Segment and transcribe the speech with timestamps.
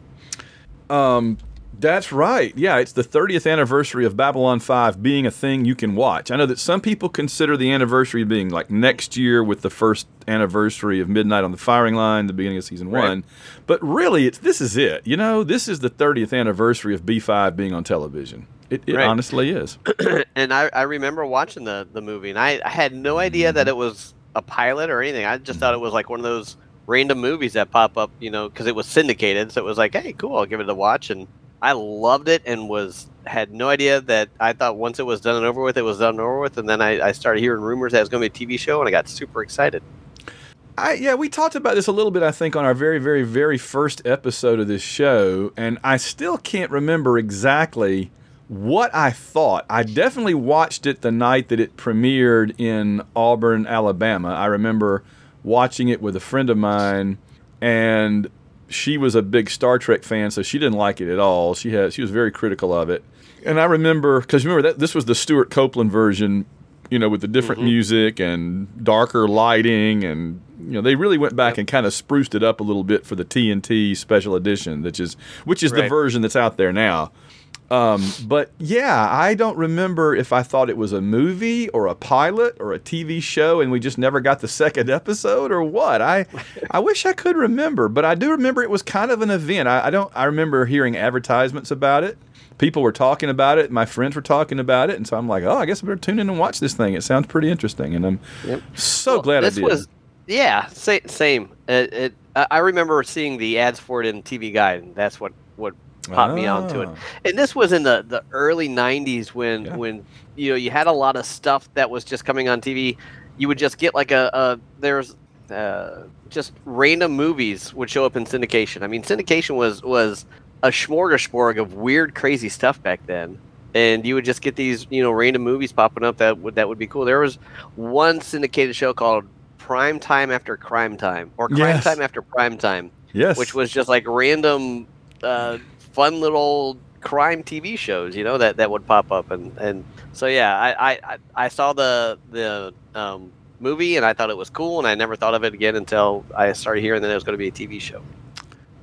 [0.90, 1.38] Um,
[1.78, 2.52] that's right.
[2.56, 6.30] Yeah, it's the 30th anniversary of Babylon 5 being a thing you can watch.
[6.30, 10.08] I know that some people consider the anniversary being like next year with the first
[10.26, 13.08] anniversary of Midnight on the Firing Line, the beginning of season Right.
[13.08, 13.24] 1.
[13.66, 15.06] But really, it's this is it.
[15.06, 18.46] You know, this is the 30th anniversary of B5 being on television.
[18.70, 19.06] It, it Right.
[19.06, 19.78] honestly is.
[20.36, 23.56] and I, I remember watching the, the movie, and I, I had no idea mm-hmm.
[23.56, 25.24] that it was a pilot or anything.
[25.24, 26.56] I just thought it was like one of those
[26.86, 29.52] random movies that pop up, you know, because it was syndicated.
[29.52, 31.10] So it was like, hey, cool, I'll give it a watch.
[31.10, 31.28] And
[31.60, 35.36] I loved it and was had no idea that I thought once it was done
[35.36, 36.56] and over with, it was done and over with.
[36.58, 38.58] And then I, I started hearing rumors that it was going to be a TV
[38.58, 39.82] show, and I got super excited.
[40.78, 43.24] I, yeah, we talked about this a little bit, I think, on our very, very,
[43.24, 48.12] very first episode of this show, and I still can't remember exactly
[48.46, 49.66] what I thought.
[49.68, 54.28] I definitely watched it the night that it premiered in Auburn, Alabama.
[54.28, 55.02] I remember
[55.42, 57.18] watching it with a friend of mine,
[57.60, 58.30] and
[58.68, 61.54] she was a big Star Trek fan, so she didn't like it at all.
[61.54, 63.02] She had she was very critical of it,
[63.44, 66.44] and I remember because remember that this was the Stewart Copeland version,
[66.90, 67.70] you know, with the different mm-hmm.
[67.70, 72.34] music and darker lighting, and you know they really went back and kind of spruced
[72.34, 75.14] it up a little bit for the TNT special edition, which is
[75.44, 77.10] which is the version that's out there now.
[77.70, 81.94] Um, but yeah, I don't remember if I thought it was a movie or a
[81.94, 86.00] pilot or a TV show, and we just never got the second episode or what.
[86.00, 86.26] I,
[86.70, 89.68] I wish I could remember, but I do remember it was kind of an event.
[89.68, 90.10] I, I don't.
[90.14, 92.16] I remember hearing advertisements about it,
[92.56, 93.70] people were talking about it.
[93.70, 95.96] My friends were talking about it, and so I'm like, oh, I guess I better
[95.96, 96.94] tune in and watch this thing.
[96.94, 98.62] It sounds pretty interesting, and I'm Yep.
[98.74, 99.62] so Well, glad I did.
[99.62, 99.88] was
[100.26, 104.82] yeah same it, it I I remember seeing the ads for it in tv guide
[104.82, 105.74] and that's what what
[106.12, 106.94] popped me onto it Ah.
[107.24, 109.76] and this was in the the early 90s when Yeah.
[109.76, 110.04] when
[110.36, 112.96] you know you had a lot of stuff that was just coming on tv
[113.36, 115.14] you would just get like a, a there's
[115.50, 120.24] uh, just random movies would show up in syndication i mean syndication was was
[120.62, 123.38] a smorgasbord of weird crazy stuff back then
[123.74, 126.68] and you would just get these you know random movies popping up that would that
[126.68, 127.38] would be cool there was
[127.76, 129.24] one syndicated show called
[129.58, 131.84] prime time after crime time or crime Yes.
[131.84, 134.86] time after prime time Yes, which was just like random
[135.22, 135.56] uh,
[135.98, 140.26] fun little crime tv shows you know that that would pop up and and so
[140.26, 144.78] yeah i i I- saw the the um, movie and i thought it was cool
[144.78, 147.36] and i never thought of it again until i started hearing that it was going
[147.36, 148.00] to be a tv show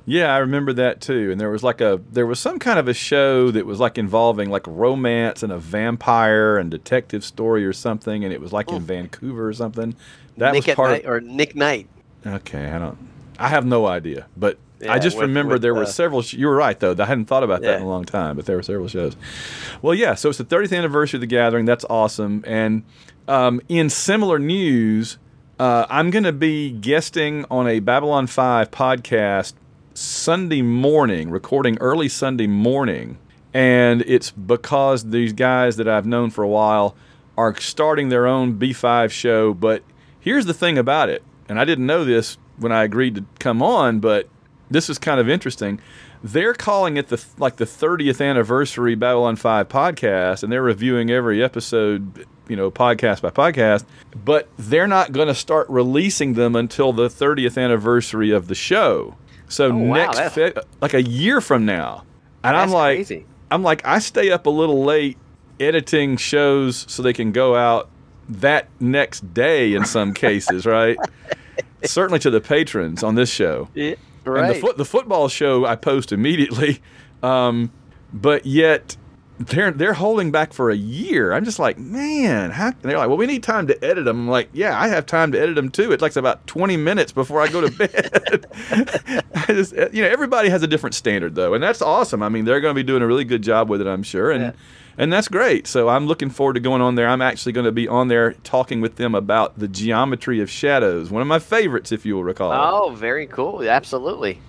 [0.08, 1.32] Yeah, I remember that too.
[1.32, 3.98] And there was like a there was some kind of a show that was like
[3.98, 8.70] involving like romance and a vampire and detective story or something, and it was like
[8.70, 8.82] in.
[8.82, 9.96] Vancouver or something.
[10.36, 11.88] That nick was at part night or nick knight
[12.24, 12.98] Okay, I don't.
[13.38, 16.22] I have no idea, but I just with- remember with, there were several.
[16.22, 16.94] Sh- you were right though.
[16.98, 19.16] I hadn't thought about that in a long time, but there were several shows.
[19.82, 20.14] Well, yeah.
[20.14, 21.64] So it's the 30th anniversary of the Gathering.
[21.64, 22.44] That's awesome.
[22.46, 22.82] And
[23.28, 25.18] um, in similar news,
[25.58, 29.54] uh, I'm going to be guesting on a Babylon 5 podcast
[29.94, 33.18] Sunday morning, recording early Sunday morning.
[33.54, 36.94] And it's because these guys that I've known for a while
[37.38, 39.54] are starting their own B5 show.
[39.54, 39.82] But
[40.20, 43.62] here's the thing about it, and I didn't know this when I agreed to come
[43.62, 44.28] on, but
[44.70, 45.80] this is kind of interesting.
[46.24, 51.42] They're calling it the like the 30th anniversary Babylon 5 podcast, and they're reviewing every
[51.42, 53.84] episode, you know, podcast by podcast.
[54.24, 59.16] But they're not going to start releasing them until the 30th anniversary of the show.
[59.48, 62.04] So Oh, next, Fe- like a year from now,
[62.42, 63.24] and I'm like, crazy.
[63.50, 65.18] I'm like, I stay up a little late
[65.60, 67.88] editing shows so they can go out
[68.28, 70.96] that next day in some cases, right?
[71.84, 73.68] Certainly to the patrons on this show.
[73.74, 73.94] yeah,
[74.24, 76.80] And right the, foot, the football show I post immediately,
[77.22, 77.70] um,
[78.12, 78.96] but yet
[79.38, 81.32] they're they're holding back for a year.
[81.32, 82.68] I'm just like, man, how?
[82.68, 84.20] And they're like, well, we need time to edit them.
[84.20, 85.92] I'm like, yeah, I have time to edit them too.
[85.92, 88.46] It takes about 20 minutes before I go to bed.
[89.34, 92.22] I just, you know, everybody has a different standard though, and that's awesome.
[92.22, 94.30] I mean, they're going to be doing a really good job with it, I'm sure,
[94.30, 94.42] and.
[94.42, 94.52] Yeah.
[94.98, 95.66] And that's great.
[95.66, 97.08] So I'm looking forward to going on there.
[97.08, 101.10] I'm actually going to be on there talking with them about the geometry of shadows,
[101.10, 102.52] one of my favorites, if you will recall.
[102.52, 104.40] oh very cool absolutely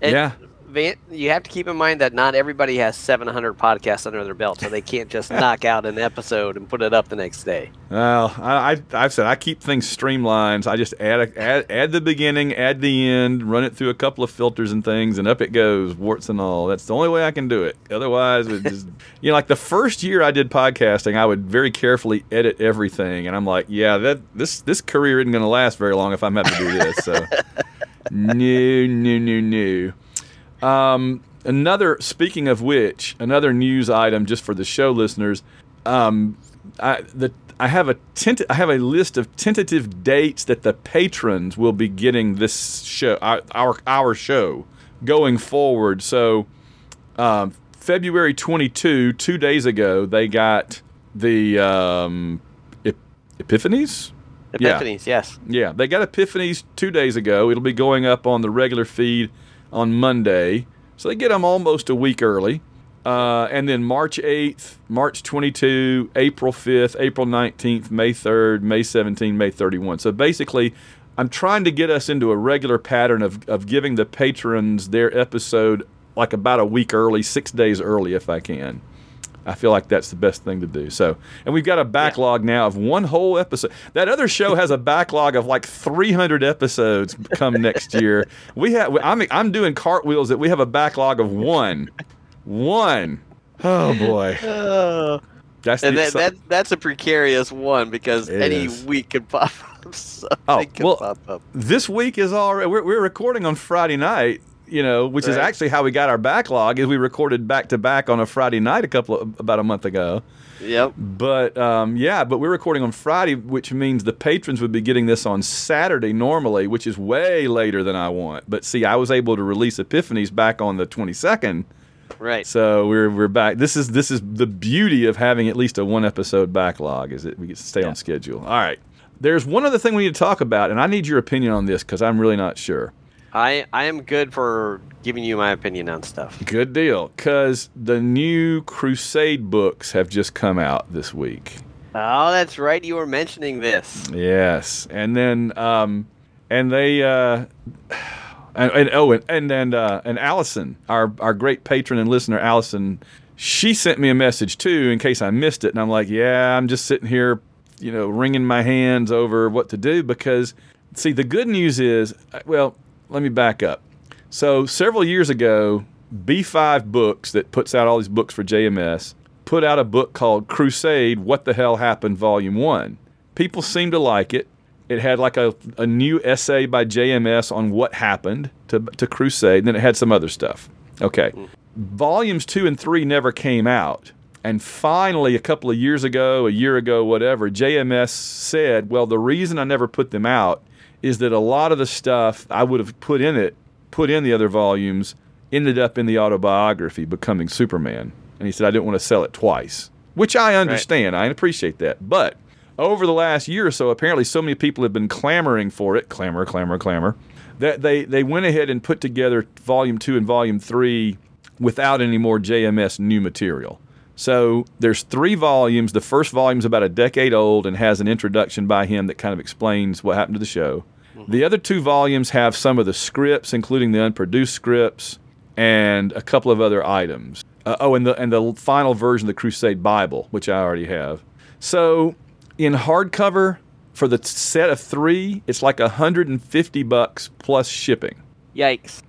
[0.00, 0.32] And Yeah.
[0.74, 4.60] You have to keep in mind that not everybody has 700 podcasts under their belt,
[4.60, 7.70] so they can't just knock out an episode and put it up the next day.
[7.90, 10.66] Well, I, I've said I keep things streamlined.
[10.66, 13.94] I just add, a, add add the beginning, add the end, run it through a
[13.94, 16.66] couple of filters and things, and up it goes, warts and all.
[16.66, 17.76] That's the only way I can do it.
[17.90, 18.86] Otherwise, it just,
[19.22, 23.26] you know, like the first year I did podcasting, I would very carefully edit everything,
[23.26, 26.22] and I'm like, yeah, that this this career isn't going to last very long if
[26.22, 26.96] I'm having to do this.
[26.98, 27.12] So,
[28.10, 29.92] no, no, no, no.
[30.62, 35.42] Um, another, speaking of which, another news item just for the show listeners.
[35.86, 36.36] Um,
[36.80, 40.72] I, the, I have a tent, I have a list of tentative dates that the
[40.72, 44.66] patrons will be getting this show, our our, our show,
[45.04, 46.02] going forward.
[46.02, 46.46] So,
[47.16, 50.82] um, February 22, two days ago, they got
[51.14, 52.40] the um,
[52.84, 52.96] Ep-
[53.38, 54.12] Epiphanies.
[54.58, 54.80] Yeah.
[54.80, 55.38] Epiphanies, yes.
[55.46, 57.50] Yeah, they got Epiphanies two days ago.
[57.50, 59.30] It'll be going up on the regular feed
[59.72, 60.66] on Monday.
[60.96, 62.60] So they get them almost a week early.
[63.06, 69.34] Uh, and then March 8th, March 22, April 5th, April 19th, May 3rd, May 17th,
[69.34, 70.00] May 31.
[70.00, 70.74] So basically,
[71.16, 75.16] I'm trying to get us into a regular pattern of, of giving the patrons their
[75.16, 78.82] episode like about a week early, six days early if I can.
[79.48, 80.90] I feel like that's the best thing to do.
[80.90, 83.72] So, and we've got a backlog now of one whole episode.
[83.94, 88.26] That other show has a backlog of like 300 episodes come next year.
[88.54, 88.96] We have.
[89.02, 91.88] I'm I'm doing cartwheels that we have a backlog of one,
[92.44, 93.20] one.
[93.64, 94.38] Oh boy,
[95.62, 98.84] that's and that, that that's a precarious one because It any is.
[98.84, 99.74] week could pop up.
[100.48, 101.42] Oh, well, pop up.
[101.54, 102.68] this week is already.
[102.68, 104.42] We're, we're recording on Friday night.
[104.70, 106.78] You know, which is actually how we got our backlog.
[106.78, 109.64] Is we recorded back to back on a Friday night a couple of, about a
[109.64, 110.22] month ago.
[110.60, 110.94] Yep.
[110.96, 115.06] But um, yeah, but we're recording on Friday, which means the patrons would be getting
[115.06, 118.44] this on Saturday normally, which is way later than I want.
[118.50, 121.64] But see, I was able to release Epiphanies back on the 22nd,
[122.18, 122.44] Right.
[122.44, 123.58] so we're we're back.
[123.58, 127.22] This is this is the beauty of having at least a one episode backlog is
[127.22, 127.88] that we get to stay Yeah.
[127.88, 128.40] on schedule.
[128.40, 128.80] All right,
[129.20, 131.66] there's one other thing we need to talk about, and I need your opinion on
[131.66, 132.92] this because I'm really not sure.
[133.32, 136.42] I I am good for giving you my opinion on stuff.
[136.44, 141.56] Good deal, because the new Crusade books have just come out this week.
[141.94, 142.82] Oh, that's right.
[142.82, 144.08] You were mentioning this.
[144.12, 146.06] Yes, and then um,
[146.50, 147.46] and they uh,
[148.54, 152.38] and, and oh, and and and, uh, and Allison, our our great patron and listener,
[152.38, 153.00] Allison,
[153.36, 156.56] she sent me a message too in case I missed it, and I'm like, yeah,
[156.56, 157.40] I'm just sitting here,
[157.78, 160.54] you know, wringing my hands over what to do because,
[160.94, 162.14] see, the good news is,
[162.46, 162.74] well,
[163.08, 163.82] let me back up.
[164.30, 165.84] So several years ago,
[166.24, 169.14] B5 Books that puts out all these books for JMS
[169.48, 172.98] put out a book called Crusade: What the Hell Happened, Volume One.
[173.34, 174.46] People seemed to like it.
[174.90, 179.60] It had like a, a new essay by JMS on what happened to, to Crusade,
[179.60, 180.68] and then it had some other stuff.
[181.00, 181.32] Okay.
[181.76, 184.12] Volumes two and three never came out.
[184.44, 189.18] And finally, a couple of years ago, a year ago, whatever, JMS said, well, the
[189.18, 190.62] reason I never put them out
[191.02, 193.54] is that a lot of the stuff I would have put in it,
[193.90, 195.14] put in the other volumes,
[195.52, 198.12] ended up in the autobiography, becoming Superman.
[198.38, 201.16] And he said, I didn't want to sell it twice, which I understand.
[201.16, 202.08] I appreciate that.
[202.08, 202.36] But
[202.78, 206.08] over the last year or so, apparently so many people have been clamoring for it,
[206.08, 207.16] clamor, clamor, clamor,
[207.58, 211.18] that they, they went ahead and put together volume two and volume three
[211.58, 213.80] without any more JMS new material.
[214.18, 215.92] So there's three volumes.
[215.92, 219.32] The first volume's about a decade old and has an introduction by him that kind
[219.32, 220.84] of explains what happened to the show.
[221.28, 225.20] The other two volumes have some of the scripts, including the unproduced scripts,
[225.56, 227.44] and a couple of other items.
[227.64, 230.86] Uh, oh, and the and the final version of the Crusade Bible, which I already
[230.86, 231.22] have.
[231.60, 232.16] So
[232.56, 233.58] in hardcover
[233.92, 238.20] for the set of three, it's like 150 bucks plus shipping.
[238.56, 239.02] Yikes.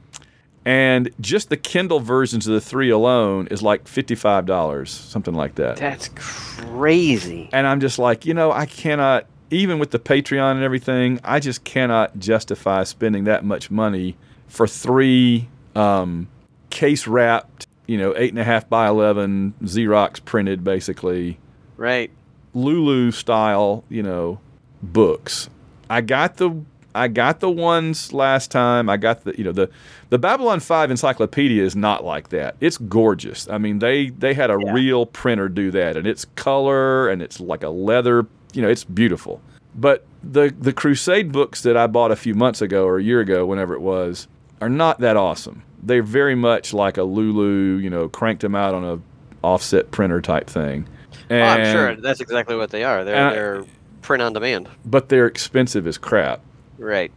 [0.65, 5.77] And just the Kindle versions of the three alone is like $55, something like that.
[5.77, 7.49] That's crazy.
[7.51, 11.39] And I'm just like, you know, I cannot, even with the Patreon and everything, I
[11.39, 16.27] just cannot justify spending that much money for three um,
[16.69, 21.39] case wrapped, you know, eight and a half by 11 Xerox printed, basically,
[21.77, 22.11] Right.
[22.53, 24.39] Lulu style, you know,
[24.83, 25.49] books.
[25.89, 26.49] I got the
[26.95, 28.89] I got the ones last time.
[28.89, 29.69] I got the you know the
[30.09, 32.55] the Babylon 5 encyclopedia is not like that.
[32.59, 33.47] It's gorgeous.
[33.49, 34.71] I mean, they they had a Yeah.
[34.73, 38.83] real printer do that and it's color and it's like a leather, you know, it's
[38.83, 39.41] beautiful.
[39.75, 43.19] But the the Crusade books that I bought a few months ago or a year
[43.19, 44.27] ago whenever it was
[44.61, 45.61] are not that awesome.
[45.83, 48.99] They're very much like a Lulu, you know, cranked them out on a
[49.45, 50.87] offset printer type thing.
[51.31, 53.05] Oh, I'm sure that's exactly what they are.
[53.05, 53.65] They're I- they're
[54.01, 54.67] print on demand.
[54.85, 56.41] but they're expensive as crap.
[56.79, 57.11] Right.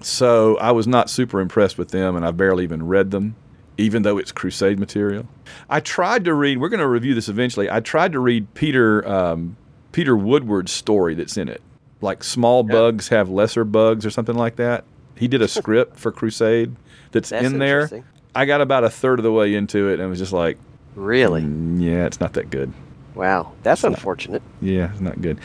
[0.00, 3.36] So I was not super impressed with them, and I barely even read them,
[3.78, 5.26] even though it's Crusade material.
[5.70, 6.58] I tried to read.
[6.58, 7.70] We're going to review this eventually.
[7.70, 9.56] I tried to read Peter um,
[9.92, 11.62] Peter Woodward's story that's in it,
[12.00, 12.72] like small Yeah.
[12.72, 14.84] bugs have lesser bugs or something like that.
[15.16, 16.74] He did a script for Crusade
[17.12, 17.88] that's, That's in there.
[18.34, 20.58] I got about a third of the way into it and was just like,
[20.96, 21.42] Really?
[21.42, 22.72] "Mm, yeah, it's not that good.
[23.14, 23.52] Wow.
[23.62, 24.42] That's unfortunate.
[24.62, 25.38] Yeah, it's not good.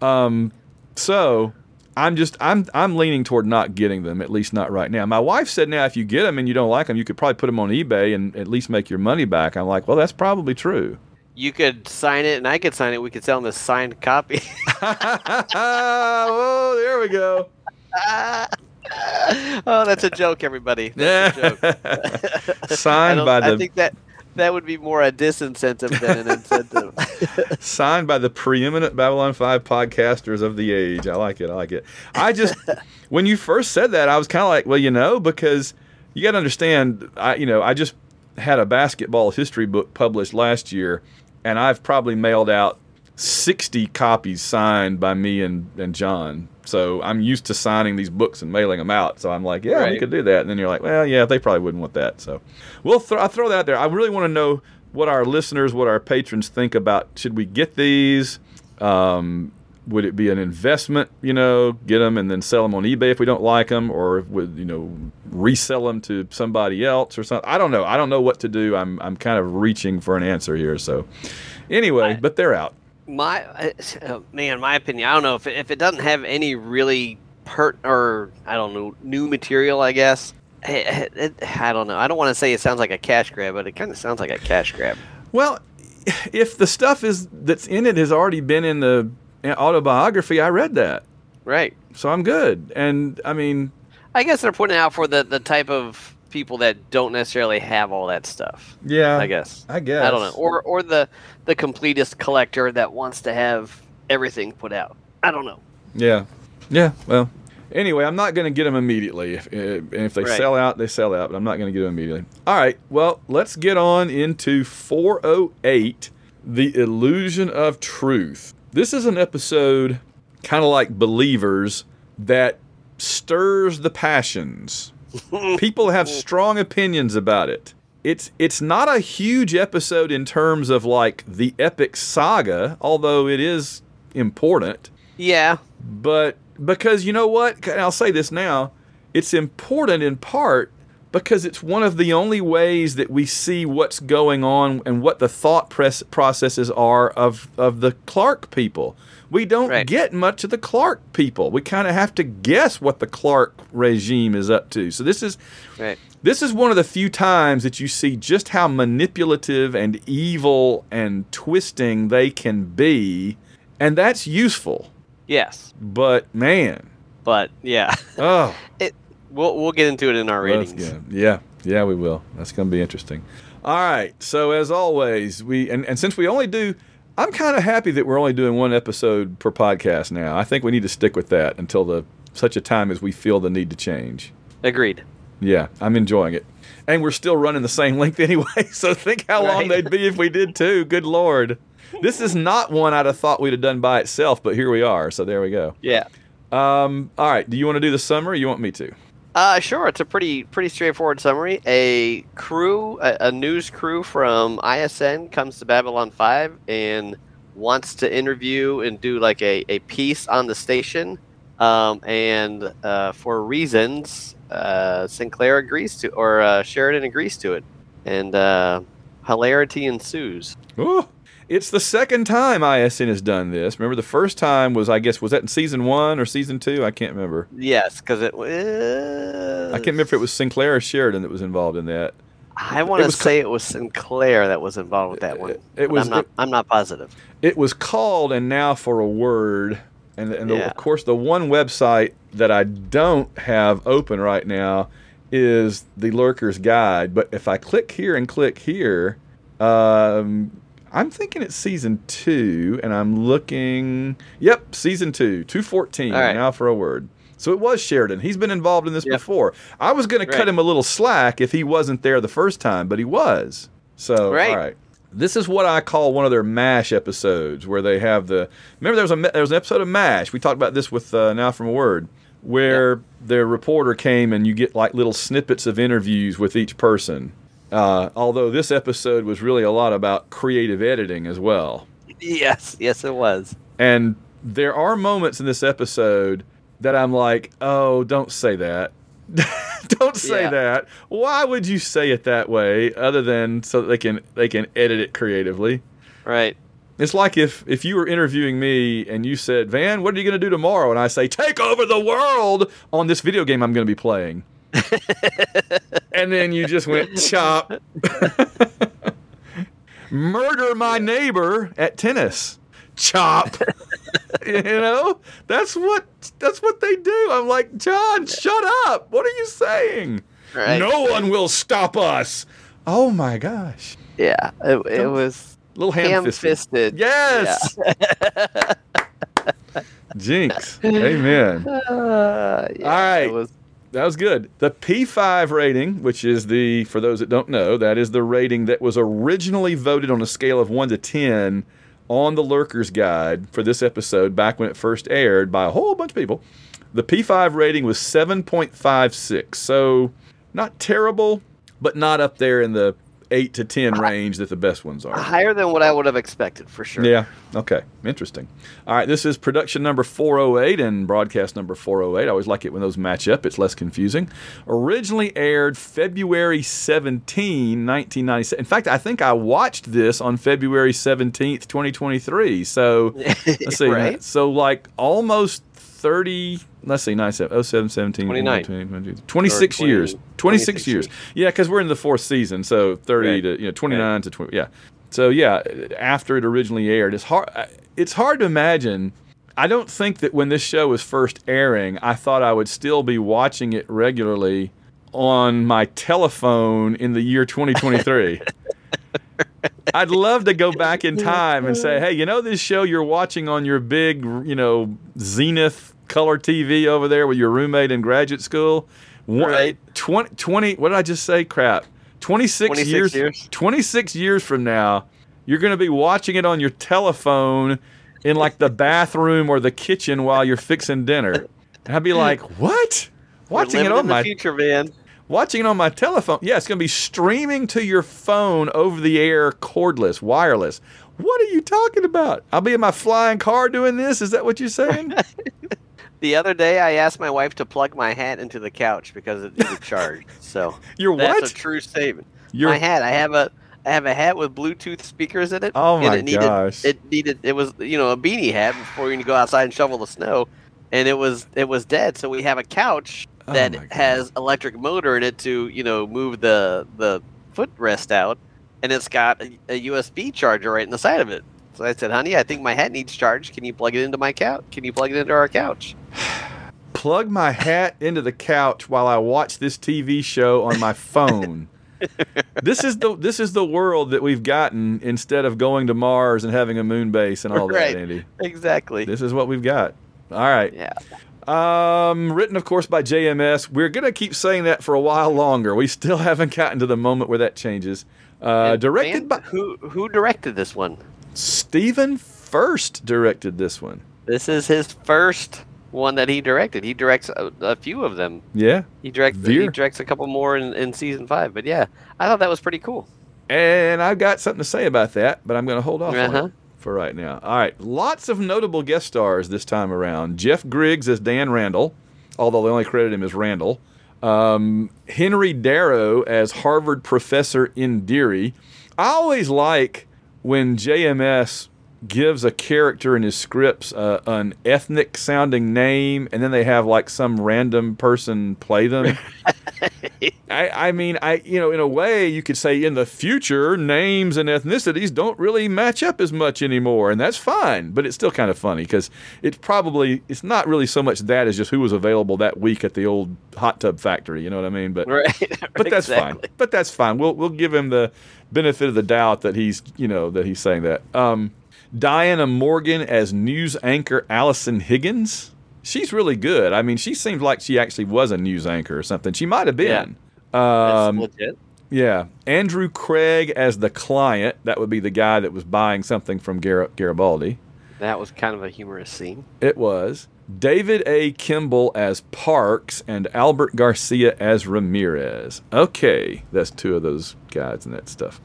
[0.00, 0.50] Um,
[0.96, 1.52] so
[1.96, 5.04] I'm just I'm I'm leaning toward not getting them at least not right now.
[5.06, 7.16] My wife said now if you get them and you don't like them, you could
[7.16, 9.56] probably put them on eBay and at least make your money back.
[9.56, 10.98] I'm like, well, that's probably true.
[11.34, 13.00] You could sign it, and I could sign it.
[13.00, 14.40] We could sell them as signed copy.
[14.82, 17.48] oh, there we go.
[19.66, 20.90] oh, that's a joke, everybody.
[20.90, 21.78] That's a joke.
[21.84, 23.94] I, signed by I the think that
[24.36, 26.94] that would be more a disincentive than an incentive.
[27.60, 31.06] Signed by the preeminent Babylon 5 podcasters of the age.
[31.06, 31.50] I like it.
[31.50, 31.84] I like it.
[32.14, 32.54] I just,
[33.08, 35.74] when you first said that, I was kind of like, well, you know, because
[36.14, 37.94] you got to understand, I, you know, I just
[38.38, 41.02] had a basketball history book published last year,
[41.44, 42.78] and I've probably mailed out
[43.16, 46.48] 60 copies signed by me and, and John.
[46.64, 49.20] So I'm used to signing these books and mailing them out.
[49.20, 50.42] So I'm like, yeah, we could do that.
[50.42, 52.20] And then you're like, well, yeah, they probably wouldn't want that.
[52.20, 52.40] So
[52.84, 53.76] we'll throw, I'll throw that out there.
[53.76, 57.44] I really want to know what our listeners, what our patrons think about should we
[57.44, 58.38] get these?
[58.80, 59.52] Um,
[59.88, 63.10] would it be an investment, you know, get them and then sell them on eBay
[63.10, 64.96] if we don't like them, or would you know
[65.26, 67.48] resell them to somebody else or something?
[67.50, 67.84] I don't know.
[67.84, 68.76] I don't know what to do.
[68.76, 70.78] I'm I'm kind of reaching for an answer here.
[70.78, 71.06] So
[71.70, 72.74] anyway, I- but they're out.
[73.08, 75.08] my uh, man, my opinion.
[75.08, 78.74] I don't know if it, if it doesn't have any really pert or I don't
[78.74, 79.80] know new material.
[79.80, 80.32] I guess.
[80.68, 81.96] It, it, I don't know.
[81.96, 83.98] I don't want to say it sounds like a cash grab, but it kind of
[83.98, 84.96] sounds like a cash grab.
[85.32, 85.58] Well,
[86.32, 89.10] if the stuff is that's in it has already been in the
[89.44, 91.02] autobiography, I read that,
[91.44, 91.74] Right.
[91.94, 92.72] so I'm good.
[92.76, 93.72] And I mean,
[94.14, 97.58] I guess they're putting it out for the, the type of people that don't necessarily
[97.58, 98.76] have all that stuff.
[98.86, 99.66] yeah, I guess.
[99.68, 100.34] I guess I don't know.
[100.40, 101.08] Or or the
[101.44, 104.96] the completist collector that wants to have everything put out.
[105.22, 105.60] I don't know.
[105.94, 106.24] Yeah.
[106.70, 106.92] Yeah.
[107.06, 107.28] Well,
[107.74, 109.34] Anyway, I'm not going to get them immediately.
[109.34, 110.36] If, eh, if if they Right.
[110.36, 112.24] sell out, they sell out, but I'm not going to get them immediately.
[112.46, 116.10] All right, well, let's get on into 408
[116.44, 118.54] The Illusion of Truth.
[118.72, 120.00] This is an episode
[120.42, 121.84] kind of like Believers
[122.18, 122.58] that
[122.98, 124.92] stirs the passions.
[125.58, 127.74] People have strong opinions about it.
[128.04, 133.38] It's it's not a huge episode in terms of like the epic saga, although it
[133.38, 133.82] is
[134.14, 135.58] important Yeah.
[135.80, 137.66] but because you know what?
[137.66, 138.72] And i'll say this now.
[139.14, 140.72] It's important in part
[141.10, 145.18] because it's one of the only ways that we see what's going on and what
[145.18, 148.96] the thought press processes are of of the clark people.
[149.30, 149.86] We don't Right.
[149.86, 151.50] get much of the clark people.
[151.50, 154.90] We kind of have to guess what the clark regime is up to.
[154.90, 155.36] So this is
[155.78, 155.98] Right.
[156.22, 160.84] this is one of the few times that you see just how manipulative and evil
[160.90, 163.36] and twisting they can be
[163.80, 164.91] and that's useful
[165.32, 165.72] Yes.
[165.80, 166.88] but man,
[167.24, 168.94] But yeah, oh, It.
[169.30, 170.72] we'll we'll get into it in our ratings.
[170.74, 171.04] good.
[171.10, 172.22] Yeah, yeah, we will.
[172.36, 173.24] That's going to be interesting.
[173.64, 174.12] All right.
[174.22, 176.74] So as always, we and, and since we only do,
[177.16, 180.36] I'm kind of happy that we're only doing one episode per podcast now.
[180.36, 183.12] I think we need to stick with that until the such a time as we
[183.12, 184.32] feel the need to change.
[184.64, 185.04] Agreed.
[185.40, 186.44] Yeah, I'm enjoying it.
[186.88, 190.16] And we're still running the same length anyway, so think how long they'd be if
[190.16, 190.84] we did too.
[190.84, 191.58] Good lord.
[192.00, 194.82] This is not one I'd have thought we'd have done by itself, but here we
[194.82, 195.10] are.
[195.10, 195.74] So there we go.
[195.82, 196.06] Yeah.
[196.50, 197.48] Um, all right.
[197.48, 198.36] Do you want to do the summary?
[198.36, 198.92] Or you want me to?
[199.34, 199.88] Uh, sure.
[199.88, 201.60] It's a pretty pretty straightforward summary.
[201.66, 207.16] A crew, a, a news crew from ISN comes to Babylon Five and
[207.54, 211.18] wants to interview and do like a, a piece on the station.
[211.58, 217.64] Um, and uh, for reasons, uh, Sinclair agrees to, or uh, Sheridan agrees to it,
[218.04, 218.80] and uh,
[219.26, 220.56] hilarity ensues.
[220.78, 221.06] Ooh,
[221.54, 223.78] it's the second time ISN has done this.
[223.78, 226.84] Remember, the first time was, I guess, was that in season one or season two?
[226.84, 227.46] I can't remember.
[227.56, 228.48] Yes, because it was.
[229.72, 232.14] I can't remember if it was Sinclair or Sheridan that was involved in that.
[232.56, 235.56] I want to say it was Sinclair that was involved with that one.
[235.76, 236.24] It was- I'm not.
[236.24, 237.14] it- I'm not positive.
[237.42, 239.78] It was called "And Now for a Word,"
[240.16, 240.68] and, and the, Yeah.
[240.68, 244.88] of course, the one website that I don't have open right now
[245.30, 247.14] is the Lurker's Guide.
[247.14, 249.16] But if I click here and click here,
[249.60, 250.50] um,
[250.92, 254.16] I'm thinking it's season two, and I'm looking.
[254.40, 256.12] Yep, season two, two fourteen.
[256.12, 256.34] Right.
[256.34, 257.08] Now for a word.
[257.38, 258.20] So it was Sheridan.
[258.20, 259.14] He's been involved in this Yep.
[259.14, 259.52] before.
[259.80, 262.60] I was going to cut him a little slack if he wasn't there the first
[262.60, 263.68] time, but he was.
[263.96, 264.50] So Right.
[264.50, 264.76] all right.
[265.12, 268.48] This is what I call one of their MASH episodes, where they have the.
[268.80, 270.32] Remember, there was a there was an episode of MASH.
[270.32, 272.08] We talked about this with uh, Now from a Word,
[272.42, 277.32] where the reporter came and you get like little snippets of interviews with each person.
[277.72, 281.88] Uh, although this episode was really a lot about creative editing as well.
[282.20, 283.56] Yes, yes, it was.
[283.78, 286.44] And there are moments in this episode
[286.80, 288.92] that I'm like, oh, don't say that.
[289.88, 290.50] don't say Yeah.
[290.50, 290.88] that.
[291.08, 294.66] Why would you say it that way other than so that they can they can
[294.76, 295.80] edit it creatively?
[296.24, 296.56] Right.
[296.98, 300.24] It's like if if you were interviewing me and you said, "Van, what are you
[300.24, 303.62] going to do tomorrow?" and I say, "Take over the world on this video game
[303.62, 304.44] I'm going to be playing."
[306.12, 307.72] and then you just went chop.
[310.10, 312.58] Murder my neighbor at tennis.
[312.96, 313.56] Chop.
[314.46, 315.20] you know?
[315.46, 316.04] That's what
[316.38, 317.28] that's what they do.
[317.30, 319.10] I'm like, "John, shut up.
[319.10, 320.22] What are you saying?"
[320.54, 320.78] Right.
[320.78, 322.44] No one will stop us.
[322.86, 323.96] Oh my gosh.
[324.18, 324.50] Yeah.
[324.62, 326.98] It, it was Little ham fisted.
[326.98, 327.78] Yes.
[330.16, 330.78] Jinx.
[330.84, 331.66] Amen.
[331.66, 333.48] Uh, yeah, All right.
[333.92, 334.50] That was good.
[334.58, 338.64] The P5 rating, which is the, for those that don't know, that is the rating
[338.64, 341.64] that was originally voted on a scale of 1 to 10
[342.08, 345.94] on the Lurker's Guide for this episode back when it first aired by a whole
[345.94, 346.42] bunch of people.
[346.94, 349.54] The P5 rating was 7.56.
[349.54, 350.10] So
[350.54, 351.42] not terrible,
[351.78, 352.94] but not up there in the
[353.32, 355.18] 8 to 10 range that the best ones are.
[355.18, 357.04] higher than what I would have expected for sure.
[357.04, 357.24] Yeah.
[357.54, 357.82] Okay.
[358.04, 358.46] Interesting.
[358.86, 359.08] All right.
[359.08, 362.26] This is production number 408 and broadcast number 408.
[362.26, 363.44] I always like it when those match up.
[363.46, 364.28] It's less confusing.
[364.68, 368.58] Originally aired February 17, 1997.
[368.60, 372.64] In fact, I think I watched this on February 17th, 2023.
[372.64, 373.86] So let's see.
[373.86, 374.22] Right.
[374.22, 375.62] So like almost
[376.02, 376.58] 30.
[376.84, 378.44] Let's see, 97, 07, 17, 29.
[378.44, 380.14] 19, 20, 26 20 years.
[380.36, 381.08] 26 26 years.
[381.34, 383.42] Yeah, because we're in the fourth season, so 30 Right.
[383.42, 384.56] to you know 29 to 20.
[384.56, 384.66] Yeah.
[385.10, 385.62] So yeah,
[385.98, 387.48] after it originally aired, it's hard.
[387.96, 389.12] It's hard to imagine.
[389.56, 393.02] I don't think that when this show was first airing, I thought I would still
[393.02, 394.72] be watching it regularly
[395.12, 398.40] on my telephone in the year 2023.
[399.94, 403.02] I'd love to go back in time and say, hey, you know this show you're
[403.02, 408.00] watching on your big, you know, Zenith color TV over there with your roommate in
[408.02, 408.88] graduate school.
[409.26, 409.94] One, Right.
[409.94, 411.44] 20, 20 what did I just say?
[411.44, 411.84] Crap.
[412.20, 413.48] 26, 26 years, years.
[413.50, 415.06] 26 years from now,
[415.46, 417.78] you're going to be watching it on your telephone
[418.24, 421.46] in like the bathroom or the kitchen while you're fixing dinner.
[421.84, 423.08] And I'd be like, "What?
[423.48, 424.90] Watching it on my future, man.
[425.26, 426.38] watching it on my telephone.
[426.42, 430.80] Yeah, it's going to be streaming to your phone over the air, cordless, wireless.
[431.16, 432.44] What are you talking about?
[432.52, 434.22] I'll be in my flying car doing this.
[434.22, 435.14] Is that what you're saying?
[436.22, 439.42] The other day, I asked my wife to plug my hat into the couch because
[439.42, 440.28] it needed charged.
[440.40, 441.50] So You're that's what?
[441.50, 442.28] a true statement.
[442.52, 443.02] You're my hat.
[443.02, 443.50] I have a
[443.84, 445.72] I have a hat with Bluetooth speakers in it.
[445.74, 446.84] Oh my it needed, gosh.
[446.84, 449.98] It needed it was you know a beanie hat before you go outside and shovel
[449.98, 450.46] the snow,
[450.92, 452.16] and it was it was dead.
[452.16, 453.88] So we have a couch Oh that God.
[453.90, 457.20] has electric motor in it to you know move the the
[457.52, 458.38] footrest out,
[458.84, 461.42] and it's got a, a USB charger right in the side of it.
[461.74, 463.54] So I said, honey, I think my hat needs charged.
[463.54, 464.64] Can you plug it into my couch?
[464.70, 465.96] Can you plug it into our couch?
[466.92, 471.68] plug my hat into the couch while I watch this TV show on my phone.
[472.62, 476.42] this is the this is the world that we've gotten instead of going to Mars
[476.42, 477.96] and having a moon base and all that, Right.
[477.96, 478.24] Andy.
[478.40, 479.04] Exactly.
[479.04, 479.94] This is what we've got.
[480.30, 480.72] All right.
[480.74, 480.92] Yeah.
[481.46, 483.68] Um, written, of course, by JMS.
[483.68, 485.74] We're going to keep saying that for a while longer.
[485.74, 488.04] We still haven't gotten to the moment where that changes.
[488.40, 489.76] Uh, directed by who?
[489.76, 490.96] Who directed this one?
[491.34, 493.04] Stephen Furst.
[493.04, 494.00] Directed this one.
[494.26, 496.84] This is his first one that he directed.
[496.84, 498.42] He directs a, a few of them.
[498.54, 499.38] Yeah, He directs.
[499.46, 501.52] He directs a couple more in, in season five.
[501.54, 501.86] But yeah,
[502.18, 503.08] I thought that was pretty cool.
[503.50, 506.48] and I've got something to say about that, but I'm going to hold off Uh-huh.
[506.78, 507.40] for right now.
[507.42, 510.38] All right, lots of notable guest stars this time around.
[510.38, 511.94] Jeff Griggs as Dan Randall,
[512.38, 513.80] although they only credit him as Randall.
[514.22, 518.52] Um, Henry Darrow as Harvard professor Indiri.
[518.96, 520.06] I always like
[520.42, 521.68] when JMS
[522.06, 526.84] gives a character in his scripts uh, an ethnic sounding name and then they have
[526.84, 529.16] like some random person play them.
[530.50, 533.76] I, I mean, I you know, in a way, you could say in the future,
[533.76, 537.92] names and ethnicities don't really match up as much anymore, and that's fine.
[537.92, 539.10] But it's still kind of funny because
[539.42, 542.84] it's probably it's not really so much that as just who was available that week
[542.84, 544.42] at the old hot tub factory.
[544.42, 544.92] You know what I mean?
[544.92, 545.58] But Right.
[545.74, 546.38] but that's fine.
[546.56, 547.18] But that's fine.
[547.18, 548.12] We'll we'll give him the
[548.50, 551.02] benefit of the doubt that he's you know that he's saying that.
[551.14, 551.52] Um,
[551.96, 555.50] Diana Morgan as news anchor Allison Higgins.
[555.82, 556.72] She's really good.
[556.72, 559.32] I mean, she seems like she actually was a news anchor or something.
[559.32, 560.16] She might have been.
[560.52, 561.58] That's Um, legit.
[561.90, 562.26] yeah.
[562.46, 564.56] Andrew Craig as the client.
[564.64, 567.58] That would be the guy that was buying something from Gar- Garibaldi.
[567.98, 569.44] That was kind of a humorous scene.
[569.60, 570.28] It was.
[570.58, 571.32] David A.
[571.32, 575.62] Kimball as Parks and Albert Garcia as Ramirez.
[575.72, 578.40] Okay, that's two of those guys and that stuff.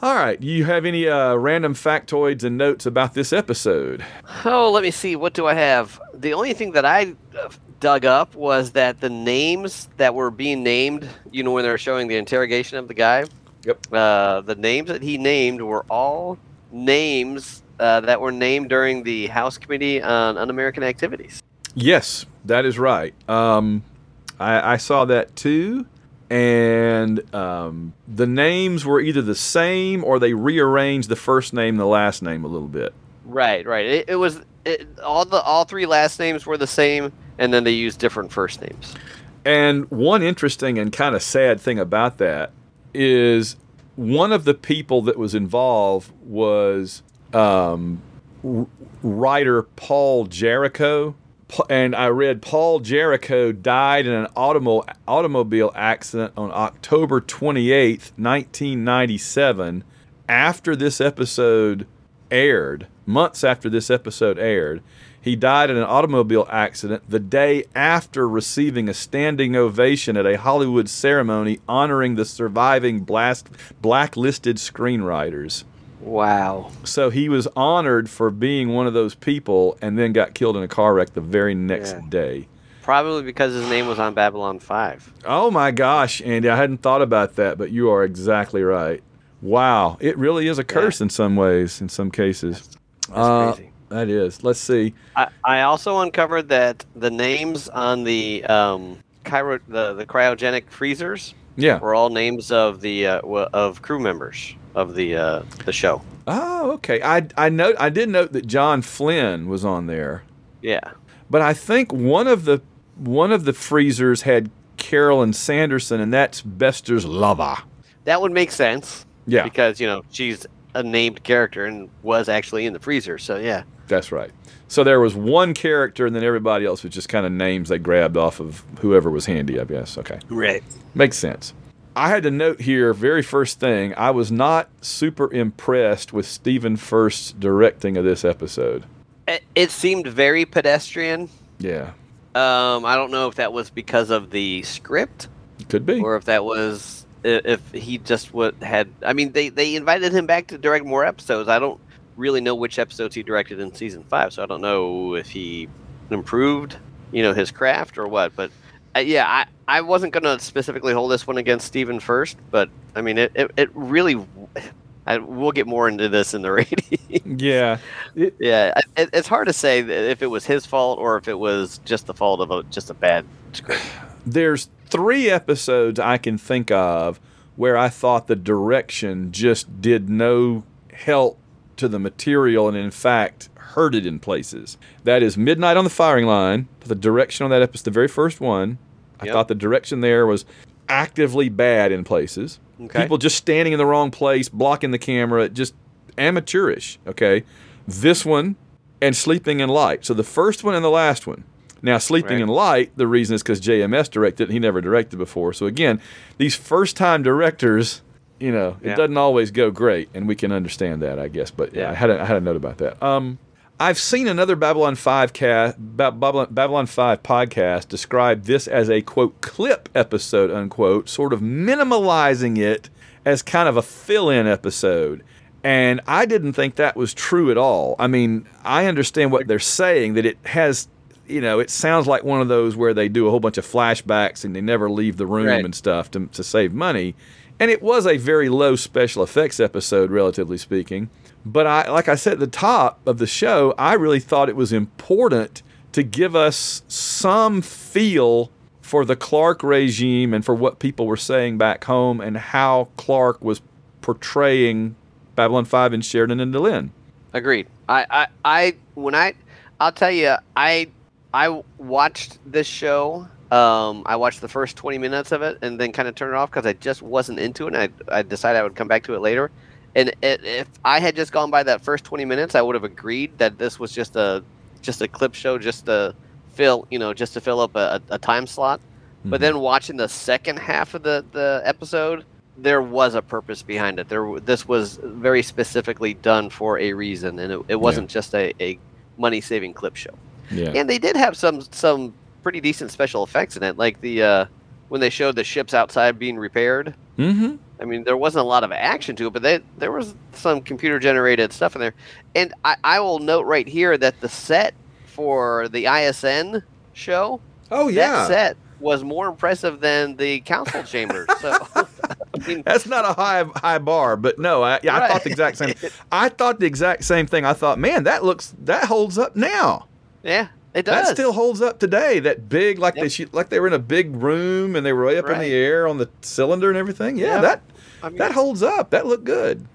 [0.00, 4.04] All right, you have any uh, random factoids and notes about this episode?
[4.44, 5.16] Oh, let me see.
[5.16, 6.00] What do I have?
[6.14, 7.48] The only thing that I uh,
[7.80, 11.78] dug up was that the names that were being named, you know, when they were
[11.78, 13.24] showing the interrogation of the guy,
[13.64, 13.86] Yep.
[13.92, 16.38] uh, the names that he named were all
[16.70, 21.42] names uh, that were named during the House Committee on Un-American Activities.
[21.74, 23.14] Yes, that is right.
[23.28, 23.82] Um,
[24.38, 25.86] I, I saw that too,
[26.30, 31.80] and um, the names were either the same or they rearranged the first name and
[31.80, 32.92] the last name a little bit.
[33.24, 33.86] Right, right.
[33.86, 37.64] It, it was it, all the all three last names were the same, and then
[37.64, 38.94] they used different first names.
[39.44, 42.50] And one interesting and kind of sad thing about that
[42.92, 43.56] is
[43.96, 48.02] one of the people that was involved was um,
[48.44, 48.66] r-
[49.02, 51.14] writer Paul Jarrico.
[51.70, 59.84] And I read Paul Jarrico died in an automo- automobile accident on October 28th, 1997,
[60.28, 61.86] after this episode
[62.30, 64.82] aired, months after this episode aired.
[65.20, 70.38] He died in an automobile accident the day after receiving a standing ovation at a
[70.38, 73.48] Hollywood ceremony honoring the surviving blast,
[73.82, 75.64] blacklisted screenwriters.
[76.00, 76.70] Wow.
[76.84, 80.62] So he was honored for being one of those people and then got killed in
[80.62, 82.00] a car wreck the very next Yeah.
[82.08, 82.48] day.
[82.82, 85.12] Probably because his name was on Babylon 5.
[85.26, 89.02] Oh my gosh, Andy, I hadn't thought about that, but you are exactly right.
[89.42, 92.68] Wow, it really is a curse in some ways, in some cases.
[93.08, 93.70] That's Uh, crazy.
[93.90, 94.42] That is.
[94.44, 94.94] Let's see.
[95.16, 101.34] I, I also uncovered that the names on the um, cryo, the, the cryogenic freezers
[101.56, 101.78] Yeah.
[101.78, 106.02] were all names of the uh, w- of crew members of the uh, the show.
[106.26, 107.00] Oh, okay.
[107.02, 110.22] I I note I did note that John Flynn was on there,
[110.62, 110.80] Yeah.
[111.30, 112.60] but I think one of the
[112.96, 117.56] one of the freezers had Carolyn Sanderson, and that's Bester's lover.
[118.04, 119.42] That would make sense Yeah.
[119.44, 123.18] because you know she's a named character and was actually in the freezer.
[123.18, 123.62] So yeah.
[123.88, 124.30] That's right.
[124.70, 127.78] So there was one character, and then everybody else was just kind of names they
[127.78, 129.96] grabbed off of whoever was handy, I guess.
[129.96, 130.18] Okay.
[130.28, 130.62] Right.
[130.94, 131.54] Makes sense.
[131.96, 136.76] I had to note here, very first thing, I was not super impressed with Stephen
[136.76, 138.84] Furst's directing of this episode.
[139.26, 141.28] It, it seemed very pedestrian.
[141.58, 141.90] Yeah,
[142.34, 145.28] Um, I don't know if that was because of the script
[145.68, 146.00] could be.
[146.00, 148.88] or if that was if he just would had.
[149.04, 151.48] I mean, they they invited him back to direct more episodes.
[151.48, 151.80] I don't
[152.16, 155.68] really know which episodes he directed in season five, so I don't know if he
[156.10, 156.76] improved,
[157.10, 158.36] you know, his craft or what.
[158.36, 158.52] But
[158.96, 163.02] uh, yeah, I I wasn't gonna specifically hold this one against Stephen Furst, but I
[163.02, 164.26] mean, it it, it really.
[165.06, 167.38] I, we'll get more into this in the rating.
[167.38, 167.78] Yeah,
[168.14, 171.38] it, yeah, it, it's hard to say if it was his fault or if it
[171.38, 173.80] was just the fault of a, just a bad script.
[174.26, 177.20] there's three episodes I can think of
[177.56, 181.38] where I thought the direction just did no help
[181.76, 184.76] to the material and in fact hurt it in places.
[185.04, 186.68] That is Midnight on the Firing Line.
[186.80, 188.78] The direction on that episode, the very first one,
[189.20, 189.32] I Yep.
[189.32, 190.44] thought the direction there was
[190.88, 192.58] actively bad in places.
[192.80, 193.02] Okay.
[193.02, 195.74] People just standing in the wrong place, blocking the camera, just
[196.16, 196.98] amateurish.
[197.06, 197.44] Okay.
[197.86, 198.56] This one
[199.00, 200.04] and Sleeping in Light.
[200.04, 201.44] So the first one and the last one.
[201.80, 202.42] Now, Sleeping Right.
[202.42, 204.46] in Light, the reason is because JMS directed it.
[204.46, 205.52] and He never directed before.
[205.52, 206.00] So again,
[206.36, 208.02] these first time directors,
[208.40, 208.94] you know, it Yeah.
[208.96, 211.50] doesn't always go great, and we can understand that, I guess.
[211.52, 211.90] But yeah, Yeah.
[211.90, 213.00] I had a, I had a note about that.
[213.02, 213.38] Um,
[213.80, 219.40] I've seen another Babylon Five cast, Babylon, Babylon Five podcast describe this as a quote
[219.40, 222.90] clip episode unquote, sort of minimalizing it
[223.24, 225.22] as kind of a fill-in episode.
[225.62, 227.94] And I didn't think that was true at all.
[227.98, 230.88] I mean, I understand what they're saying that it has,
[231.28, 233.66] you know, it sounds like one of those where they do a whole bunch of
[233.66, 235.64] flashbacks and they never leave the room Right.
[235.64, 237.14] and stuff to, to save money.
[237.60, 241.10] And it was a very low special effects episode, relatively speaking.
[241.52, 244.56] But I, like I said at the top of the show, I really thought it
[244.56, 248.50] was important to give us some feel
[248.82, 253.42] for the Clark regime and for what people were saying back home and how Clark
[253.42, 253.62] was
[254.02, 254.94] portraying
[255.36, 256.90] Babylon 5 and Sheridan and Delenn.
[257.32, 257.66] Agreed.
[257.88, 259.32] I, I, I, when I,
[259.80, 260.88] I'll tell you, I,
[261.32, 263.26] I watched this show.
[263.50, 266.36] Um, I watched the first 20 minutes of it and then kind of turned it
[266.36, 267.74] off because I just wasn't into it.
[267.74, 269.50] And I, I decided I would come back to it later.
[269.94, 273.36] And if I had just gone by that first 20 minutes, I would have agreed
[273.38, 274.44] that this was just a,
[274.82, 276.14] just a clip show, just to
[276.52, 278.80] fill, you know, just to fill up a, a time slot.
[279.24, 282.24] But then watching the second half of the, the episode,
[282.56, 284.08] there was a purpose behind it.
[284.08, 288.52] There, this was very specifically done for a reason, and it, it wasn't just a,
[288.60, 288.78] a
[289.16, 290.14] money saving clip show.
[290.50, 290.72] Yeah.
[290.74, 294.44] And they did have some some pretty decent special effects in it, like the uh,
[294.88, 296.94] when they showed the ships outside being repaired.
[297.18, 297.56] Mm-hmm.
[297.80, 300.60] I mean, there wasn't a lot of action to it, but they, there was some
[300.62, 301.94] computer generated stuff in there.
[302.34, 304.74] And I, I will note right here that the set
[305.06, 306.62] for the ISN
[306.92, 311.26] show, Oh, yeah, that set was more impressive than the council chamber.
[311.40, 311.86] So, I
[312.46, 315.58] mean, That's not a high high bar, but no, I, yeah, I thought the exact
[315.58, 315.74] same.
[316.12, 317.44] I thought the exact same thing.
[317.44, 319.86] I thought, man, that looks that holds up now.
[320.22, 321.06] yeah, it does.
[321.08, 322.18] That still holds up today.
[322.20, 323.10] That big, like they Yep.
[323.10, 325.52] shoot, like they were in a big room and they were way up in the
[325.52, 327.16] air on the cylinder and everything.
[327.16, 327.40] Yeah, Yeah.
[327.40, 327.62] that
[328.02, 328.90] I mean, that holds up.
[328.90, 329.66] That looked good.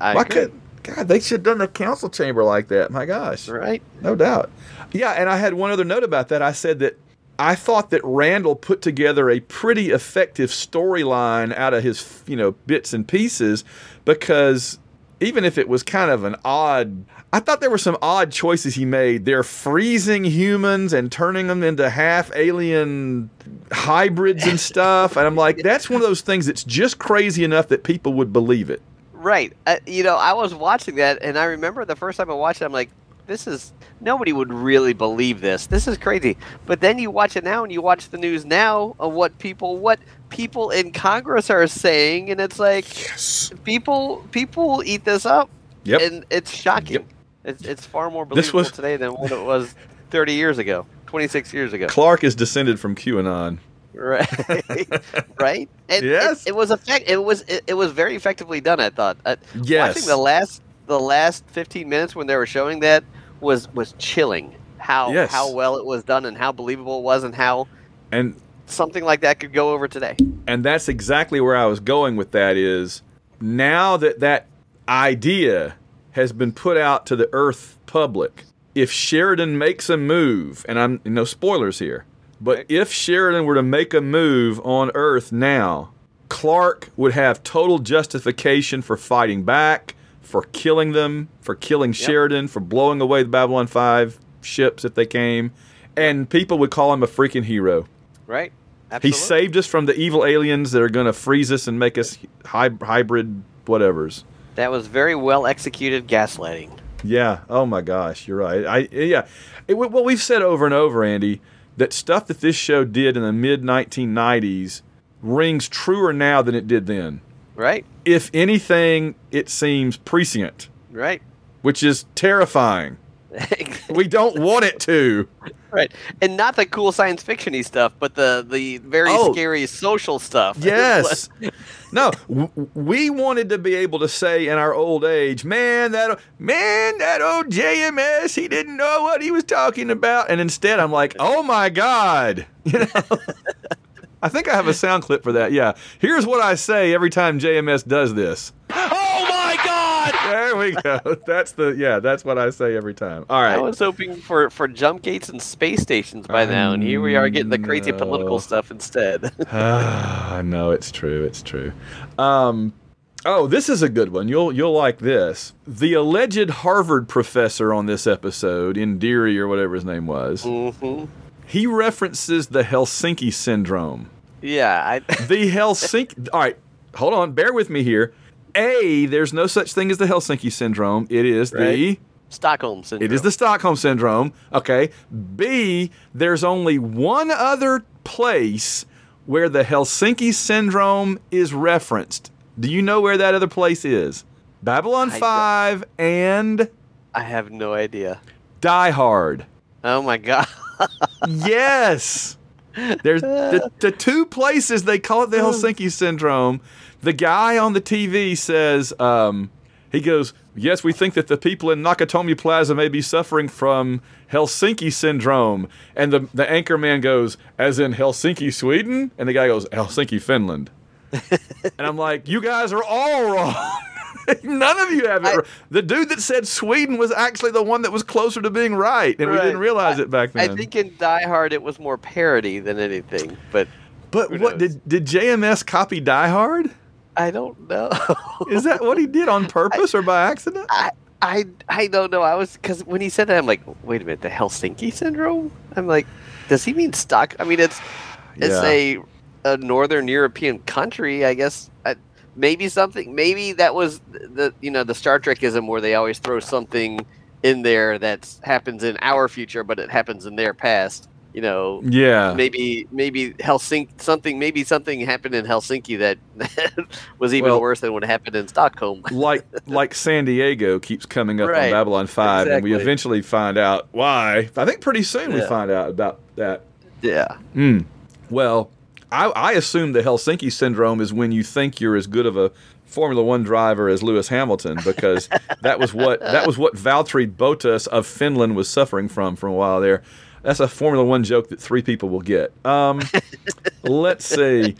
[0.00, 0.52] I Why could
[0.84, 1.08] God?
[1.08, 2.90] They should have done the council chamber like that.
[2.90, 3.82] My gosh, Right.
[4.00, 4.50] no doubt.
[4.92, 6.42] Yeah, and I had one other note about that.
[6.42, 6.98] I said that
[7.38, 12.52] I thought that Randall put together a pretty effective storyline out of his, you know,
[12.66, 13.64] bits and pieces
[14.04, 14.78] because
[15.18, 18.74] even if it was kind of an odd I thought there were some odd choices
[18.74, 19.24] he made.
[19.24, 23.30] They're freezing humans and turning them into half alien
[23.72, 25.16] hybrids and stuff.
[25.16, 28.32] And I'm like, that's one of those things that's just crazy enough that people would
[28.34, 28.82] believe it.
[29.14, 29.52] Right.
[29.66, 32.60] Uh, you know, I was watching that, and I remember the first time I watched
[32.60, 32.90] it, I'm like,
[33.26, 35.66] this is nobody would really believe this.
[35.68, 36.36] This is crazy.
[36.66, 39.78] But then you watch it now, and you watch the news now of what people,
[39.78, 43.52] what people in Congress are saying, and it's like Yes.
[43.64, 45.48] people, people eat this up,
[45.84, 46.00] Yep.
[46.02, 46.94] and it's shocking.
[46.94, 47.04] Yep.
[47.44, 49.74] It's it's far more believable was- today than what it was
[50.10, 51.86] 30 years ago, 26 years ago.
[51.88, 53.58] Clark is descended from QAnon.
[53.94, 54.26] Right,
[55.38, 55.68] right.
[55.88, 56.46] And Yes.
[56.46, 57.08] it, it was effect.
[57.08, 58.80] It was it, it was very effectively done.
[58.80, 59.16] I thought.
[59.24, 59.96] Uh, Yes.
[59.96, 63.04] Watching the last the last 15 minutes when they were showing that
[63.40, 64.54] was was chilling.
[64.78, 65.30] How Yes.
[65.30, 67.68] how well it was done and how believable it was and how
[68.10, 68.34] And
[68.66, 70.16] something like that could go over today.
[70.46, 73.02] and that's exactly where I was going with that is
[73.40, 74.46] now that that
[74.88, 75.74] idea
[76.12, 78.44] has been put out to the earth public
[78.74, 82.04] if Sheridan makes a move and I'm no spoilers here
[82.40, 85.92] but if Sheridan were to make a move on earth now
[86.28, 89.94] Clark would have total justification for fighting back
[90.32, 95.04] for killing them, for killing Sheridan, for blowing away the Babylon 5 ships if they
[95.04, 95.52] came.
[95.94, 97.86] And people would call him a freaking hero.
[98.26, 98.50] Right.
[98.90, 99.10] Absolutely.
[99.10, 101.98] He saved us from the evil aliens that are going to freeze us and make
[101.98, 104.24] us hy- hybrid whatevers.
[104.54, 106.78] That was very well executed gaslighting.
[107.04, 107.40] Yeah.
[107.48, 108.64] Oh my gosh, you're right.
[108.64, 109.26] I eh, yeah.
[109.66, 111.40] It, what we've said over and over, Andy,
[111.76, 114.82] that stuff that this show did in the mid 1990s
[115.22, 117.20] rings truer now than it did then.
[117.54, 117.84] Right.
[118.04, 121.22] If anything, it seems prescient, Right.
[121.62, 122.96] which is terrifying.
[123.90, 125.28] We don't want it to.
[125.70, 125.92] right.
[126.22, 129.32] And not the cool science fictiony stuff, but the the very Oh.
[129.32, 130.56] scary social stuff.
[130.64, 131.28] Yes.
[131.92, 136.18] No, w- we wanted to be able to say in our old age, man, that
[136.38, 140.90] man, that old JMS, he didn't know what he was talking about, and instead I'm
[140.92, 143.18] like, oh my god, you know.
[144.24, 145.50] I think I have a sound clip for that.
[145.52, 148.52] Yeah, here's what I say every time JMS does this.
[148.70, 149.71] oh my god!
[150.30, 150.98] There we go.
[151.26, 151.98] That's the yeah.
[152.00, 153.24] That's what I say every time.
[153.30, 153.54] All right.
[153.54, 157.16] I was hoping for, for jump gates and space stations by now, and here we
[157.16, 157.98] are getting the crazy No.
[157.98, 159.32] political stuff instead.
[159.52, 161.24] Ah, no, it's true.
[161.24, 161.72] It's true.
[162.18, 162.72] Um,
[163.26, 164.28] oh, this is a good one.
[164.28, 165.52] You'll you'll like this.
[165.66, 171.04] The alleged Harvard professor on this episode, Indiri or whatever his name was, hmm
[171.46, 174.08] he references the Helsinki syndrome.
[174.40, 176.28] Yeah, I, The Helsinki.
[176.32, 176.56] all right,
[176.94, 177.32] hold on.
[177.32, 178.14] Bear with me here.
[178.54, 181.06] A, there's no such thing as the Helsinki syndrome.
[181.10, 183.04] It is the Stockholm syndrome.
[183.04, 184.32] it is the Stockholm syndrome.
[184.52, 184.90] Okay.
[185.36, 188.86] B, there's only one other place
[189.26, 192.32] where the Helsinki syndrome is referenced.
[192.58, 194.24] Do you know where that other place is?
[194.62, 196.70] Babylon I don't- 5 and
[197.14, 198.20] I have no idea.
[198.60, 199.46] Die Hard.
[199.84, 200.46] Oh my god.
[201.28, 202.36] Yes.
[202.74, 205.52] There's the, the two places they call it the oh.
[205.52, 206.60] Helsinki syndrome.
[207.02, 209.50] The guy on the TV says, um,
[209.90, 214.00] he goes, Yes, we think that the people in Nakatomi Plaza may be suffering from
[214.30, 215.68] Helsinki syndrome.
[215.96, 219.10] And the, the anchor man goes, As in Helsinki, Sweden?
[219.18, 220.70] And the guy goes, Helsinki, Finland.
[221.12, 223.54] and I'm like, You guys are all wrong.
[224.44, 225.28] None of you have it.
[225.28, 225.46] I- right.
[225.70, 229.18] The dude that said Sweden was actually the one that was closer to being right,
[229.18, 230.48] and we didn't realize I- it back then.
[230.50, 233.66] I think in Die Hard it was more parody than anything, but
[234.12, 234.76] But what knows?
[234.76, 236.70] did did JMS copy Die Hard?
[237.16, 237.90] I don't know.
[238.50, 240.66] Is that what he did on purpose or by accident?
[240.70, 242.22] I I I don't know.
[242.22, 245.52] I was because when he said that, I'm like, wait a minute, the Helsinki syndrome.
[245.76, 246.06] I'm like,
[246.48, 247.34] does he mean stock?
[247.38, 247.80] I mean, it's
[248.36, 248.64] it's Yeah.
[248.64, 248.98] a
[249.44, 251.70] a northern European country, I guess.
[251.84, 251.96] I,
[252.36, 253.14] maybe something.
[253.14, 257.04] Maybe that was the you know the Star Trekism where they always throw something
[257.42, 261.08] in there that happens in our future, but it happens in their past.
[261.34, 262.34] You know, Yeah.
[262.34, 266.18] maybe maybe Helsinki something maybe something happened in Helsinki that
[267.18, 269.02] was even Well- worse than what happened in Stockholm.
[269.10, 273.88] like like San Diego keeps coming up on Babylon 5 and we eventually find out
[273.92, 274.50] why.
[274.56, 276.62] I think pretty soon we find out about that.
[277.00, 277.36] yeah.
[277.56, 277.86] Mm.
[278.30, 278.70] Well,
[279.10, 282.50] I, I assume the Helsinki syndrome is when you think you're as good of a
[282.86, 285.28] Formula One driver as Lewis Hamilton, because
[285.62, 289.52] that was what that was what Valtteri Bottas of Finland was suffering from for a
[289.52, 290.02] while there.
[290.42, 292.52] That's a Formula One joke that three people will get.
[292.66, 293.00] Um,
[293.82, 294.76] let's see.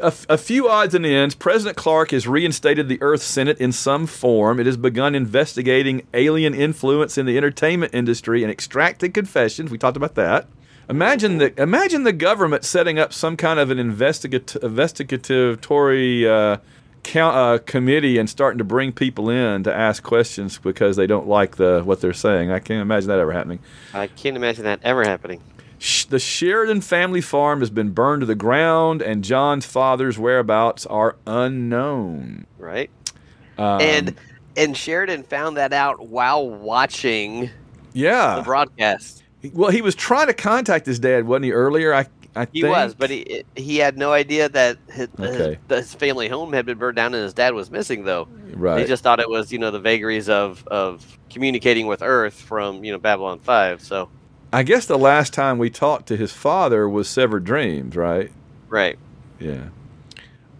[0.00, 1.34] A, f- a few odds and ends.
[1.34, 4.58] President Clark has reinstated the Earth Senate in some form.
[4.58, 9.70] It has begun investigating alien influence in the entertainment industry and extracted confessions.
[9.70, 10.48] We talked about that.
[10.88, 16.58] Imagine the imagine the government setting up some kind of an investigative investigatory uh,
[17.04, 21.28] count, uh, committee and starting to bring people in to ask questions because they don't
[21.28, 22.50] like the what they're saying.
[22.50, 23.60] I can't imagine that ever happening.
[23.92, 25.40] I can't imagine that ever happening.
[26.08, 31.16] The Sheridan family farm has been burned to the ground, and John's father's whereabouts are
[31.26, 32.46] unknown.
[32.58, 32.90] Right?
[33.58, 34.14] Um, and
[34.56, 37.50] and Sheridan found that out while watching
[37.92, 38.36] Yeah.
[38.36, 39.22] the broadcast.
[39.52, 41.52] well, he was trying to contact his dad, wasn't he?
[41.52, 42.72] Earlier, I, I He think.
[42.74, 45.58] was, but he he had no idea that his, Okay.
[45.68, 48.04] his, his family home had been burned down and his dad was missing.
[48.04, 48.80] Though right.
[48.80, 52.82] he just thought it was you know the vagaries of of communicating with Earth from
[52.84, 53.80] you know Babylon Five.
[53.82, 54.08] So
[54.52, 58.30] I guess the last time we talked to his father was Severed Dreams, right?
[58.68, 58.98] right,
[59.40, 59.64] Yeah.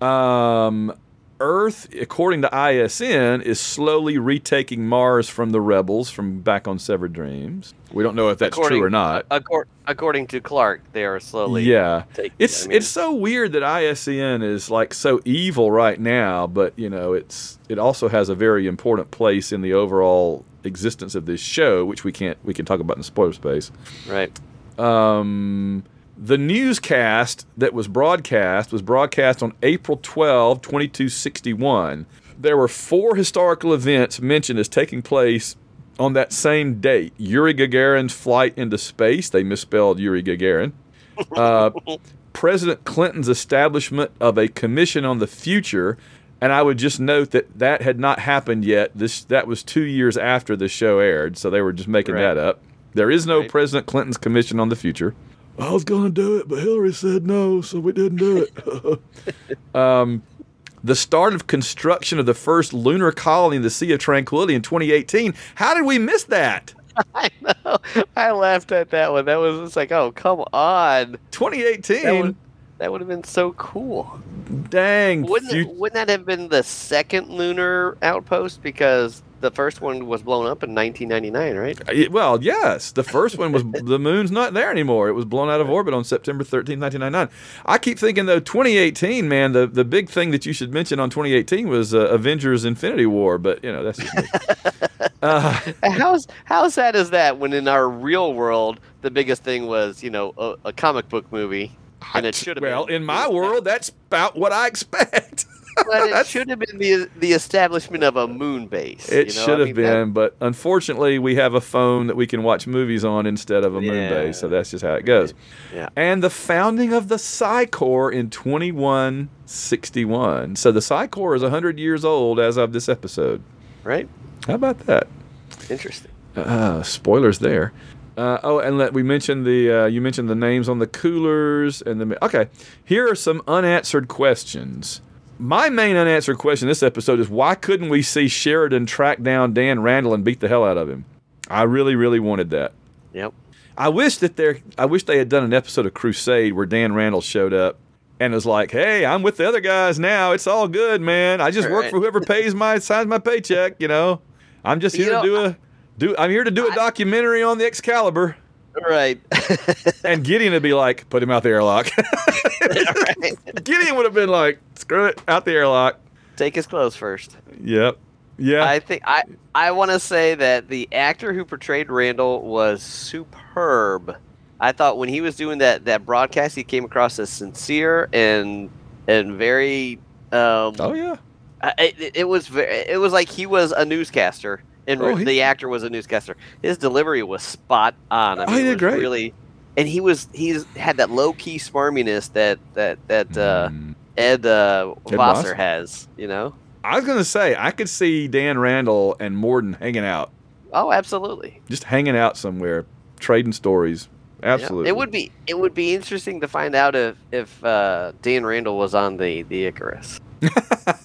[0.01, 0.93] Um,
[1.41, 7.13] Earth, according to ISN, is slowly retaking Mars from the rebels from back on Severed
[7.13, 7.75] Dreams.
[7.93, 9.29] We don't know if that's According- true or not.
[9.29, 12.05] Accor- according to Clark, they are slowly yeah.
[12.15, 12.33] taking.
[12.39, 16.73] It's I mean, it's so weird that ISN is like so evil right now, but
[16.77, 21.27] you know it's it also has a very important place in the overall existence of
[21.27, 23.71] this show, which we can't we can talk about in the spoiler space.
[24.09, 24.31] right.
[24.79, 25.85] Um,
[26.17, 32.07] the newscast that was broadcast was broadcast on April 12, 2261.
[32.39, 35.57] there were four historical events mentioned as taking place
[35.99, 37.13] on that same date.
[37.17, 39.29] Yuri Gagarin's flight into space.
[39.31, 40.73] They misspelled Yuri Gagarin.
[41.37, 41.71] Uh,
[42.33, 45.97] President Clinton's establishment of a commission on the future.
[46.41, 48.91] And I would just note that that had not happened yet.
[48.97, 52.23] This that was two years after the show aired, so they were just making Right.
[52.35, 52.61] that up.
[52.95, 53.49] There is no Right.
[53.49, 55.15] President Clinton's commission on the future.
[55.59, 59.75] I was going to do it, but Hillary said no, so we didn't do it.
[59.75, 60.23] um,
[60.83, 64.63] the start of construction of the first lunar colony in the Sea of Tranquility in
[64.63, 65.35] 2018.
[65.55, 66.75] How did we miss that?
[67.15, 67.79] I know.
[68.17, 69.25] I laughed at that one.
[69.25, 71.19] That was just like, oh, come on.
[71.31, 72.37] 2018.
[72.79, 74.21] That would have been so cool.
[74.69, 75.23] Dang.
[75.23, 80.23] Wouldn't it, wouldn't that have been the second lunar outpost because the first one was
[80.23, 81.81] blown up in 1999, right?
[81.89, 82.93] Uh, Well, yes.
[82.93, 85.09] The first one was the moon's not there anymore.
[85.09, 87.29] It was blown out of orbit on September 13, 1999.
[87.65, 91.11] I keep thinking, though, 2018, man, the, the big thing that you should mention on
[91.11, 94.25] 2018 was uh, Avengers Infinity War, but, you know, that's just me.
[95.23, 100.03] uh, How's how sad is that when in our real world the biggest thing was
[100.03, 101.77] you know a, a comic book movie
[102.15, 105.47] and it should have well, been in my world, that's about what I expect.
[105.89, 109.11] but it should have been the the establishment of a moon base.
[109.11, 109.45] It you know?
[109.47, 112.45] should I have mean, that- been, but unfortunately, we have a phone that we can
[112.45, 114.09] watch movies on instead of a moon Yeah.
[114.11, 115.35] base, so that's just how it goes.
[115.75, 115.89] Yeah.
[115.97, 120.57] And the founding of the Psi Corps in 2161.
[120.57, 123.43] So the Psi Corps is 100 years old as of this episode.
[123.83, 124.09] right?
[124.47, 125.09] How about that?
[125.71, 126.11] Interesting.
[126.37, 127.73] Uh, spoilers there.
[128.17, 131.83] Uh, oh, and let we mentioned the uh, you mentioned the names on the coolers
[131.83, 132.49] and the okay.
[132.85, 135.01] Here are some unanswered questions.
[135.39, 139.81] My main unanswered question this episode is why couldn't we see Sheridan track down Dan
[139.83, 141.05] Randall and beat the hell out of him?
[141.49, 142.73] I really, really wanted that.
[143.13, 143.35] Yep.
[143.77, 144.59] I wish that there.
[144.79, 147.79] I wish they had done an episode of Crusade where Dan Randall showed up
[148.21, 150.31] and was like, "Hey, I'm with the other guys now.
[150.31, 151.41] It's all good, man.
[151.41, 151.91] I just work Right.
[151.91, 153.75] for whoever pays my signs my paycheck.
[153.81, 154.21] You know,
[154.65, 155.57] I'm just You here to know, do a
[155.99, 156.15] do.
[156.19, 158.37] I'm here to do a documentary on the Excalibur."
[158.89, 159.21] Right.
[160.05, 161.89] And Gideon would be like, "Put him out the airlock."
[162.61, 163.37] right.
[163.65, 165.99] Gideon would have been like, "Screw it, out the airlock."
[166.37, 167.37] Take his clothes first.
[167.63, 167.99] Yep.
[168.39, 168.65] Yeah.
[168.65, 169.23] I think I
[169.55, 174.17] I want to say that the actor who portrayed Randall was superb.
[174.61, 178.71] I thought when he was doing that that broadcast, he came across as sincere and
[179.07, 179.99] and very.
[180.33, 181.17] Um, oh yeah.
[181.63, 185.25] I- it, it was ve- it was like he was a newscaster and Oh, he-
[185.25, 186.37] the actor was a newscaster.
[186.63, 188.41] His delivery was spot on.
[188.41, 189.01] I Oh, mean, he it did was great.
[189.01, 189.35] Really,
[189.77, 193.95] and he was he's had that low key smarminess that that that uh, Mm.
[194.17, 195.55] Ed uh, Ed Wasser Wasser?
[195.55, 196.07] has.
[196.17, 196.55] You know.
[196.85, 200.31] I was gonna say I could see Dan Randall and Morden hanging out,
[200.73, 201.61] Oh, absolutely.
[201.71, 202.85] just hanging out somewhere,
[203.19, 204.09] trading stories.
[204.43, 204.53] Yeah.
[204.55, 204.91] Absolutely.
[204.91, 208.77] It would be it would be interesting to find out if if uh, Dan Randall
[208.77, 210.21] was on the the Icarus.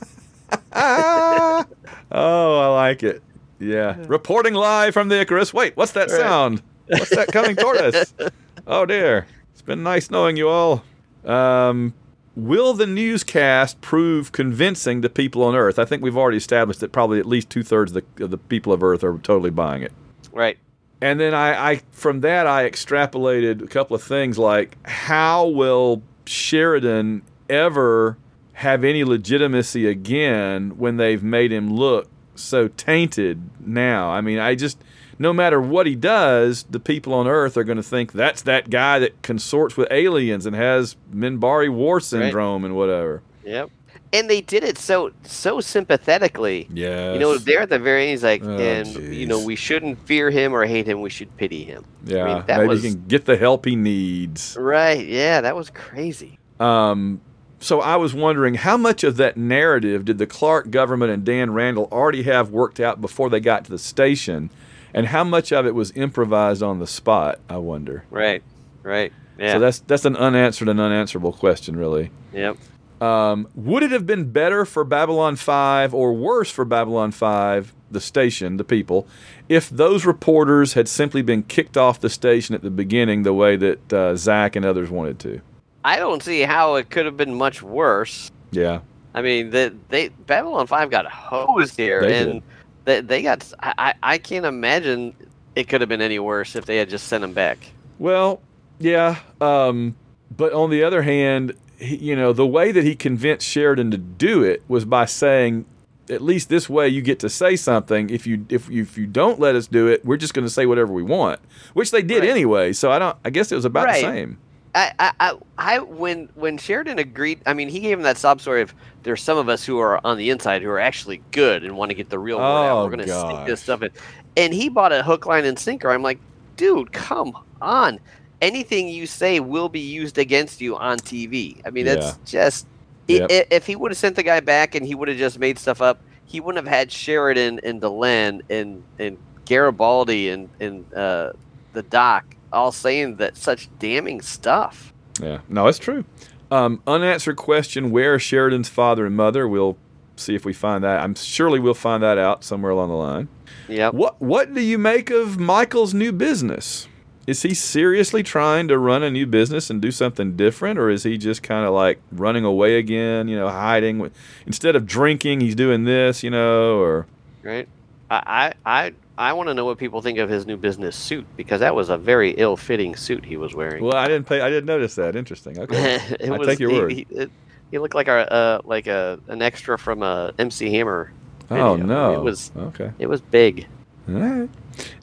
[2.11, 3.21] Oh, I like it.
[3.59, 3.97] Yeah.
[4.07, 5.53] Reporting live from the Icarus.
[5.53, 6.19] Wait, what's that Right.
[6.19, 6.61] sound?
[6.87, 8.13] What's that coming toward us?
[8.67, 9.25] Oh dear.
[9.51, 10.83] It's been nice knowing you all.
[11.25, 11.93] Um,
[12.35, 15.79] will the newscast prove convincing to people on Earth?
[15.79, 18.37] I think we've already established that probably at least two thirds of the, of the
[18.37, 19.91] people of Earth are totally buying it.
[20.31, 20.57] Right.
[21.01, 26.03] And then I, I from that I extrapolated a couple of things like how will
[26.25, 28.17] Sheridan ever
[28.53, 32.07] have any legitimacy again when they've made him look
[32.41, 34.09] so tainted now?
[34.11, 34.77] I mean, I just
[35.19, 38.69] no matter what he does, the people on Earth are going to think that's that
[38.69, 43.21] guy that consorts with aliens and has Minbari war syndrome and whatever.
[43.43, 43.69] Yep.
[44.11, 46.67] And they did it so so sympathetically.
[46.73, 47.13] Yeah.
[47.13, 49.99] You know, there at the very end, he's like, Oh, and you know, we shouldn't
[50.07, 51.01] fear him or hate him.
[51.01, 51.85] We should pity him.
[52.05, 52.23] yeah.
[52.25, 54.57] mean, that maybe was- he can get the help he needs.
[54.59, 55.05] Right.
[55.05, 56.39] Yeah, that was crazy.
[56.59, 57.21] Um,
[57.59, 61.51] so I was wondering how much of that narrative did the Clark government and Dan
[61.51, 64.49] Randall already have worked out before they got to the station,
[64.93, 67.39] and how much of it was improvised on the spot?
[67.49, 68.05] I wonder.
[68.09, 68.43] Right.
[68.83, 69.11] Right.
[69.37, 69.53] Yeah.
[69.53, 72.11] So that's that's an unanswered and unanswerable question, really.
[72.33, 72.57] yep.
[73.01, 78.01] Um, would it have been better for Babylon 5 or worse for Babylon 5, the
[78.01, 79.07] station, the people,
[79.47, 83.55] if those reporters had simply been kicked off the station at the beginning the way
[83.55, 85.39] that uh, Zach and others wanted to?
[85.83, 88.31] I don't see how it could have been much worse.
[88.51, 88.79] Yeah.
[89.13, 92.41] I mean, the, they Babylon Five got hosed here, They and
[92.85, 93.51] they, they got.
[93.59, 95.15] I, I I can't imagine
[95.55, 97.57] it could have been any worse if they had just sent him back.
[97.97, 98.39] Well,
[98.79, 99.17] yeah.
[99.41, 99.95] Um,
[100.35, 103.97] but on the other hand, he, you know, the way that he convinced Sheridan to
[103.97, 105.65] do it was by saying,
[106.09, 108.09] at least this way you get to say something.
[108.11, 110.51] If you if you, if you don't let us do it, we're just going to
[110.51, 111.39] say whatever we want,
[111.73, 112.29] which they did Right.
[112.29, 112.73] anyway.
[112.73, 113.17] So I don't.
[113.25, 113.95] I guess it was about Right.
[113.95, 114.37] the same.
[114.75, 118.61] I, I, I, when when Sheridan agreed, I mean, he gave him that sob story
[118.61, 121.75] of there's some of us who are on the inside who are actually good and
[121.75, 122.77] want to get the real word out.
[122.77, 123.89] Oh, We're going to stick this stuff in.
[124.37, 125.89] And he bought a hook, line, and sinker.
[125.89, 126.19] I'm like,
[126.55, 127.99] dude, come on.
[128.41, 131.61] Anything you say will be used against you on TV.
[131.65, 132.67] I mean, that's just.
[133.07, 133.27] Yep.
[133.49, 135.81] If he would have sent the guy back and he would have just made stuff
[135.81, 141.33] up, he wouldn't have had Sheridan and Delenn and and Garibaldi and and uh,
[141.73, 144.93] the Doc all saying that such damning stuff.
[145.21, 146.05] Yeah, no, it's true.
[146.51, 149.47] Um, unanswered question: Where are Sheridan's father and mother?
[149.47, 149.77] We'll
[150.15, 151.01] see if we find that.
[151.01, 153.27] I'm surely we'll find that out somewhere along the line.
[153.67, 153.89] Yeah.
[153.89, 156.87] What What do you make of Michael's new business?
[157.27, 161.03] Is he seriously trying to run a new business and do something different, or is
[161.03, 163.27] he just kind of like running away again?
[163.27, 164.09] You know, hiding.
[164.47, 166.23] Instead of drinking, he's doing this.
[166.23, 167.05] You know, or
[167.43, 167.67] Right.
[168.09, 171.59] I I I, want to know what people think of his new business suit because
[171.59, 173.83] that was a very ill-fitting suit he was wearing.
[173.83, 174.41] well, I didn't pay.
[174.41, 175.15] I didn't notice that.
[175.15, 175.59] Interesting.
[175.69, 175.99] Okay.
[176.19, 176.91] it I was, take your he, word.
[176.91, 177.31] He, it,
[177.71, 181.11] he looked like a uh, like a an extra from a MC Hammer.
[181.51, 182.13] oh no.
[182.13, 182.91] It was okay.
[182.97, 183.67] it was big.
[184.07, 184.49] All right.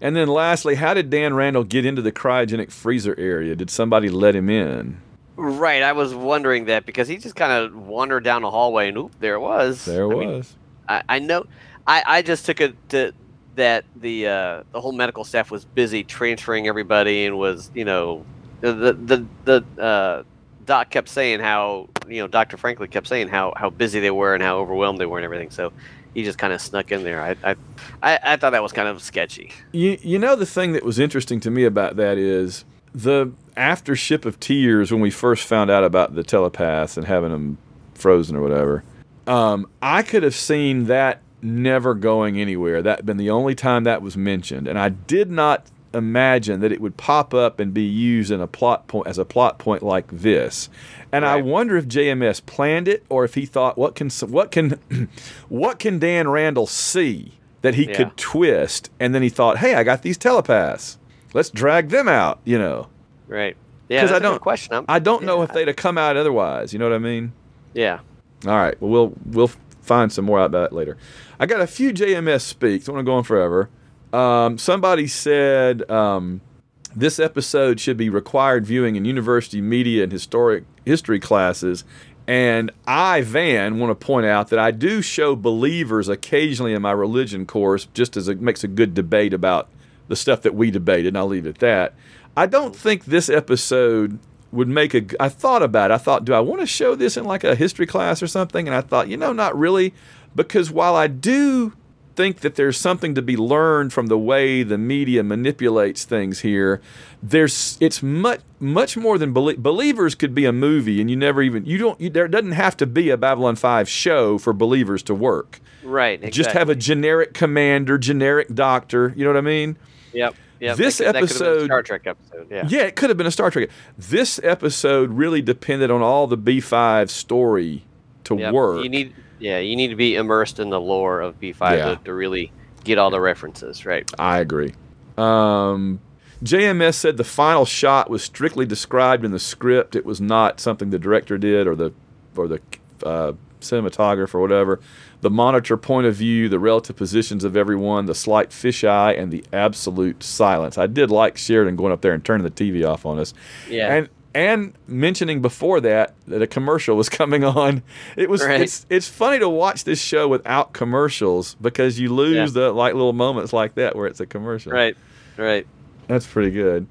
[0.00, 3.54] And then lastly, how did Dan Randall get into the cryogenic freezer area?
[3.54, 5.00] Did somebody let him in?
[5.36, 5.82] Right.
[5.82, 9.12] I was wondering that because he just kind of wandered down the hallway and oop,
[9.20, 9.84] there it was.
[9.84, 10.16] There I was.
[10.18, 10.44] mean,
[10.88, 11.46] I, I know.
[11.86, 13.12] I, I just took it to
[13.56, 18.24] that the uh, the whole medical staff was busy transferring everybody and was you know
[18.60, 20.22] the the the, uh,
[20.64, 22.56] doc kept saying how you know Dr.
[22.56, 25.50] Franklin kept saying how how busy they were and how overwhelmed they were and everything.
[25.50, 25.72] So
[26.14, 27.22] he just kind of snuck in there.
[27.22, 27.56] I, I
[28.02, 29.52] I I thought that was kind of sketchy.
[29.72, 33.96] You, you know, the thing that was interesting to me about that is the after
[33.96, 37.58] ship of tears when we first found out about the telepaths and having them
[37.94, 38.84] frozen or whatever.
[39.26, 42.82] Um, I could have seen that never going anywhere.
[42.82, 46.80] That been the only time that was mentioned, and I did not imagine that it
[46.80, 50.06] would pop up and be used in a plot point as a plot point like
[50.10, 50.68] this.
[51.10, 54.78] And I wonder if JMS planned it or if he thought, what can what can
[55.48, 57.32] what can Dan Randall see
[57.62, 57.94] that he Yeah.
[57.96, 58.90] could twist?
[59.00, 60.98] And then he thought, hey, I got these telepaths.
[61.32, 62.40] Let's drag them out.
[62.44, 62.88] You know,
[63.28, 63.56] Right.
[63.88, 64.02] Yeah.
[64.02, 64.74] Cuz I don't- question.
[64.74, 66.72] I'm, I don't know if they'd have come out otherwise.
[66.74, 67.32] You know what I mean?
[67.72, 68.00] Yeah.
[68.46, 68.74] All right.
[68.82, 69.50] Well, we'll we'll
[69.86, 70.96] find some more out about that later.
[71.38, 72.88] I got a few JMS speaks.
[72.88, 73.70] I want to go on forever.
[74.12, 76.40] Um, somebody said um,
[76.94, 81.84] this episode should be required viewing in university media and historic history classes.
[82.28, 86.90] And I, Van, want to point out that I do show believers occasionally in my
[86.90, 89.68] religion course, just as it makes a good debate about
[90.08, 91.08] the stuff that we debated.
[91.08, 91.94] And I'll leave it at that.
[92.36, 94.18] I don't think this episode
[94.56, 95.04] would make a.
[95.20, 95.94] I thought about it.
[95.94, 98.66] I thought, do I want to show this in like a history class or something?
[98.66, 99.94] And I thought, you know, not really,
[100.34, 101.72] because while I do
[102.16, 106.80] think that there's something to be learned from the way the media manipulates things here,
[107.22, 111.42] there's it's much much more than belie- believers could be a movie, and you never
[111.42, 115.02] even you don't you, there doesn't have to be a Babylon Five show for believers
[115.04, 115.60] to work.
[115.82, 116.14] Right.
[116.14, 116.30] Exactly.
[116.30, 119.12] Just have a generic commander, generic doctor.
[119.14, 119.76] You know what I mean?
[120.12, 120.34] Yep.
[120.60, 120.76] Yep.
[120.76, 122.46] this that could, that could have been a episode- Star Trek episode.
[122.50, 122.64] Yeah.
[122.68, 123.68] Yeah, it could have been a Star Trek.
[123.98, 127.84] This episode really depended on all the B5 story
[128.24, 128.52] to Yep.
[128.54, 128.82] work.
[128.82, 131.94] You need, yeah, you need to be immersed in the lore of B5 Yeah.
[131.94, 132.52] to, to really
[132.84, 134.10] get all the references, right?
[134.18, 134.72] I agree.
[135.18, 136.00] Um,
[136.42, 139.96] JMS said the final shot was strictly described in the script.
[139.96, 141.92] It was not something the director did or the
[142.36, 142.60] or the
[143.02, 144.80] uh, cinematographer or whatever.
[145.22, 149.44] The monitor point of view, the relative positions of everyone, the slight fisheye, and the
[149.52, 150.76] absolute silence.
[150.78, 153.32] I did like Sheridan going up there and turning the TV off on us.
[153.68, 153.92] Yeah.
[153.94, 157.82] And and mentioning before that that a commercial was coming on.
[158.16, 158.60] It was Right.
[158.60, 162.60] it's it's funny to watch this show without commercials because you lose Yeah.
[162.62, 164.72] the like little moments like that where it's a commercial.
[164.72, 164.96] Right.
[165.38, 165.66] Right.
[166.08, 166.86] That's pretty good.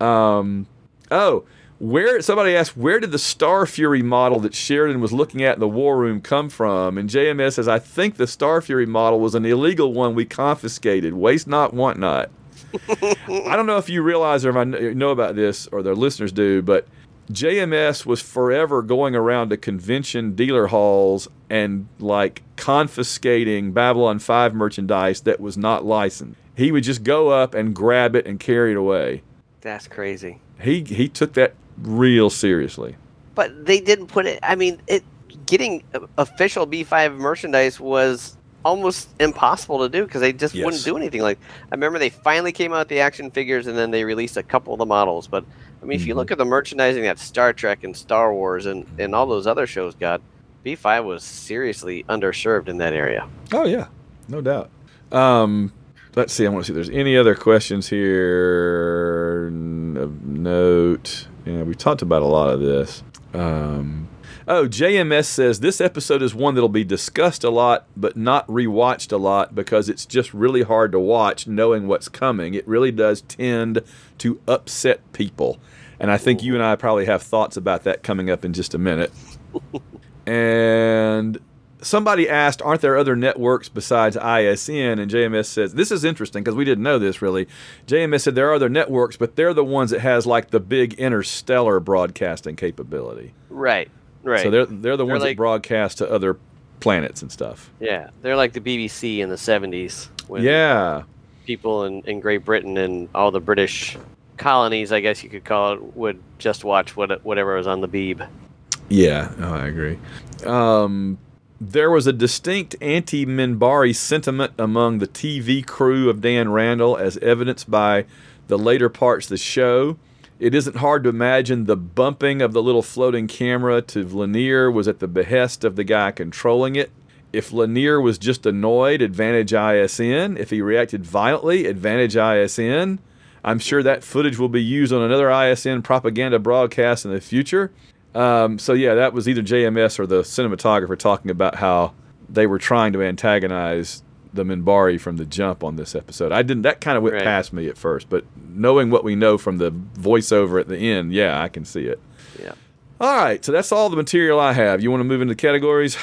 [0.00, 0.66] Um,
[1.10, 1.44] oh,
[1.80, 5.60] where somebody asked where did the Star Fury model that Sheridan was looking at in
[5.60, 6.96] the war room come from?
[6.98, 11.14] And JMS says I think the Star Fury model was an illegal one we confiscated.
[11.14, 12.30] Waste not, want not.
[12.88, 16.32] I don't know if you realize or if I know about this or their listeners
[16.32, 16.86] do, but
[17.32, 25.22] JMS was forever going around to convention dealer halls and like confiscating Babylon 5 merchandise
[25.22, 26.38] that was not licensed.
[26.56, 29.22] He would just go up and grab it and carry it away.
[29.62, 30.40] That's crazy.
[30.60, 32.96] He he took that real seriously.
[33.34, 34.38] But they didn't put it.
[34.42, 35.04] I mean, it
[35.46, 35.82] getting
[36.18, 40.64] official B5 merchandise was almost impossible to do because they just Yes.
[40.64, 41.22] wouldn't do anything.
[41.22, 41.38] Like
[41.72, 44.42] I remember they finally came out with the action figures and then they released a
[44.42, 45.26] couple of the models.
[45.26, 45.44] But
[45.82, 46.18] I mean, if you Mhm.
[46.18, 49.66] look at the merchandising that Star Trek and Star Wars and and all those other
[49.66, 50.20] shows got,
[50.64, 53.24] B5 was seriously underserved in that area.
[53.52, 53.86] Oh yeah,
[54.28, 54.68] no doubt.
[55.10, 55.72] Um,
[56.14, 56.44] let's see.
[56.46, 59.46] I want to see if there's any other questions here
[59.96, 61.26] of note.
[61.44, 63.02] Yeah, we've talked about a lot of this.
[63.32, 64.08] Um,
[64.46, 69.12] oh, JMS says this episode is one that'll be discussed a lot, but not rewatched
[69.12, 72.54] a lot because it's just really hard to watch knowing what's coming.
[72.54, 73.82] It really does tend
[74.18, 75.58] to upset people.
[75.98, 78.74] And I think you and I probably have thoughts about that coming up in just
[78.74, 79.12] a minute.
[80.26, 81.38] and
[81.82, 84.98] somebody asked, aren't there other networks besides ISN?
[84.98, 87.46] And JMS says, this is interesting because we didn't know this really.
[87.86, 90.94] JMS said there are other networks, but they're the ones that has like the big
[90.94, 93.32] interstellar broadcasting capability.
[93.48, 93.90] Right.
[94.22, 94.42] Right.
[94.42, 96.36] So they're they're the They're ones like- that broadcast to other
[96.80, 97.70] planets and stuff.
[97.80, 101.02] yeah, they're like the BBC in the '70s when Yeah.
[101.46, 103.96] people in, in Great Britain and all the British
[104.38, 107.88] colonies, I guess you could call it, would just watch what whatever was on the
[107.88, 108.26] Beeb.
[108.88, 109.98] Yeah, oh, I agree.
[110.46, 111.18] Um,
[111.60, 117.18] there was a distinct anti Minbari sentiment among the TV crew of Dan Randall, as
[117.18, 118.06] evidenced by
[118.48, 119.98] the later parts of the show.
[120.38, 124.88] It isn't hard to imagine the bumping of the little floating camera to Lennier was
[124.88, 126.90] at the behest of the guy controlling it.
[127.30, 130.38] If Lennier was just annoyed, advantage ISN.
[130.38, 133.00] If he reacted violently, advantage ISN.
[133.44, 137.70] I'm sure that footage will be used on another ISN propaganda broadcast in the future.
[138.14, 141.94] Um, so yeah, that was either JMS or the cinematographer talking about how
[142.28, 144.02] they were trying to antagonize
[144.32, 146.30] the Minbari from the jump on this episode.
[146.32, 146.62] I didn't.
[146.62, 147.24] That kind of went Right.
[147.24, 151.12] past me at first, but knowing what we know from the voiceover at the end,
[151.12, 152.00] yeah, I can see it.
[152.40, 152.52] Yeah.
[153.00, 154.82] All right, so that's all the material I have.
[154.82, 155.96] You want to move into categories?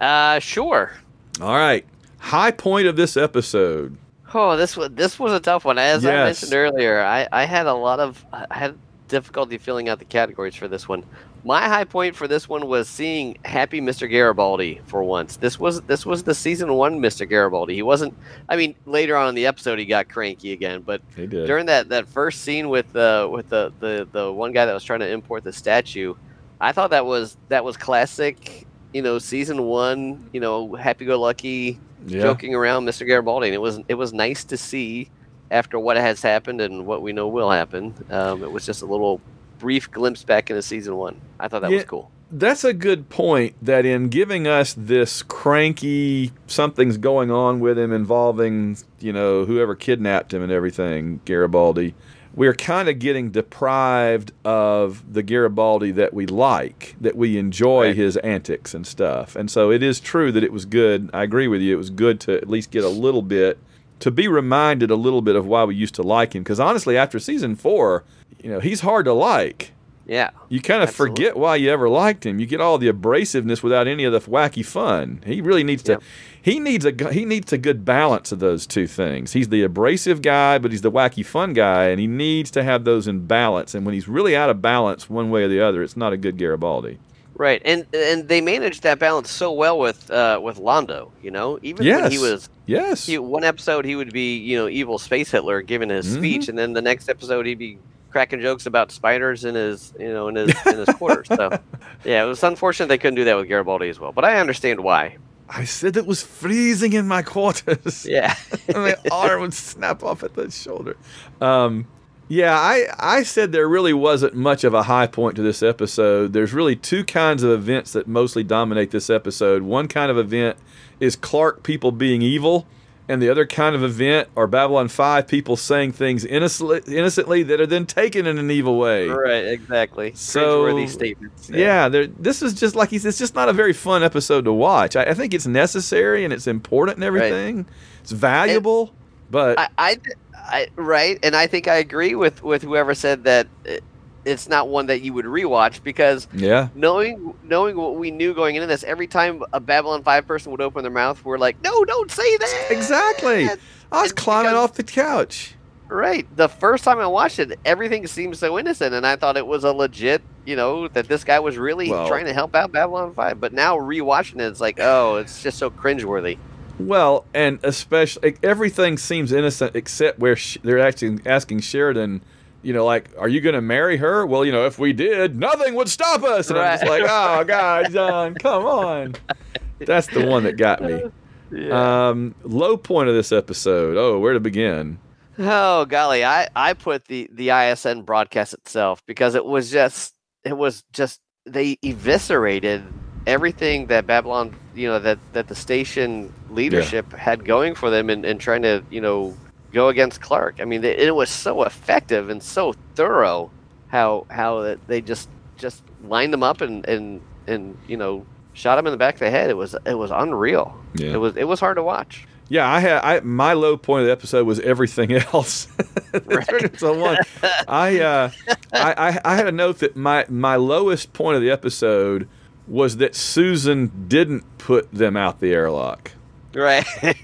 [0.00, 0.92] Uh, sure.
[1.40, 1.84] All right.
[2.18, 3.96] High point of this episode.
[4.32, 5.78] Oh, this was this was a tough one.
[5.78, 8.76] As I mentioned earlier, I, I had a lot of I had
[9.08, 11.04] difficulty filling out the categories for this one.
[11.42, 14.08] My high point for this one was seeing happy Mr.
[14.08, 15.36] Garibaldi for once.
[15.36, 17.26] This was this was the season one Mr.
[17.26, 17.74] Garibaldi.
[17.74, 18.14] He wasn't.
[18.48, 22.08] I mean, later on in the episode, he got cranky again, but during that, that
[22.08, 25.42] first scene with the with the, the the one guy that was trying to import
[25.42, 26.14] the statue,
[26.60, 28.66] I thought that was that was classic.
[28.92, 30.28] You know, season one.
[30.34, 32.20] You know, happy go lucky, yeah.
[32.22, 33.06] joking around, Mr.
[33.06, 35.10] Garibaldi, and it was it was nice to see
[35.50, 37.94] after what has happened and what we know will happen.
[38.10, 39.20] Um, it was just a little
[39.60, 41.16] brief glimpse back into season one.
[41.38, 41.76] I thought that Yeah.
[41.76, 42.10] was cool.
[42.32, 43.54] That's a good point.
[43.60, 49.74] That in giving us this cranky something's going on with him involving, you know, whoever
[49.74, 51.94] kidnapped him and everything, Garibaldi,
[52.34, 57.96] we're kind of getting deprived of the Garibaldi that we like, that we enjoy Right.
[57.96, 59.34] his antics and stuff.
[59.34, 61.10] And so it is true that it was good.
[61.12, 61.74] I agree with you.
[61.74, 63.58] It was good to at least get a little bit,
[63.98, 66.44] to be reminded a little bit of why we used to like him.
[66.44, 68.04] Because honestly, after season four,
[68.42, 69.72] you know, he's hard to like
[70.06, 71.16] Yeah, you kind of Absolutely.
[71.24, 72.40] forget why you ever liked him.
[72.40, 75.22] You get all the abrasiveness without any of the wacky fun.
[75.26, 75.92] He really needs to.
[75.92, 76.02] Yep.
[76.42, 79.34] He needs a he needs a good balance of those two things.
[79.34, 82.84] He's the abrasive guy, but he's the wacky fun guy, and he needs to have
[82.84, 83.74] those in balance.
[83.74, 86.16] And when he's really out of balance one way or the other, it's not a
[86.16, 86.98] good Garibaldi.
[87.34, 87.60] right.
[87.64, 91.10] And and they managed that balance so well with uh, with Londo.
[91.22, 93.04] You know, even when he was Yes.
[93.06, 96.16] he, one episode he would be you know evil space Hitler giving his Mhm.
[96.18, 97.76] speech, and then the next episode he'd be
[98.10, 101.28] cracking jokes about spiders in his you know in his in his quarters.
[101.28, 101.58] So
[102.04, 104.80] yeah, it was unfortunate they couldn't do that with Garibaldi as well, but I understand
[104.80, 105.16] why.
[105.52, 108.06] I said it was freezing in my quarters.
[108.08, 108.36] Yeah,
[108.68, 110.96] and my arm would snap off at the shoulder.
[111.40, 111.86] Um,
[112.28, 116.32] yeah, I, I said there really wasn't much of a high point to this episode.
[116.32, 119.62] There's really two kinds of events that mostly dominate this episode.
[119.62, 120.56] One kind of event
[121.00, 122.68] is Clark people being evil,
[123.10, 127.60] and the other kind of event are Babylon 5 people saying things innocently, innocently that
[127.60, 129.08] are then taken in an evil way.
[129.08, 130.12] right, exactly.
[130.14, 131.50] So- Cringeworthy statements.
[131.50, 133.04] Yeah, there, this is just like he's.
[133.04, 134.96] It's just not a very fun episode to watch.
[134.96, 137.66] I, I think it's necessary and it's important and everything.
[138.02, 138.94] It's valuable,
[139.30, 139.96] but I, I,
[140.34, 143.84] I- right, and I think I agree with with whoever said that it,
[144.24, 148.56] it's not one that you would rewatch because yeah, knowing knowing what we knew going
[148.56, 151.84] into this, every time a Babylon Five person would open their mouth, we're like, no,
[151.84, 152.66] don't say that.
[152.70, 153.48] exactly.
[153.92, 155.54] I was climbing because- off the couch.
[155.88, 156.24] Right.
[156.36, 159.64] The first time I watched it, everything seemed so innocent, and I thought it was
[159.64, 163.12] a legit, you know, that this guy was really Well- trying to help out Babylon
[163.12, 163.40] Five.
[163.40, 166.38] But now rewatching it, it's like, oh, it's just so cringeworthy.
[166.78, 172.22] Well, and especially everything seems innocent except where they're actually asking Sheridan,
[172.62, 174.26] you know, like, are you going to marry her?
[174.26, 176.50] Well, you know, if we did, nothing would stop us.
[176.50, 179.14] And I'm just like, oh God, John, come on.
[179.78, 181.04] That's the one that got me.
[181.52, 183.96] Um, low point of this episode.
[183.96, 185.00] Oh, where to begin?
[185.36, 190.56] Oh golly, I I put the the ISN broadcast itself because it was just it
[190.56, 192.84] was just they eviscerated
[193.26, 198.24] everything that Babylon you know that that the station leadership had going for them and,
[198.24, 199.36] and trying to you know
[199.72, 200.56] go against Clark.
[200.60, 203.50] I mean, it, it was so effective and so thorough.
[203.88, 208.86] how how they just just lined them up and and and you know shot him
[208.86, 209.50] in the back of the head.
[209.50, 210.78] It was it was unreal.
[210.94, 211.12] Yeah.
[211.12, 212.26] It was it was hard to watch.
[212.48, 215.68] Yeah, I had I my low point of the episode was everything else.
[216.12, 217.18] Turned one.
[217.68, 218.30] I, uh,
[218.72, 222.26] I I I had a note that my my lowest point of the episode
[222.66, 226.12] was that Susan didn't put them out the airlock
[226.54, 226.84] Right.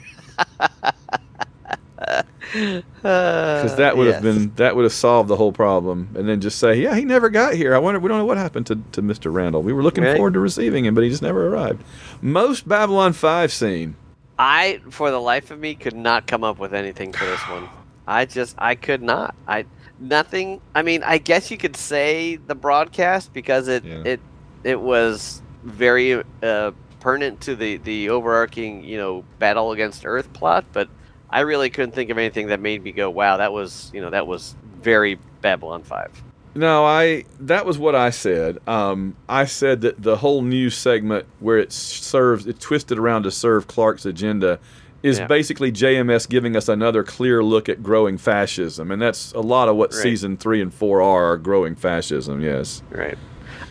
[2.53, 6.09] because that would have been that would have solved the whole problem.
[6.15, 7.75] And then just say, yeah, he never got here.
[7.75, 9.33] I wonder we don't know what happened to, to Mr.
[9.33, 9.63] Randall.
[9.63, 10.17] We were looking Right.
[10.17, 11.83] forward to receiving him, but he just never arrived.
[12.23, 13.97] Most Babylon Five scene.
[14.39, 17.69] I, for the life of me, could not come up with anything for this one.
[18.07, 19.35] I just, I could not.
[19.49, 19.65] I
[19.99, 20.61] nothing.
[20.75, 24.03] I mean, I guess you could say the broadcast because it, Yeah.
[24.05, 24.21] it,
[24.63, 30.65] it was very uh, pertinent to the the overarching, you know, battle against Earth plot.
[30.73, 30.89] But
[31.31, 34.11] I really couldn't think of anything that made me go, "Wow, that was, you know,
[34.11, 36.11] that was very Babylon Five.
[36.55, 38.59] No, I that was what I said.
[38.67, 43.31] Um, I said that the whole news segment where it serves it twisted around to
[43.31, 44.59] serve Clark's agenda
[45.03, 45.27] is Yeah.
[45.27, 49.77] basically JMS giving us another clear look at growing fascism, and that's a lot of
[49.77, 50.03] what Right.
[50.03, 52.41] season three and four are, are growing fascism.
[52.41, 52.83] Yes.
[52.91, 53.19] Right.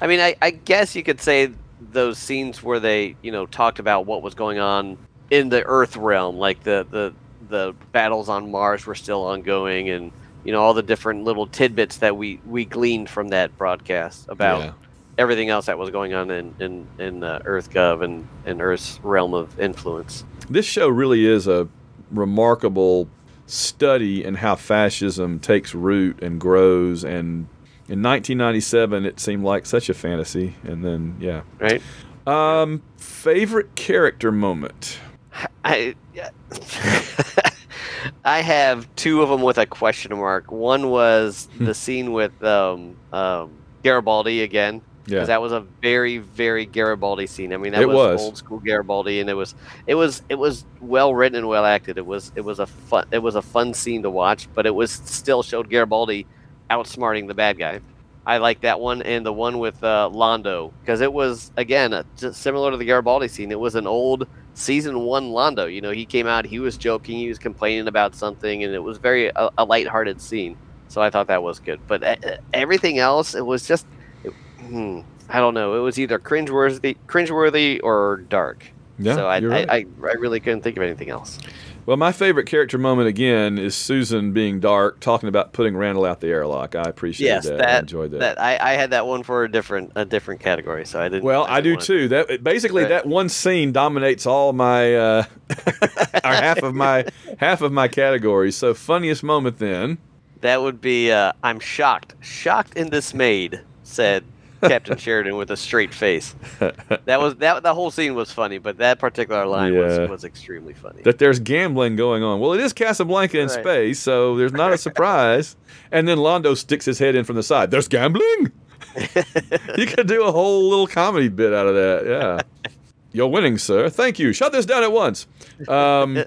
[0.02, 1.50] I mean, I, I guess you could say
[1.92, 4.98] those scenes where they, you know, talked about what was going on
[5.32, 7.14] in the Earth realm, like the the
[7.50, 10.12] the battles on Mars were still ongoing, and
[10.44, 14.62] you know all the different little tidbits that we we gleaned from that broadcast about
[14.62, 14.72] Yeah.
[15.18, 19.00] everything else that was going on in in in uh, Earth Gov and and Earth's
[19.04, 20.24] realm of influence.
[20.50, 21.68] This show really is a
[22.12, 23.08] remarkable
[23.48, 27.48] study in how fascism takes root and grows and
[27.88, 31.82] in 1997 it seemed like such a fantasy and then yeah Right.
[32.26, 34.98] Um, favorite character moment.
[35.64, 35.96] I
[38.24, 40.52] I have two of them with a question mark.
[40.52, 41.66] One was Hmm.
[41.66, 43.52] the scene with um, um,
[43.84, 47.54] Garibaldi again, Yeah, because that was a very very Garibaldi scene.
[47.54, 48.22] I mean, that It was, was.
[48.22, 49.56] old school Garibaldi, and it was
[49.88, 51.98] it was it was well written and well acted.
[51.98, 54.74] It was it was a fun it was a fun scene to watch, but it
[54.74, 56.26] was still showed Garibaldi
[56.70, 57.80] outsmarting the bad guy.
[58.28, 62.42] I like that one and the one with uh, Londo because it was again just
[62.42, 63.52] similar to the Garibaldi scene.
[63.52, 65.72] It was an old season one Londo.
[65.72, 68.80] You know, he came out, he was joking, he was complaining about something, and it
[68.80, 70.58] was very a, a lighthearted scene.
[70.88, 71.80] So I thought that was good.
[71.88, 73.86] But uh, everything else, it was just,
[74.24, 75.76] it, hmm, I don't know.
[75.76, 78.66] It was either cringeworthy, cringeworthy or dark.
[78.98, 79.16] yeah.
[79.16, 79.70] so I, right.
[79.70, 81.38] I, I, I really couldn't think of anything else.
[81.86, 86.20] Well, my favorite character moment again is Susan being dark, talking about putting Randall out
[86.22, 86.76] the airlock.
[86.76, 87.62] I appreciate Yes, that.
[87.68, 88.20] I enjoyed that.
[88.20, 91.24] That I, I had that one for a different a different category, so I didn't.
[91.24, 92.08] well, I, do didn't wanna- too.
[92.10, 92.90] That basically Right.
[92.90, 95.24] that one scene dominates all my uh,
[96.24, 97.06] or half of my
[97.40, 98.56] half of my categories.
[98.56, 99.98] So funniest moment then.
[100.42, 104.24] That would be uh, I'm shocked, shocked and dismayed, said
[104.68, 106.36] Captain Sheridan with a straight face.
[107.06, 110.00] That was that the whole scene was funny, but that particular line Yeah.
[110.00, 111.02] was, was extremely funny.
[111.04, 112.40] that there's gambling going on.
[112.40, 113.60] Well, it is Casablanca in Right.
[113.60, 115.56] space, so there's not a surprise.
[115.92, 117.72] and then Londo sticks his head in from the side.
[117.72, 118.52] There's gambling.
[119.78, 122.06] you could do a whole little comedy bit out of that.
[122.08, 122.72] Yeah.
[123.14, 123.90] You're winning, sir.
[123.90, 124.34] Thank you.
[124.34, 125.26] Shut this down at once.
[125.70, 126.24] Um,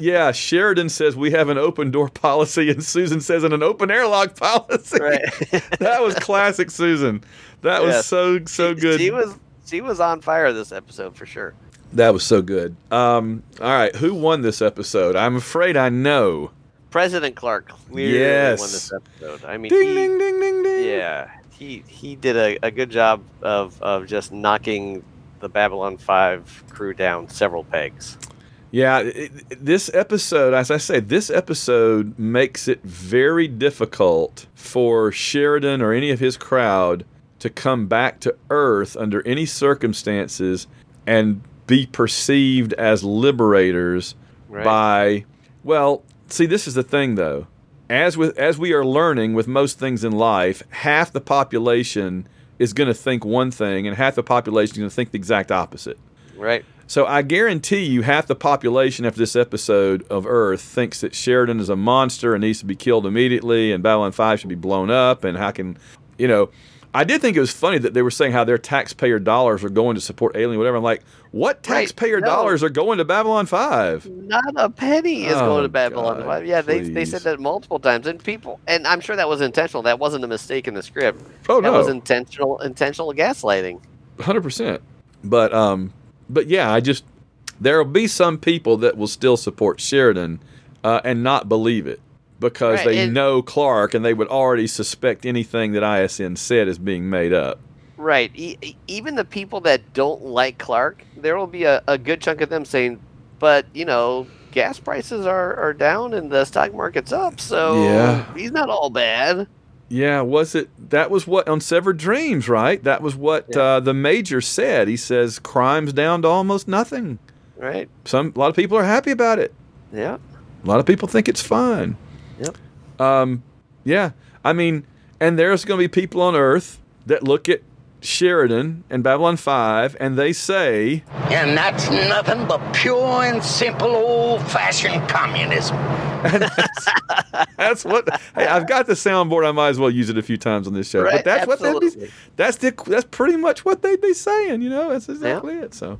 [0.00, 3.90] yeah, Sheridan says we have an open door policy, and Susan says in an open
[3.90, 4.98] airlock policy.
[5.00, 5.22] right.
[5.80, 7.22] that was classic Susan.
[7.62, 9.00] That was so so She- good.
[9.00, 9.34] She was
[9.66, 11.54] she was on fire this episode for sure.
[11.94, 12.74] that was so good.
[12.90, 15.14] Um, all right, who won this episode?
[15.16, 16.50] I'm afraid I know.
[16.90, 18.58] President Clark clearly Yes.
[18.60, 19.44] won this episode.
[19.46, 20.84] I mean, Ding he, ding ding ding ding.
[20.84, 25.02] yeah, he he did a, a good job of of just knocking
[25.40, 28.18] the Babylon Five crew down several pegs.
[28.72, 29.30] Yeah, it,
[29.64, 36.10] this episode, as I say, this episode makes it very difficult for Sheridan or any
[36.10, 37.04] of his crowd
[37.38, 40.66] to come back to Earth under any circumstances
[41.06, 44.14] and be perceived as liberators
[44.48, 44.64] Right.
[44.64, 45.24] by
[45.64, 47.46] well, see this is the thing though.
[47.88, 52.26] As with as we are learning with most things in life, half the population
[52.58, 55.16] is going to think one thing and half the population is going to think the
[55.16, 55.98] exact opposite.
[56.36, 56.64] Right.
[56.92, 61.58] So I guarantee you, half the population after this episode of Earth thinks that Sheridan
[61.58, 64.90] is a monster and needs to be killed immediately, and Babylon Five should be blown
[64.90, 65.24] up.
[65.24, 65.78] And how can,
[66.18, 66.50] you know,
[66.92, 69.70] I did think it was funny that they were saying how their taxpayer dollars are
[69.70, 70.76] going to support Alien, whatever.
[70.76, 72.26] I'm like, what Right, taxpayer no.
[72.26, 74.04] dollars are going to Babylon Five?
[74.10, 76.46] Not a penny is Oh, going to Babylon God, 5.
[76.46, 79.82] Yeah, they, they said that multiple times, and people, and I'm sure that was intentional.
[79.84, 81.22] That wasn't a mistake in the script.
[81.48, 83.80] Oh that no, That was intentional, intentional gaslighting.
[84.20, 84.82] hundred percent.
[85.24, 85.94] But um,
[86.32, 87.04] but yeah, I just
[87.60, 90.40] there will be some people that will still support Sheridan
[90.82, 92.00] uh, and not believe it.
[92.40, 96.78] because Right, they know Clark and they would already suspect anything that ISN said is
[96.78, 97.60] being made up.
[97.96, 98.32] Right.
[98.34, 102.20] E- e- even the people that don't like Clark, there will be a, a good
[102.20, 102.98] chunk of them saying,
[103.38, 108.34] but, you know, gas prices are, are down and the stock market's up, so Yeah.
[108.34, 109.46] he's not all bad.
[109.94, 110.70] Yeah, was it?
[110.90, 112.82] That was what on Severed Dreams, right?
[112.82, 113.60] That was what Yeah.
[113.62, 114.88] uh, the major said.
[114.88, 117.18] He says crime's down to almost nothing.
[117.58, 117.90] Right.
[118.06, 119.52] Some a lot of people are happy about it.
[119.92, 120.16] Yeah.
[120.64, 121.96] A lot of people think it's fine.
[122.40, 122.56] Yep.
[122.98, 123.42] Um,
[123.84, 124.12] yeah.
[124.42, 124.84] I mean,
[125.20, 127.60] and there's going to be people on Earth that look at
[128.02, 134.42] Sheridan and Babylon 5 and they say, And that's nothing but pure and simple old
[134.42, 135.76] fashioned communism.
[137.56, 139.46] that's what hey, I've got the soundboard.
[139.46, 141.04] I might as well use it a few times on this show.
[141.04, 144.62] but Right, that's what they'd be, that's the that's pretty much what they'd be saying,
[144.62, 144.90] you know?
[144.90, 145.74] That's exactly it.
[145.74, 145.98] So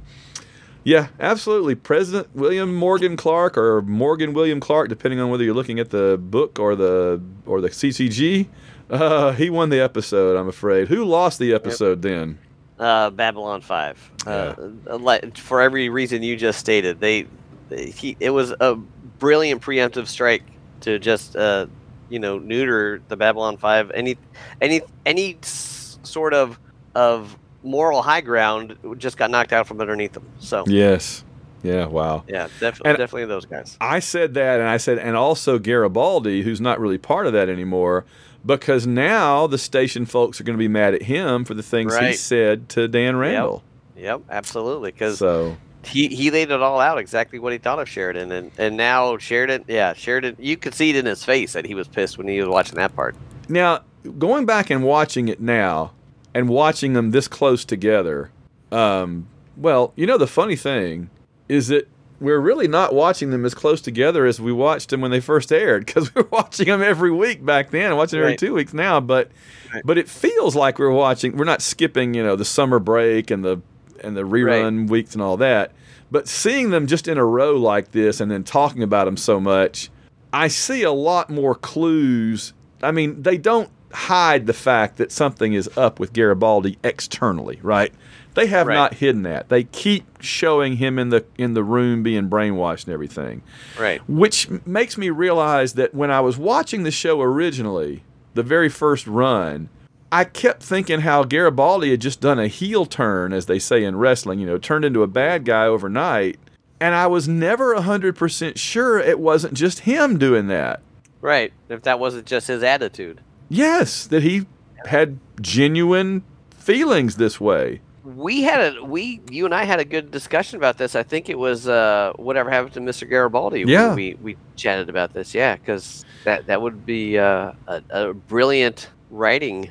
[0.84, 1.76] yeah, absolutely.
[1.76, 6.18] President William Morgan Clark or Morgan William Clark, depending on whether you're looking at the
[6.20, 8.48] book or the or the CCG,
[8.92, 10.36] uh, he won the episode.
[10.36, 10.88] I'm afraid.
[10.88, 12.38] Who lost the episode then?
[12.78, 14.10] Uh, Babylon 5.
[14.26, 14.54] Uh,
[14.98, 17.26] like, for every reason you just stated, they,
[17.68, 20.42] they he, it was a brilliant preemptive strike
[20.80, 21.66] to just, uh,
[22.08, 23.90] you know, neuter the Babylon 5.
[23.92, 24.18] Any,
[24.60, 26.58] any, any s- sort of,
[26.94, 30.26] of moral high ground just got knocked out from underneath them.
[30.40, 31.24] So, Yes.
[31.62, 31.86] Yeah.
[31.86, 32.24] Wow.
[32.26, 33.76] yeah, definitely, And- definitely those guys.
[33.80, 37.48] I said that, and I said, and also Garibaldi, who's not really part of that
[37.48, 38.04] anymore,
[38.44, 41.96] because now the station folks are going to be mad at him for the things
[41.96, 43.62] he said to Dan Randall.
[43.96, 44.90] Yep, absolutely.
[44.92, 48.50] Because So he, he laid it all out exactly what he thought of Sheridan, and
[48.58, 51.88] and now Sheridan, yeah, Sheridan, you could see it in his face that he was
[51.88, 53.14] pissed when he was watching that part.
[53.48, 53.80] now
[54.18, 55.92] going back and watching it now,
[56.34, 58.30] and watching them this close together,
[58.72, 61.10] um, well, you know the funny thing
[61.48, 61.88] is that
[62.22, 65.52] we're really not watching them as close together as we watched them when they first
[65.52, 68.54] aired because we were watching them every week back then, and watching them every two
[68.54, 69.00] weeks now.
[69.00, 69.30] But
[69.74, 69.82] Right.
[69.86, 71.36] but it feels like we're watching.
[71.36, 73.60] We're not skipping, you know, the summer break and the
[74.04, 75.72] and the rerun weeks and all that.
[76.10, 79.40] But seeing them just in a row like this and then talking about them so
[79.40, 79.88] much,
[80.32, 82.52] I see a lot more clues.
[82.82, 87.92] I mean, they don't hide the fact that something is up with Garibaldi externally, right?
[88.34, 88.74] They have Right.
[88.74, 89.48] not hidden that.
[89.48, 93.42] They keep showing him in the in the room being brainwashed and everything
[93.78, 94.00] Right.
[94.08, 98.02] which makes me realize that when I was watching the show originally,
[98.34, 99.68] the very first run,
[100.10, 103.96] I kept thinking how Garibaldi had just done a heel turn, as they say in
[103.96, 106.38] wrestling, you know, turned into a bad guy overnight.
[106.80, 110.80] And I was never 100% sure it wasn't just him doing that.
[111.20, 111.52] Right.
[111.68, 113.20] If that wasn't just his attitude.
[113.48, 114.46] Yes, that he
[114.86, 117.80] had genuine feelings this way.
[118.04, 120.96] We had a we you and I had a good discussion about this.
[120.96, 123.08] I think it was uh whatever happened to Mr.
[123.08, 123.64] Garibaldi.
[123.66, 123.94] Yeah.
[123.94, 125.34] We we chatted about this.
[125.34, 129.70] Yeah, because that that would be uh, a, a brilliant writing.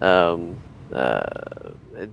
[0.00, 0.56] Um.
[0.92, 1.22] Uh.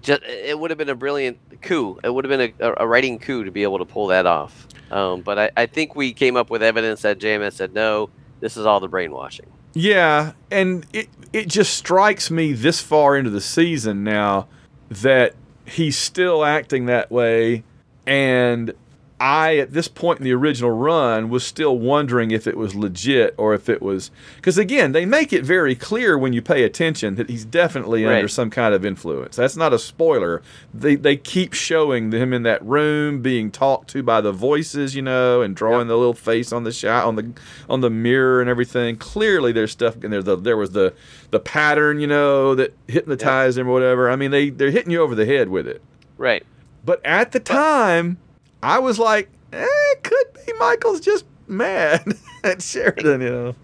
[0.01, 1.99] Just, it would have been a brilliant coup.
[2.03, 4.25] It would have been a, a, a writing coup to be able to pull that
[4.25, 4.67] off.
[4.91, 5.21] Um.
[5.21, 8.09] But I, I think we came up with evidence that JMS said no.
[8.39, 9.47] This is all the brainwashing.
[9.73, 14.47] Yeah, and it it just strikes me this far into the season now
[14.89, 15.35] that
[15.69, 17.63] he's still acting that way
[18.05, 18.73] and
[19.19, 23.35] I at this point in the original run was still wondering if it was legit
[23.37, 24.11] or if it was
[24.41, 28.27] cuz again, they make it very clear when you pay attention that he's definitely under
[28.27, 29.35] some kind of influence.
[29.35, 30.41] That's not a spoiler.
[30.73, 35.01] They they keep showing him in that room being talked to by the voices, you
[35.01, 37.33] know, and drawing the little face on the shot on the
[37.69, 38.95] on the mirror and everything.
[38.95, 40.23] Clearly there's stuff in there.
[40.23, 40.93] The, there was the
[41.31, 44.09] the pattern, you know, that hypnotized him or whatever.
[44.09, 45.81] I mean, they they're hitting you over the head with it.
[46.17, 46.45] Right.
[46.85, 48.17] But at the time,
[48.61, 52.03] I was like, eh, it could be Michael's just mad
[52.43, 53.55] at Sheridan, you know.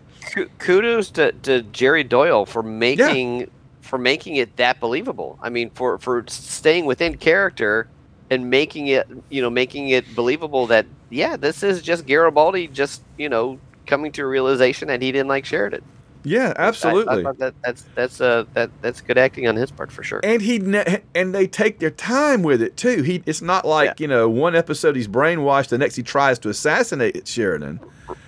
[0.57, 3.49] Kudos to, to Jerry Doyle for making
[3.81, 5.37] for making it that believable.
[5.41, 7.87] I mean, for for staying within character
[8.29, 13.03] and making it you know making it believable that yeah, this is just Garibaldi just
[13.17, 15.83] you know coming to a realization that he didn't like Sheridan.
[16.25, 17.23] Yeah, I- I absolutely.
[17.23, 20.19] thought that that's that's uh that that's good acting on his part for sure.
[20.23, 23.03] and he ne- and they take their time with it too.
[23.03, 23.93] He it's not like Yeah.
[23.99, 27.79] you know one episode he's brainwashed, the next he tries to assassinate Sheridan.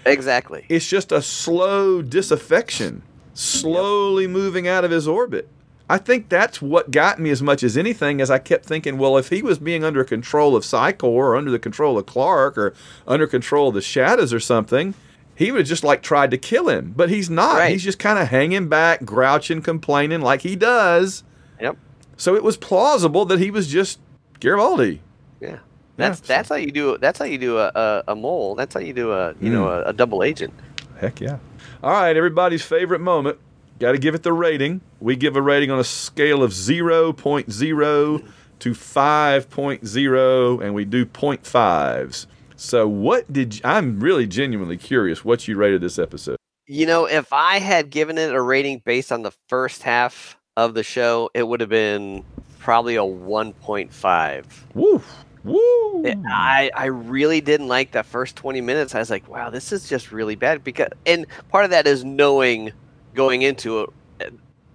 [0.05, 0.65] Exactly.
[0.69, 3.01] It's just a slow disaffection,
[3.33, 5.47] slowly moving out of his orbit.
[5.89, 9.15] I think that's what got me as much as anything, as I kept thinking, well,
[9.17, 12.57] if he was being under control of Psi Corps or under the control of Clark
[12.57, 12.73] or
[13.07, 14.95] under control of the Shadows or something,
[15.37, 16.93] he would have just like tried to kill him.
[16.95, 17.57] But he's not.
[17.57, 17.71] Right.
[17.71, 21.23] He's just kind of hanging back, grouching, complaining like he does.
[21.61, 21.77] Yep.
[22.17, 23.99] So it was plausible that he was just
[24.39, 25.01] Garibaldi.
[25.39, 25.59] Yeah.
[25.97, 28.55] That's so- that's how you do that's how you do a, a, a mole.
[28.55, 29.85] That's how you do a you know Mm.
[29.85, 30.53] a, a double agent.
[30.99, 31.37] heck yeah.
[31.83, 33.37] All right, everybody's favorite moment.
[33.79, 34.81] Got to give it the rating.
[34.99, 38.25] We give a rating on a scale of 0.0
[38.59, 42.25] to 5.0, and we do 0.5s.
[42.57, 46.37] So, what did you, I'm really genuinely curious what you rated this episode?
[46.65, 50.73] You know, if I had given it a rating based on the first half of
[50.73, 52.23] the show, it would have been
[52.59, 54.45] probably a 1.5.
[54.73, 55.01] Woo!
[55.43, 56.03] Woo!
[56.27, 58.93] I I really didn't like that first 20 minutes.
[58.95, 62.03] I was like, wow, this is just really bad because and part of that is
[62.03, 62.73] knowing
[63.13, 63.89] going into it
[64.21, 64.25] uh,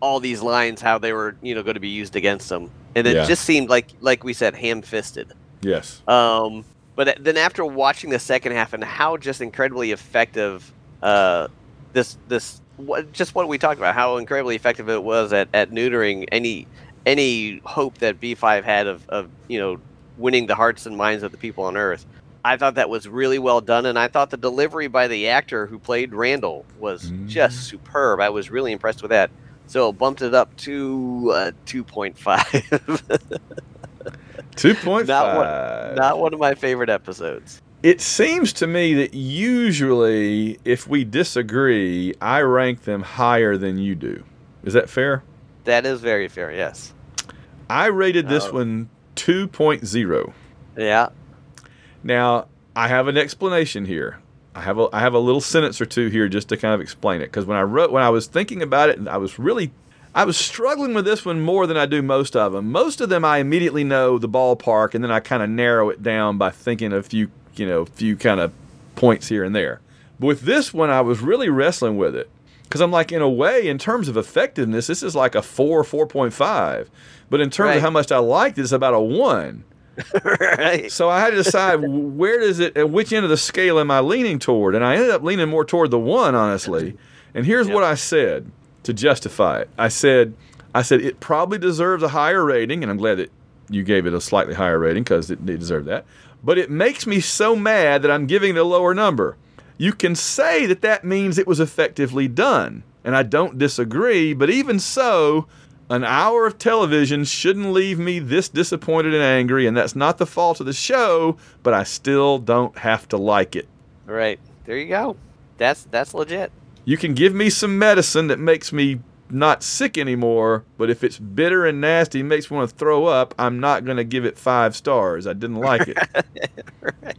[0.00, 2.70] all these lines how they were, you know, going to be used against them.
[2.94, 3.26] And it Yeah.
[3.26, 5.32] just seemed like like we said ham-fisted.
[5.60, 6.00] yes.
[6.08, 6.64] Um,
[7.04, 10.72] but then after watching the second half and how just incredibly effective
[11.02, 11.48] uh,
[11.92, 15.72] this this what, just what we talked about, how incredibly effective it was at, at
[15.72, 16.68] neutering any
[17.04, 19.80] any hope that B5 had of, of you know
[20.16, 22.06] winning the hearts and minds of the people on Earth.
[22.44, 25.66] I thought that was really well done, and I thought the delivery by the actor
[25.66, 28.20] who played Randall was just superb.
[28.20, 29.32] I was really impressed with that.
[29.66, 31.50] So it bumped it up to uh,
[34.56, 34.74] 2.5.
[34.74, 35.06] 2.5.
[35.06, 37.60] Not one- Not one of my favorite episodes.
[37.82, 43.94] It seems to me that usually, if we disagree, I rank them higher than you
[43.96, 44.22] do.
[44.62, 45.24] Is that fair?
[45.64, 46.52] That is very fair.
[46.52, 46.94] Yes.
[47.68, 48.52] I rated this Oh.
[48.54, 50.32] one 2.0.
[50.76, 51.08] Yeah.
[52.04, 54.18] Now, I have an explanation here.
[54.54, 56.80] I have a I have a little sentence or two here just to kind of
[56.80, 59.38] explain it because when I wrote when I was thinking about it, and I was
[59.38, 59.70] really
[60.14, 62.70] I was struggling with this one more than I do most of them.
[62.70, 66.02] Most of them I immediately know the ballpark and then I kind of narrow it
[66.02, 68.52] down by thinking a few, you know, few kind of
[68.94, 69.80] points here and there.
[70.20, 72.28] But with this one I was really wrestling with it
[72.64, 75.82] because I'm like in a way in terms of effectiveness this is like a 4
[75.82, 76.88] 4.5.
[77.30, 77.76] But in terms Right.
[77.76, 79.64] of how much I liked it, it's about a 1.
[80.40, 80.92] right.
[80.92, 83.90] So I had to decide where does it, at which end of the scale am
[83.90, 86.96] I leaning toward, and I ended up leaning more toward the one, honestly.
[87.34, 88.50] And here's what I said
[88.84, 89.70] to justify it.
[89.78, 90.34] I said,
[90.74, 93.30] I said it probably deserves a higher rating, and I'm glad that
[93.68, 96.04] you gave it a slightly higher rating because it, it deserved that.
[96.44, 99.36] But it makes me so mad that I'm giving it a lower number.
[99.78, 104.34] You can say that that means it was effectively done, and I don't disagree.
[104.34, 105.46] But even so,
[105.88, 110.26] an hour of television shouldn't leave me this disappointed and angry, and that's not the
[110.26, 113.68] fault of the show, but I still don't have to like it.
[114.06, 114.40] Right.
[114.64, 115.16] There you go.
[115.58, 116.50] That's that's legit.
[116.84, 121.18] You can give me some medicine that makes me not sick anymore, but if it's
[121.18, 124.24] bitter and nasty and makes me want to throw up, I'm not going to give
[124.24, 125.26] it five stars.
[125.26, 125.98] I didn't like it.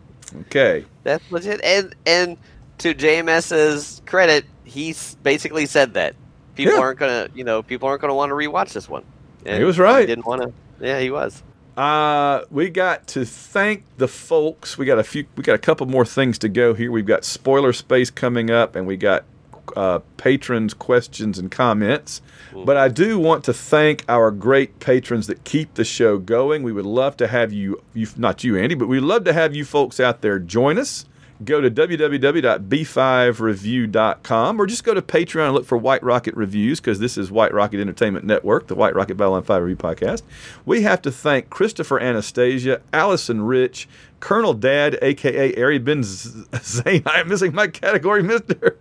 [0.47, 0.86] Okay.
[1.03, 1.64] That's legit.
[1.64, 2.38] And and
[2.80, 6.16] to JMS's credit, he's basically said that
[6.55, 6.80] people Yeah.
[6.80, 9.03] aren't gonna, you know, people aren't gonna want to rewatch this one.
[9.45, 10.01] And He was right.
[10.01, 10.51] He didn't want to.
[10.82, 11.43] Yeah, he was.
[11.78, 14.78] Uh, we got to thank the folks.
[14.78, 15.26] We got a few.
[15.36, 16.91] We got a couple more things to go here.
[16.91, 19.26] We've got spoiler space coming up, and we got
[19.76, 22.22] uh, patrons' questions and comments.
[22.53, 26.64] But I do want to thank our great patrons that keep the show going.
[26.64, 29.53] We would love to have you, you not you, Andy, but we'd love to have
[29.55, 31.05] you folks out there join us.
[31.43, 36.99] Go to www.b5review.com or just go to Patreon and look for White Rocket Reviews because
[36.99, 40.22] this is White Rocket Entertainment Network, the White Rocket Battle Babylon 5 Review Podcast.
[40.66, 43.89] We have to thank Christopher Anastasia, Allison Rich,
[44.24, 47.03] Colonel Dad, aka Ari Ben Zane.
[47.05, 48.80] I'm missing my category, Mister.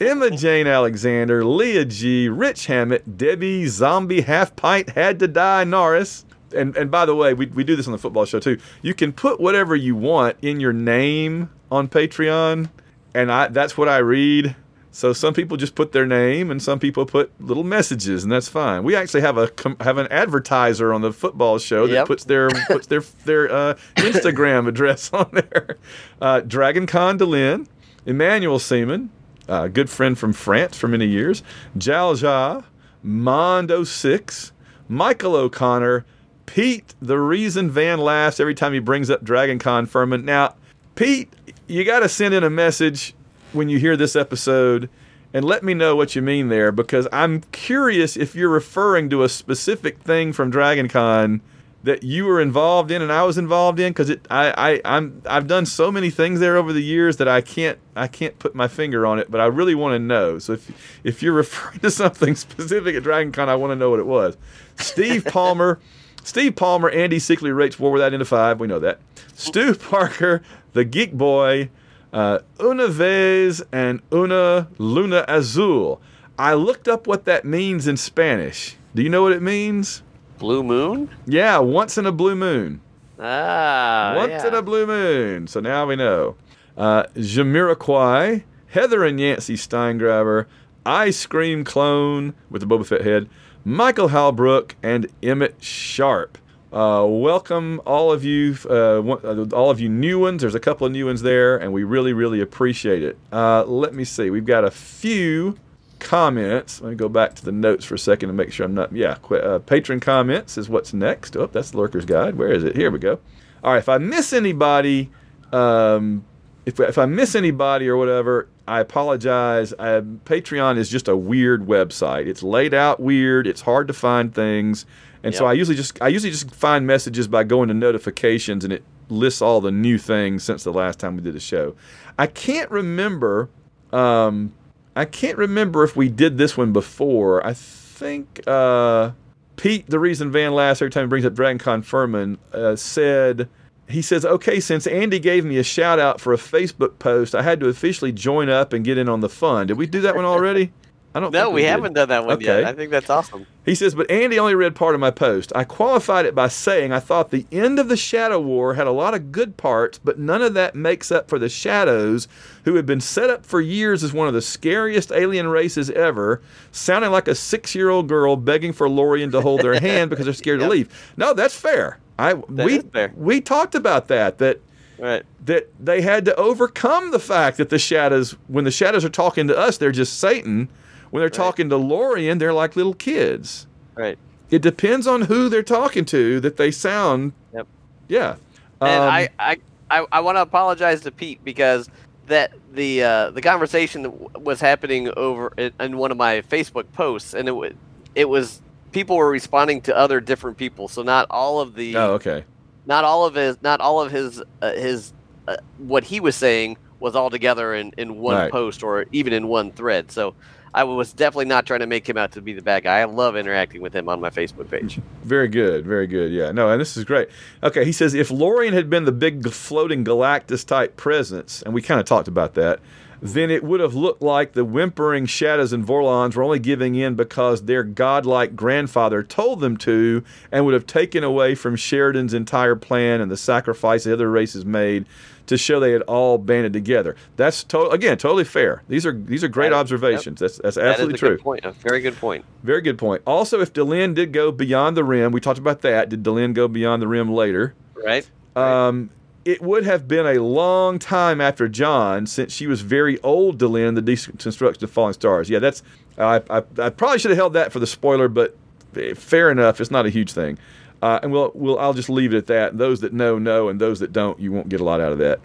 [0.00, 6.24] Emma Jane Alexander, Leah G, Rich Hammett, Debbie Zombie Half Pint Had to Die Norris.
[6.54, 8.56] And and by the way, we, we do this on the football show too.
[8.82, 12.70] You can put whatever you want in your name on Patreon,
[13.16, 14.54] and I that's what I read.
[14.94, 18.48] So some people just put their name, and some people put little messages, and that's
[18.48, 18.84] fine.
[18.84, 22.06] We actually have a have an advertiser on the football show that Yep.
[22.06, 25.78] puts their puts their their uh, Instagram address on there.
[26.20, 27.66] Uh, Dragon Con Delenn,
[28.06, 29.10] Emmanuel Seaman,
[29.48, 31.42] a good friend from France for many years,
[31.76, 32.62] Jal Ja,
[33.02, 34.52] Mondo Six,
[34.88, 36.04] Michael O'Connor,
[36.46, 40.24] Pete, the reason Van laughs every time he brings up Dragon Con Furman.
[40.24, 40.54] Now,
[40.94, 41.32] Pete,
[41.66, 43.14] you got to send in a message
[43.54, 44.88] when you hear this episode
[45.32, 49.22] and let me know what you mean there because I'm curious if you're referring to
[49.22, 51.40] a specific thing from Dragon Con
[51.82, 55.22] that you were involved in and I was involved in because it I, I I'm
[55.26, 58.54] I've done so many things there over the years that I can't I can't put
[58.54, 60.38] my finger on it but I really want to know.
[60.38, 63.90] So if if you're referring to something specific at Dragon Con I want to know
[63.90, 64.36] what it was.
[64.76, 65.78] Steve Palmer
[66.22, 69.00] Steve Palmer Andy Sickley rates War Without End of Five we know that.
[69.34, 70.42] Stu Parker
[70.72, 71.70] the Geek Boy
[72.14, 76.00] uh, Una Vez and Una Luna Azul
[76.38, 80.02] I looked up what that means in Spanish do you know what it means
[80.38, 81.10] Blue Moon.
[81.26, 82.80] yeah, once in a blue moon.
[83.20, 84.14] Ah.
[84.16, 84.48] once yeah.
[84.48, 85.46] in a blue moon.
[85.46, 86.36] So now we know.
[86.76, 90.46] Uh, Jamiroquai, Heather and Yancey Steingraber,
[90.84, 93.28] Ice Cream Clone with the Boba Fett head,
[93.64, 96.36] Michael Halbrook, and Emmett Sharp.
[96.74, 100.40] Uh, welcome all of you, uh, uh, all of you new ones.
[100.40, 103.16] There's a couple of new ones there, and we really, really appreciate it.
[103.32, 104.28] Uh, let me see.
[104.28, 105.56] We've got a few
[106.00, 106.80] comments.
[106.80, 108.92] Let me go back to the notes for a second and make sure I'm not.
[108.92, 111.36] Yeah, uh, patron comments is what's next.
[111.36, 112.34] Oh, that's the Lurker's Guide.
[112.34, 112.74] Where is it?
[112.74, 113.20] Here we go.
[113.62, 113.78] All right.
[113.78, 115.10] If I miss anybody,
[115.52, 116.24] um,
[116.66, 119.72] if, if I miss anybody or whatever, I apologize.
[119.74, 122.26] I, Patreon is just a weird website.
[122.26, 123.46] It's laid out weird.
[123.46, 124.86] It's hard to find things,
[125.24, 128.72] and so I usually just I usually just find messages by going to notifications, and
[128.72, 131.74] it lists all the new things since the last time we did a show.
[132.18, 133.48] I can't remember.
[133.92, 134.54] Um,
[134.96, 137.44] I can't remember if we did this one before.
[137.44, 139.12] I think uh,
[139.56, 143.48] Pete, the reason Van laughs every time he brings up Dragon Con Furman, uh, said
[143.88, 147.42] he says, "Okay, since Andy gave me a shout out for a Facebook post, I
[147.42, 149.66] had to officially join up and get in on the fun.
[149.68, 150.72] Did we do that one already?
[151.14, 151.32] I don't.
[151.32, 151.68] No, we, did.
[151.68, 152.58] haven't done that one yet.
[152.58, 152.68] Okay.
[152.68, 153.46] I think that's awesome.
[153.64, 155.52] He says, but Andy only read part of my post.
[155.54, 158.90] I qualified it by saying I thought the end of the Shadow War had a
[158.92, 162.26] lot of good parts, but none of that makes up for the Shadows,
[162.64, 166.42] who had been set up for years as one of the scariest alien races ever,
[166.72, 170.24] sounding like a six year old girl begging for Lorian to hold their hand because
[170.24, 171.12] they're scared to leave.
[171.16, 171.98] No, that's fair.
[172.18, 173.12] I we is fair.
[173.16, 174.38] we talked about that.
[174.38, 174.60] That
[174.96, 175.24] Right.
[175.46, 179.48] that they had to overcome the fact that the shadows when the shadows are talking
[179.48, 180.68] to us they're just satan
[181.14, 184.18] when they're talking to lorian they're like little kids Right.
[184.50, 187.68] it depends on who they're talking to that they sound Yep.
[188.08, 188.36] yeah
[188.80, 189.56] And Um, I, I,
[189.90, 191.88] I, I want to apologize to Pete because
[192.26, 196.90] that the uh, the conversation that was happening over in, in one of my Facebook
[196.92, 197.72] posts, and it was
[198.16, 198.60] it was
[198.92, 202.44] people were responding to other different people, so not all of the oh okay
[202.86, 205.12] not all of his not all of his uh, his
[205.46, 208.50] uh, what he was saying was all together in in one Right.
[208.50, 210.10] post or even in one thread.
[210.10, 210.34] So
[210.74, 212.98] I was definitely not trying to make him out to be the bad guy.
[212.98, 215.00] I love interacting with him on my Facebook page.
[215.22, 217.28] very good very good yeah no and this is great
[217.62, 221.80] okay he says if lorian had been the big floating galactus type presence and we
[221.80, 222.80] kind of talked about that
[223.24, 227.14] then it would have looked like the whimpering shadows and Vorlons were only giving in
[227.14, 230.22] because their godlike grandfather told them to
[230.52, 234.66] and would have taken away from Sheridan's entire plan and the sacrifice the other races
[234.66, 235.06] made
[235.46, 237.16] to show they had all banded together.
[237.36, 238.82] That's to- again totally fair.
[238.88, 240.40] These are these are great That observations.
[240.40, 241.36] That's that's That is absolutely true.
[241.36, 241.64] good point.
[241.64, 242.44] A very good point.
[242.62, 243.22] Very good point.
[243.26, 246.08] Also, if Delenn did go beyond the rim, we talked about that.
[246.08, 247.74] Did Delenn go beyond the rim later?
[247.94, 248.28] Right.
[248.56, 249.10] Um,
[249.44, 253.94] it would have been a long time after John, since she was very old Lynn,
[253.94, 255.50] the deconstruction of falling stars.
[255.50, 255.82] Yeah, that's
[256.16, 258.56] I, I, I probably should have held that for the spoiler, but
[258.96, 259.80] eh, fair enough.
[259.82, 260.56] It's not a huge thing,
[261.04, 262.78] uh, and we'll, we'll I'll just leave it at that.
[262.78, 265.18] Those that know know, and those that don't, you won't get a lot out of
[265.18, 265.38] that.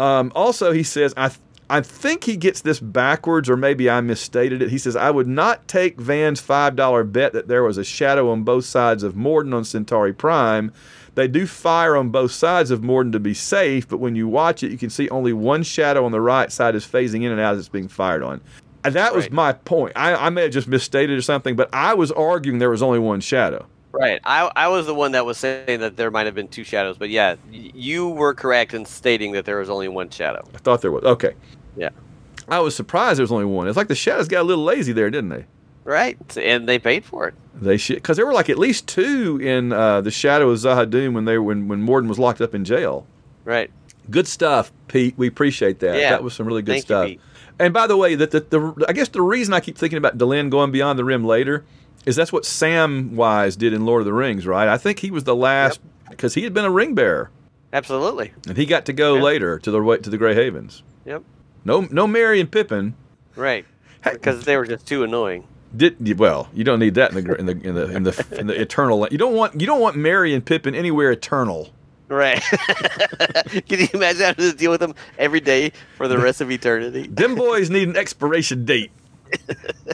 [0.00, 1.30] Um, also, he says I.
[1.70, 4.68] I think he gets this backwards, or maybe I misstated it.
[4.68, 8.42] He says, I would not take Van's $5 bet that there was a shadow on
[8.42, 10.70] both sides of Morden on Centauri Prime.
[11.14, 14.62] They do fire on both sides of Morden to be safe, but when you watch
[14.62, 17.40] it, you can see only one shadow on the right side is phasing in and
[17.40, 18.42] out as it's being fired on.
[18.84, 19.32] And that was Right.
[19.32, 19.94] my point.
[19.96, 22.98] I, I may have just misstated or something, but I was arguing there was only
[22.98, 23.64] one shadow.
[23.92, 24.20] Right.
[24.24, 26.96] I, I was the one that was saying that there might have been two shadows,
[26.96, 30.42] but yeah, y- you were correct in stating that there was only one shadow.
[30.54, 31.04] I thought there was.
[31.04, 31.34] Okay.
[31.76, 31.90] Yeah.
[32.48, 33.68] I was surprised there was only one.
[33.68, 35.44] It's like the shadows got a little lazy there, didn't they?
[35.84, 36.16] Right.
[36.36, 37.34] And they paid for it.
[37.54, 41.12] They should, because there were like at least two in uh, the Shadow of Z'ha'dum
[41.12, 43.06] when they when when Morden was locked up in jail.
[43.44, 43.70] Right.
[44.10, 45.14] Good stuff, Pete.
[45.16, 45.98] We appreciate that.
[45.98, 46.10] Yeah.
[46.10, 47.06] That was some really good Thank you, stuff.
[47.06, 47.20] Pete.
[47.58, 50.16] and by the way, that the, the I guess the reason I keep thinking about
[50.18, 51.64] Delenn going beyond the rim later
[52.06, 54.68] is that's what Samwise did in Lord of the Rings, right?
[54.68, 55.80] I think he was the last
[56.10, 57.30] because he had been a ring bearer
[57.72, 58.32] Absolutely.
[58.48, 59.22] and he got to go Yeah.
[59.22, 60.82] later to the to the Grey Havens.
[61.04, 61.22] Yep.
[61.64, 62.94] No, no, Merry and Pippin.
[63.36, 63.64] Right.
[64.04, 65.44] Hey, Because they were just too annoying.
[65.74, 66.48] Did well?
[66.52, 69.08] You don't need that in the in the in the in the, in the eternal.
[69.10, 71.70] You don't want you don't want Merry and Pippin anywhere eternal.
[72.08, 72.42] Right.
[73.68, 77.06] Can you imagine having to deal with them every day for the rest of eternity?
[77.06, 78.90] Them boys need an expiration date.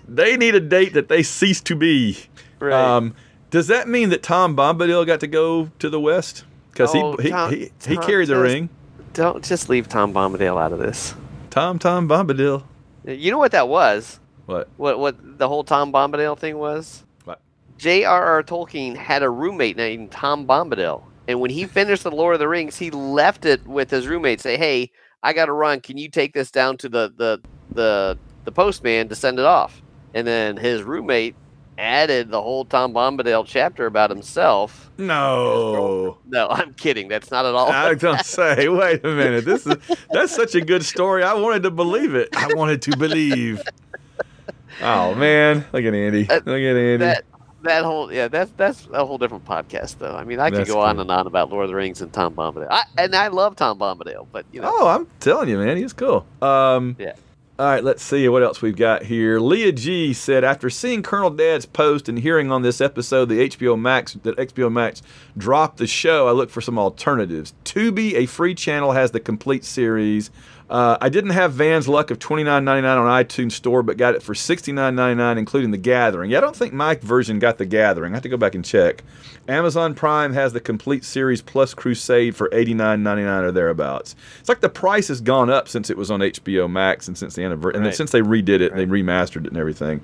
[0.08, 2.18] They need a date that they cease to be.
[2.60, 2.72] Right.
[2.72, 3.14] Um,
[3.50, 6.44] does that mean that Tom Bombadil got to go to the West?
[6.72, 8.68] Because Oh, he, he, Tom- he he Tom carried the just- ring.
[9.14, 11.14] Don't just leave Tom Bombadil out of this.
[11.50, 12.62] Tom Tom Bombadil.
[13.04, 14.20] You know what that was?
[14.46, 14.68] What?
[14.76, 17.04] What what the whole Tom Bombadil thing was?
[17.24, 17.40] What?
[17.78, 18.42] J.R.R.
[18.44, 22.48] Tolkien had a roommate named Tom Bombadil, and when he finished the Lord of the
[22.48, 24.40] Rings, he left it with his roommate.
[24.40, 24.92] Say, "Hey,
[25.22, 25.80] I got to run.
[25.80, 27.40] Can you take this down to the the
[27.74, 29.82] the the postman to send it off?"
[30.14, 31.34] And then his roommate
[31.76, 34.90] added the whole Tom Bombadil chapter about himself.
[34.98, 36.18] No.
[36.26, 37.06] No, I'm kidding.
[37.06, 37.70] That's not at all.
[37.70, 39.44] I was gonna say, wait a minute.
[39.44, 39.76] This is
[40.10, 41.22] that's such a good story.
[41.22, 42.30] I wanted to believe it.
[42.34, 43.62] I wanted to believe.
[44.82, 46.24] Oh man, look at Andy.
[46.24, 46.96] Look at Andy.
[46.98, 47.24] that
[47.62, 50.14] that whole yeah that's that's a whole different podcast though.
[50.16, 52.12] I mean, I could That's go on and on about Lord of the Rings and
[52.12, 52.68] Tom Bombadil.
[52.70, 55.92] I, and I love Tom Bombadil, but you know, Oh, I'm telling you, man, he's
[55.92, 56.24] cool.
[56.40, 57.14] Um, Yeah.
[57.60, 59.40] All right, let's see what else we've got here.
[59.40, 63.76] Leah G said, after seeing Colonel Dad's post and hearing on this episode the HBO
[63.76, 65.02] Max that HBO Max
[65.36, 67.54] dropped the show, I looked for some alternatives.
[67.64, 70.30] Tubi, a free channel, has the complete series.
[70.70, 73.96] Uh, I didn't have Van's luck of twenty nine ninety nine on iTunes Store, but
[73.96, 76.30] got it for sixty nine ninety nine, including the Gathering.
[76.30, 78.12] Yeah, I don't think my version got the Gathering.
[78.12, 79.02] I have to go back and check.
[79.48, 84.14] Amazon Prime has the complete series plus Crusade for eighty nine ninety nine or thereabouts.
[84.40, 87.34] It's like the price has gone up since it was on HBO Max and since
[87.34, 90.02] the anniversary, and then since they redid it and they remastered it and everything.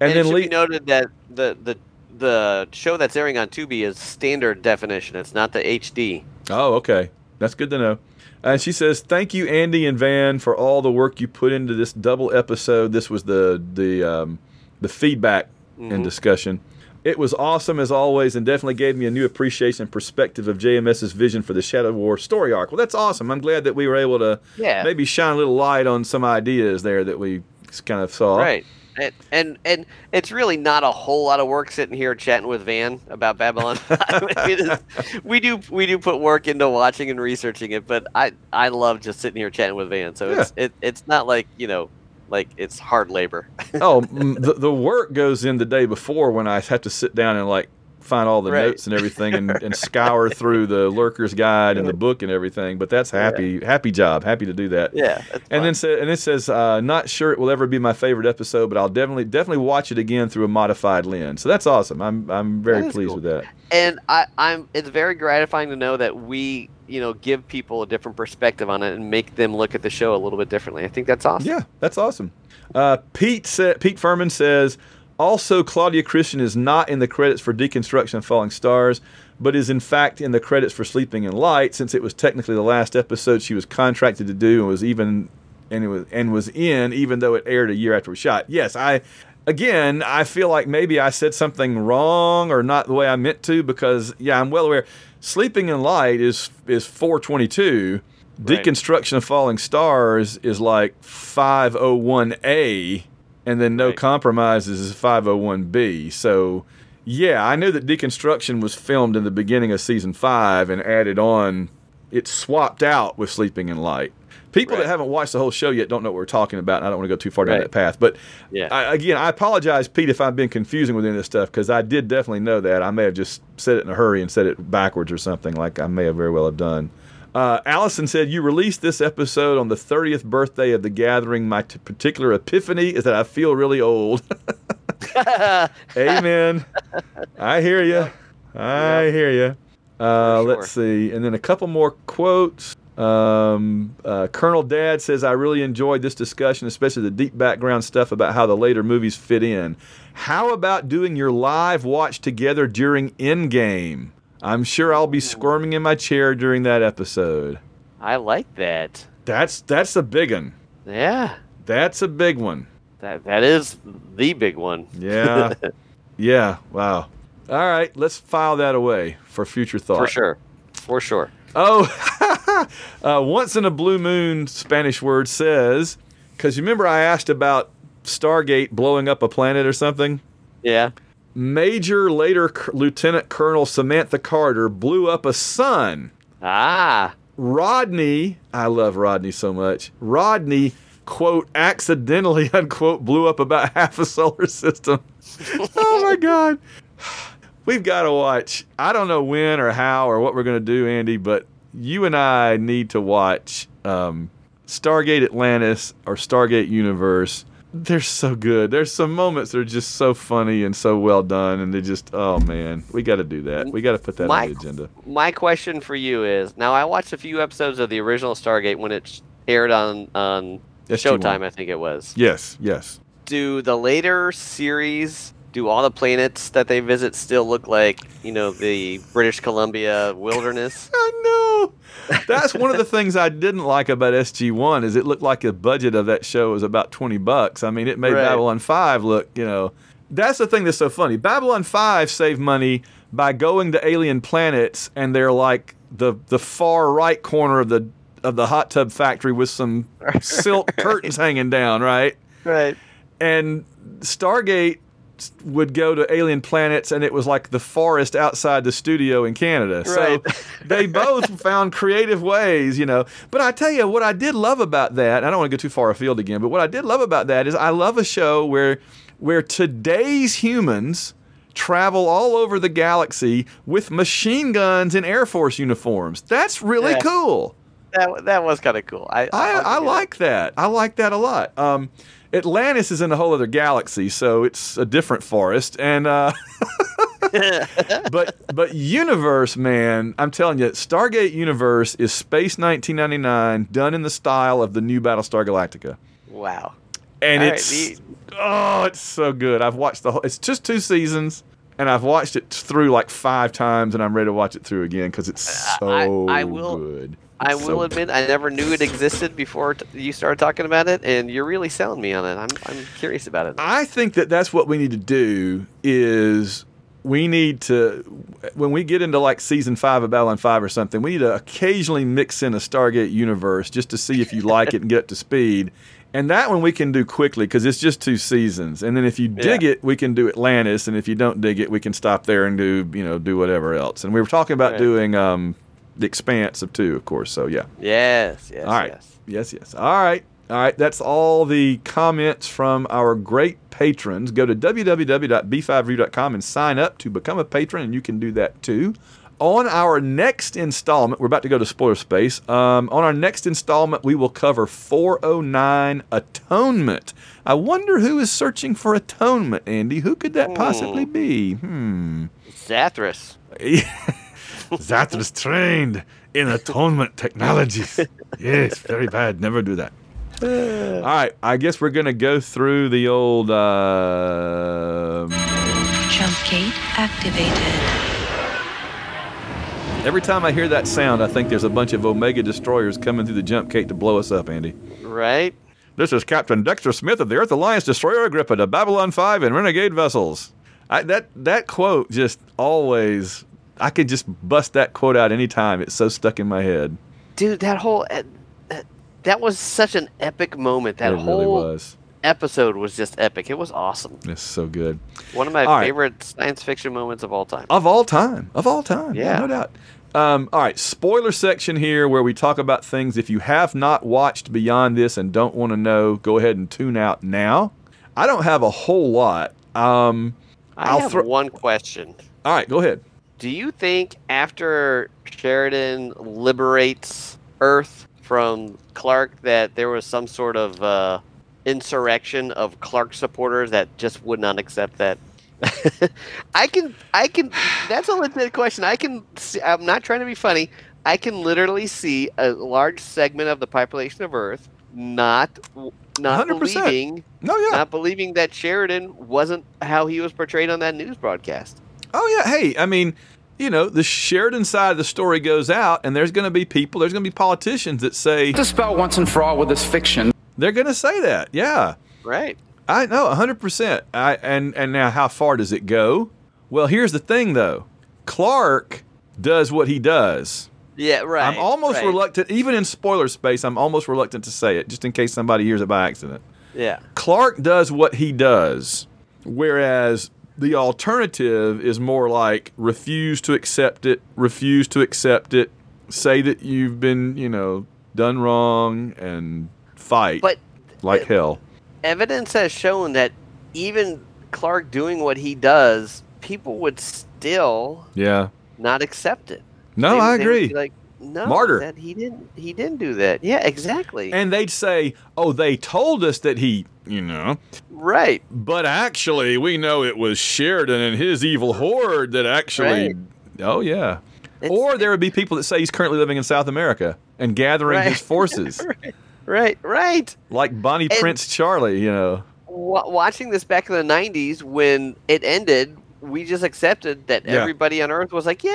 [0.00, 1.78] And, and, then be noted that the the
[2.18, 5.14] the show that's airing on Tubi is standard definition.
[5.16, 6.24] It's not the HD.
[6.50, 7.10] Oh, okay.
[7.38, 7.98] That's good to know.
[8.44, 11.74] And she says, "Thank you, Andy and Van, for all the work you put into
[11.74, 12.92] this double episode.
[12.92, 14.38] This was the the um,
[14.80, 15.48] the feedback
[15.78, 16.04] and Mhm.
[16.04, 16.60] discussion.
[17.04, 20.56] It was awesome as always, and definitely gave me a new appreciation and perspective of
[20.58, 22.70] JMS's vision for the Shadow War story arc.
[22.70, 23.30] Well, that's awesome.
[23.30, 24.82] I'm glad that we were able to Yeah.
[24.84, 27.42] maybe shine a little light on some ideas there that we
[27.86, 28.36] kind of saw.
[28.38, 28.64] Right.
[29.02, 32.62] And, and and it's really not a whole lot of work sitting here chatting with
[32.62, 34.78] Van about Babylon I mean,
[35.24, 39.00] we do we do put work into watching and researching it, but I I love
[39.00, 40.14] just sitting here chatting with Van.
[40.14, 41.90] So it's it, it's not like you know
[42.28, 43.46] like it's hard labor.
[43.74, 47.36] oh, the, the work goes in the day before when I have to sit down
[47.36, 47.68] and like
[48.02, 48.66] find all the Right.
[48.68, 52.78] notes and everything and, and scour through the lurker's guide and the book and everything.
[52.78, 54.24] But that's happy, happy job.
[54.24, 54.90] Happy to do that.
[54.94, 55.22] yeah.
[55.32, 55.62] And fun.
[55.62, 58.68] then sa- and it says, uh, not sure it will ever be my favorite episode,
[58.68, 61.40] but I'll definitely definitely watch it again through a modified lens.
[61.42, 62.02] So that's awesome.
[62.02, 63.16] I'm I'm very pleased cool.
[63.16, 63.44] with that.
[63.70, 67.86] and I, I'm it's very gratifying to know that we you know give people a
[67.86, 70.84] different perspective on it and make them look at the show a little bit differently.
[70.84, 71.48] I think that's awesome.
[71.48, 72.32] Yeah, that's awesome.
[72.74, 74.78] Uh, Pete sa- Pete Furman says
[75.22, 79.00] also Claudia Christian is not in the credits for Deconstruction of Falling Stars,
[79.40, 82.54] but is in fact in the credits for Sleeping in Light, since it was technically
[82.54, 85.28] the last episode she was contracted to do and was even
[85.70, 88.44] and was and was in, even though it aired a year after it was shot.
[88.48, 89.00] Yes, I
[89.46, 93.42] again I feel like maybe I said something wrong or not the way I meant
[93.44, 94.84] to because yeah I'm well aware.
[95.20, 98.00] Sleeping in Light is is 422.
[98.38, 98.64] Right.
[98.64, 103.04] Deconstruction of Falling Stars is like 501A,
[103.46, 103.96] and then No Right.
[103.96, 106.10] Compromises is 501B.
[106.12, 106.64] So,
[107.04, 111.18] yeah, I know that Deconstruction was filmed in the beginning of season five and added
[111.18, 111.68] on.
[112.10, 114.12] It swapped out with Sleeping in Light.
[114.52, 116.86] People that haven't watched the whole show yet don't know what we're talking about, and
[116.86, 117.62] I don't want to go too far down Right.
[117.62, 117.98] that path.
[117.98, 118.16] But
[118.50, 118.68] Yeah.
[118.70, 121.70] I, again, I apologize, Pete, if I've been confusing with any of this stuff because
[121.70, 122.82] I did definitely know that.
[122.82, 125.54] I may have just said it in a hurry and said it backwards or something,
[125.54, 126.90] like I may have very well have done.
[127.34, 131.48] Uh, Allison said, You released this episode on the 30th birthday of The Gathering.
[131.48, 134.22] My t- particular epiphany is that I feel really old.
[135.96, 136.64] Amen.
[137.38, 138.10] I hear you.
[138.54, 139.56] I hear you.
[139.98, 141.10] Uh, For Let's see.
[141.10, 142.76] And then a couple more quotes.
[142.98, 148.12] Um, uh, Colonel Dad says, I really enjoyed this discussion, especially the deep background stuff
[148.12, 149.76] about how the later movies fit in.
[150.12, 154.10] How about doing your live watch together during Endgame?
[154.42, 157.60] I'm sure I'll be squirming in my chair during that episode.
[158.00, 159.06] I like that.
[159.24, 160.54] That's that's a big one.
[160.84, 161.36] Yeah.
[161.64, 162.66] That's a big one.
[162.98, 163.78] That that is
[164.16, 164.88] the big one.
[164.98, 165.54] Yeah.
[166.16, 166.56] yeah.
[166.72, 167.08] Wow.
[167.48, 167.96] All right.
[167.96, 169.98] Let's file that away for future thought.
[169.98, 170.38] For sure.
[170.72, 171.30] For sure.
[171.54, 172.66] Oh,
[173.04, 175.98] uh, once in a blue moon Spanish word says,
[176.36, 177.70] because you remember I asked about
[178.04, 180.20] Stargate blowing up a planet or something?
[180.62, 180.90] Yeah.
[181.34, 186.10] Major later C- Lieutenant Colonel Samantha Carter blew up a sun.
[186.42, 187.14] Ah.
[187.36, 189.90] Rodney, I love Rodney so much.
[190.00, 190.72] Rodney,
[191.06, 195.00] quote, accidentally, unquote, blew up about half a solar system.
[195.76, 196.58] oh my God.
[197.64, 198.66] We've got to watch.
[198.76, 202.04] I don't know when or how or what we're going to do, Andy, but you
[202.04, 204.30] and I need to watch um,
[204.66, 207.44] Stargate Atlantis or Stargate Universe.
[207.74, 208.70] They're so good.
[208.70, 212.10] There's some moments that are just so funny and so well done, and they just,
[212.12, 213.68] oh man, we got to do that.
[213.68, 214.88] We got to put that My- on the agenda.
[215.06, 218.76] My question for you is: Now, I watched a few episodes of the original Stargate
[218.76, 221.18] when it aired on on SG1.
[221.20, 221.42] Showtime.
[221.42, 222.12] I think it was.
[222.16, 223.00] Yes, yes.
[223.24, 225.32] Do the later series?
[225.52, 230.14] Do all the planets that they visit still look like you know the British Columbia
[230.14, 230.90] wilderness?
[232.26, 235.52] That's one of the things I didn't like about SG1 is it looked like the
[235.52, 237.62] budget of that show was about 20 bucks.
[237.62, 238.22] I mean, it made Right.
[238.24, 239.72] Babylon 5 look, you know,
[240.10, 241.16] That's the thing that's so funny.
[241.16, 242.82] Babylon 5 saved money
[243.12, 247.86] by going to alien planets and they're like the the far right corner of the
[248.22, 249.88] of the hot tub factory with some
[250.20, 252.16] silk curtains hanging down, right?
[252.44, 252.76] Right.
[253.20, 253.64] And
[254.00, 254.78] Stargate
[255.44, 259.34] would go to alien planets and it was like the forest outside the studio in
[259.34, 259.84] Canada.
[259.86, 260.20] Right.
[260.24, 263.04] So they both found creative ways, you know.
[263.30, 265.60] But I tell you what I did love about that, I don't want to go
[265.60, 268.04] too far afield again, but what I did love about that is I love a
[268.04, 268.78] show where
[269.18, 271.14] where today's humans
[271.54, 276.22] travel all over the galaxy with machine guns and air force uniforms.
[276.22, 276.98] That's really Yeah.
[277.00, 277.54] cool.
[277.92, 279.06] That that was kind of cool.
[279.10, 280.54] I I, I'll I like that.
[280.56, 281.56] I like that a lot.
[281.58, 281.90] Um,
[282.32, 285.76] Atlantis is in a whole other galaxy, so it's a different forest.
[285.78, 286.32] And uh,
[288.10, 294.10] but but universe, man, I'm telling you, Stargate Universe is Space 1999 done in the
[294.10, 295.96] style of the new Battlestar Galactica,
[296.28, 296.72] wow.
[297.20, 297.98] and All right, it's the-
[298.38, 299.62] oh, it's so good.
[299.62, 300.22] I've watched the whole.
[300.22, 301.44] It's just two seasons.
[301.78, 304.82] And I've watched it through like five times, and I'm ready to watch it through
[304.84, 305.40] again because it's
[305.80, 307.16] so I- I will- good.
[307.42, 310.88] I will so admit I never knew it existed before t- you started talking about
[310.88, 312.36] it, and you're really selling me on it.
[312.40, 313.54] I'm I'm curious about it.
[313.58, 316.64] I think that that's what we need to do is
[317.04, 318.02] we need to
[318.54, 321.34] when we get into like season five of Babylon Five or something, we need to
[321.34, 324.98] occasionally mix in a Stargate universe just to see if you like it and get
[325.00, 325.72] up to speed.
[326.14, 328.82] And that one we can do quickly because it's just two seasons.
[328.82, 329.70] And then if you dig Yeah.
[329.70, 330.86] it, we can do Atlantis.
[330.86, 333.36] And if you don't dig it, we can stop there and do you know do
[333.38, 334.04] whatever else.
[334.04, 334.78] And we were talking about Right.
[334.78, 335.54] doing um,
[335.96, 337.30] the Expanse of two, of course.
[337.30, 337.64] So yeah.
[337.80, 338.90] Yes, yes, All right.
[338.92, 339.18] yes.
[339.26, 339.74] Yes, yes.
[339.74, 340.24] All right.
[340.50, 340.76] All right.
[340.76, 344.30] That's all the comments from our great patrons.
[344.32, 348.60] Go to www.b5review.com and sign up to become a patron, and you can do that
[348.62, 348.94] too.
[349.38, 352.46] On our next installment, we're about to go to spoiler space.
[352.48, 357.12] Um, on our next installment, we will cover 409 Atonement.
[357.44, 360.00] I wonder who is searching for atonement, Andy.
[360.00, 361.54] Who could that possibly be?
[361.54, 362.26] Hmm.
[362.50, 363.36] Zathras.
[364.78, 366.04] Zathras trained
[366.34, 368.00] in atonement technologies.
[368.38, 369.40] Yes, very bad.
[369.42, 369.92] Never do that.
[370.42, 373.50] All right, I guess we're gonna go through the old.
[373.50, 375.28] Uh,
[376.08, 377.52] Jump gate activated.
[380.06, 383.26] every time I hear that sound, I think there's a bunch of Omega destroyers coming
[383.26, 384.74] through the jump gate to blow us up, Andy.
[385.02, 385.54] Right?
[385.96, 389.54] This is Captain Dexter Smith of the Earth Alliance Destroyer Agrippa to Babylon 5 and
[389.54, 390.52] Renegade vessels.
[390.88, 393.44] I, that that quote just always.
[393.80, 395.80] I could just bust that quote out anytime.
[395.80, 396.96] It's so stuck in my head.
[397.36, 398.22] Dude, that whole uh,
[398.70, 398.82] uh,
[399.24, 400.98] that was such an epic moment.
[400.98, 401.96] That it whole really was.
[402.22, 403.50] episode was just epic.
[403.50, 404.18] It was awesome.
[404.28, 404.98] It's so good.
[405.32, 405.84] One of my All right.
[405.86, 407.66] favorite science fiction moments of all time.
[407.70, 408.50] Of all time.
[408.54, 409.14] Of all time.
[409.14, 409.38] Yeah, Yeah.
[409.40, 409.70] no doubt.
[410.14, 413.16] Um, all right, spoiler section here where we talk about things.
[413.16, 416.70] If you have not watched beyond this and don't want to know, go ahead and
[416.70, 417.72] tune out now.
[418.14, 419.54] I don't have a whole lot.
[419.74, 420.34] Um,
[420.76, 422.14] I I'll have throw- one question.
[422.44, 423.00] all right, go ahead.
[423.42, 430.80] Do you think after Sheridan liberates Earth from Clark that there was some sort of
[430.80, 431.18] uh,
[431.64, 435.18] insurrection of Clark supporters that just would not accept that?
[436.54, 437.50] I can, I can.
[437.88, 438.84] That's a legit question.
[438.84, 439.24] I can.
[439.34, 440.70] See, I'm not trying to be funny.
[441.04, 445.50] I can literally see a large segment of the population of Earth not,
[446.16, 446.60] not 100%.
[446.60, 447.70] believing, No, yeah.
[447.70, 451.80] not believing that Sheridan wasn't how he was portrayed on that news broadcast.
[452.14, 452.50] Oh, yeah.
[452.50, 453.14] Hey, I mean,
[453.62, 456.64] you know, the Sheridan side of the story goes out, and there's going to be
[456.64, 459.84] people, there's going to be politicians that say, Dispel once and for all with this
[459.84, 460.32] fiction.
[460.58, 461.48] they're going to say that.
[461.52, 461.94] Yeah.
[462.24, 462.58] Right.
[462.88, 464.04] I know, hundred percent.
[464.12, 466.30] I and and now how far does it go?
[466.68, 467.86] Well, here's the thing though.
[468.26, 469.04] Clark
[469.40, 470.68] does what he does.
[470.96, 471.46] Yeah, right.
[471.46, 472.06] I'm almost right.
[472.06, 473.64] reluctant, even in spoiler space.
[473.64, 476.42] I'm almost reluctant to say it, just in case somebody hears it by accident.
[476.74, 476.98] Yeah.
[477.14, 479.06] Clark does what he does,
[479.44, 485.70] whereas the alternative is more like refuse to accept it, refuse to accept it,
[486.08, 490.58] say that you've been, you know, done wrong, and fight But
[491.02, 491.58] like uh, hell.
[492.04, 493.32] evidence has shown that
[493.74, 498.48] even Clark doing what he does, people would still Yeah.
[498.78, 499.62] not accept it.
[499.96, 500.68] No, They- I they agree.
[500.74, 500.92] like,
[501.22, 501.78] no, Martyr.
[501.80, 502.48] That he didn't.
[502.56, 503.42] He didn't do that.
[503.44, 504.32] Yeah, exactly.
[504.32, 507.58] and they'd say, "Oh, they told us that he, you know,
[507.90, 508.42] right.
[508.50, 513.16] but actually, we know it was Sheridan and his evil horde that actually." Right.
[513.60, 514.18] Oh yeah.
[514.60, 517.56] It's- or there would be people that say he's currently living in South America and
[517.56, 518.08] gathering Right.
[518.12, 518.80] his forces,
[519.44, 519.76] Right.
[519.82, 520.36] Right.
[520.50, 522.00] like Bonnie And- Prince Charlie.
[522.00, 522.44] You know.
[522.66, 527.54] Wa watching this back in the '90s when it ended, we just accepted that Yeah.
[527.60, 528.70] everybody on Earth was like, "Yay!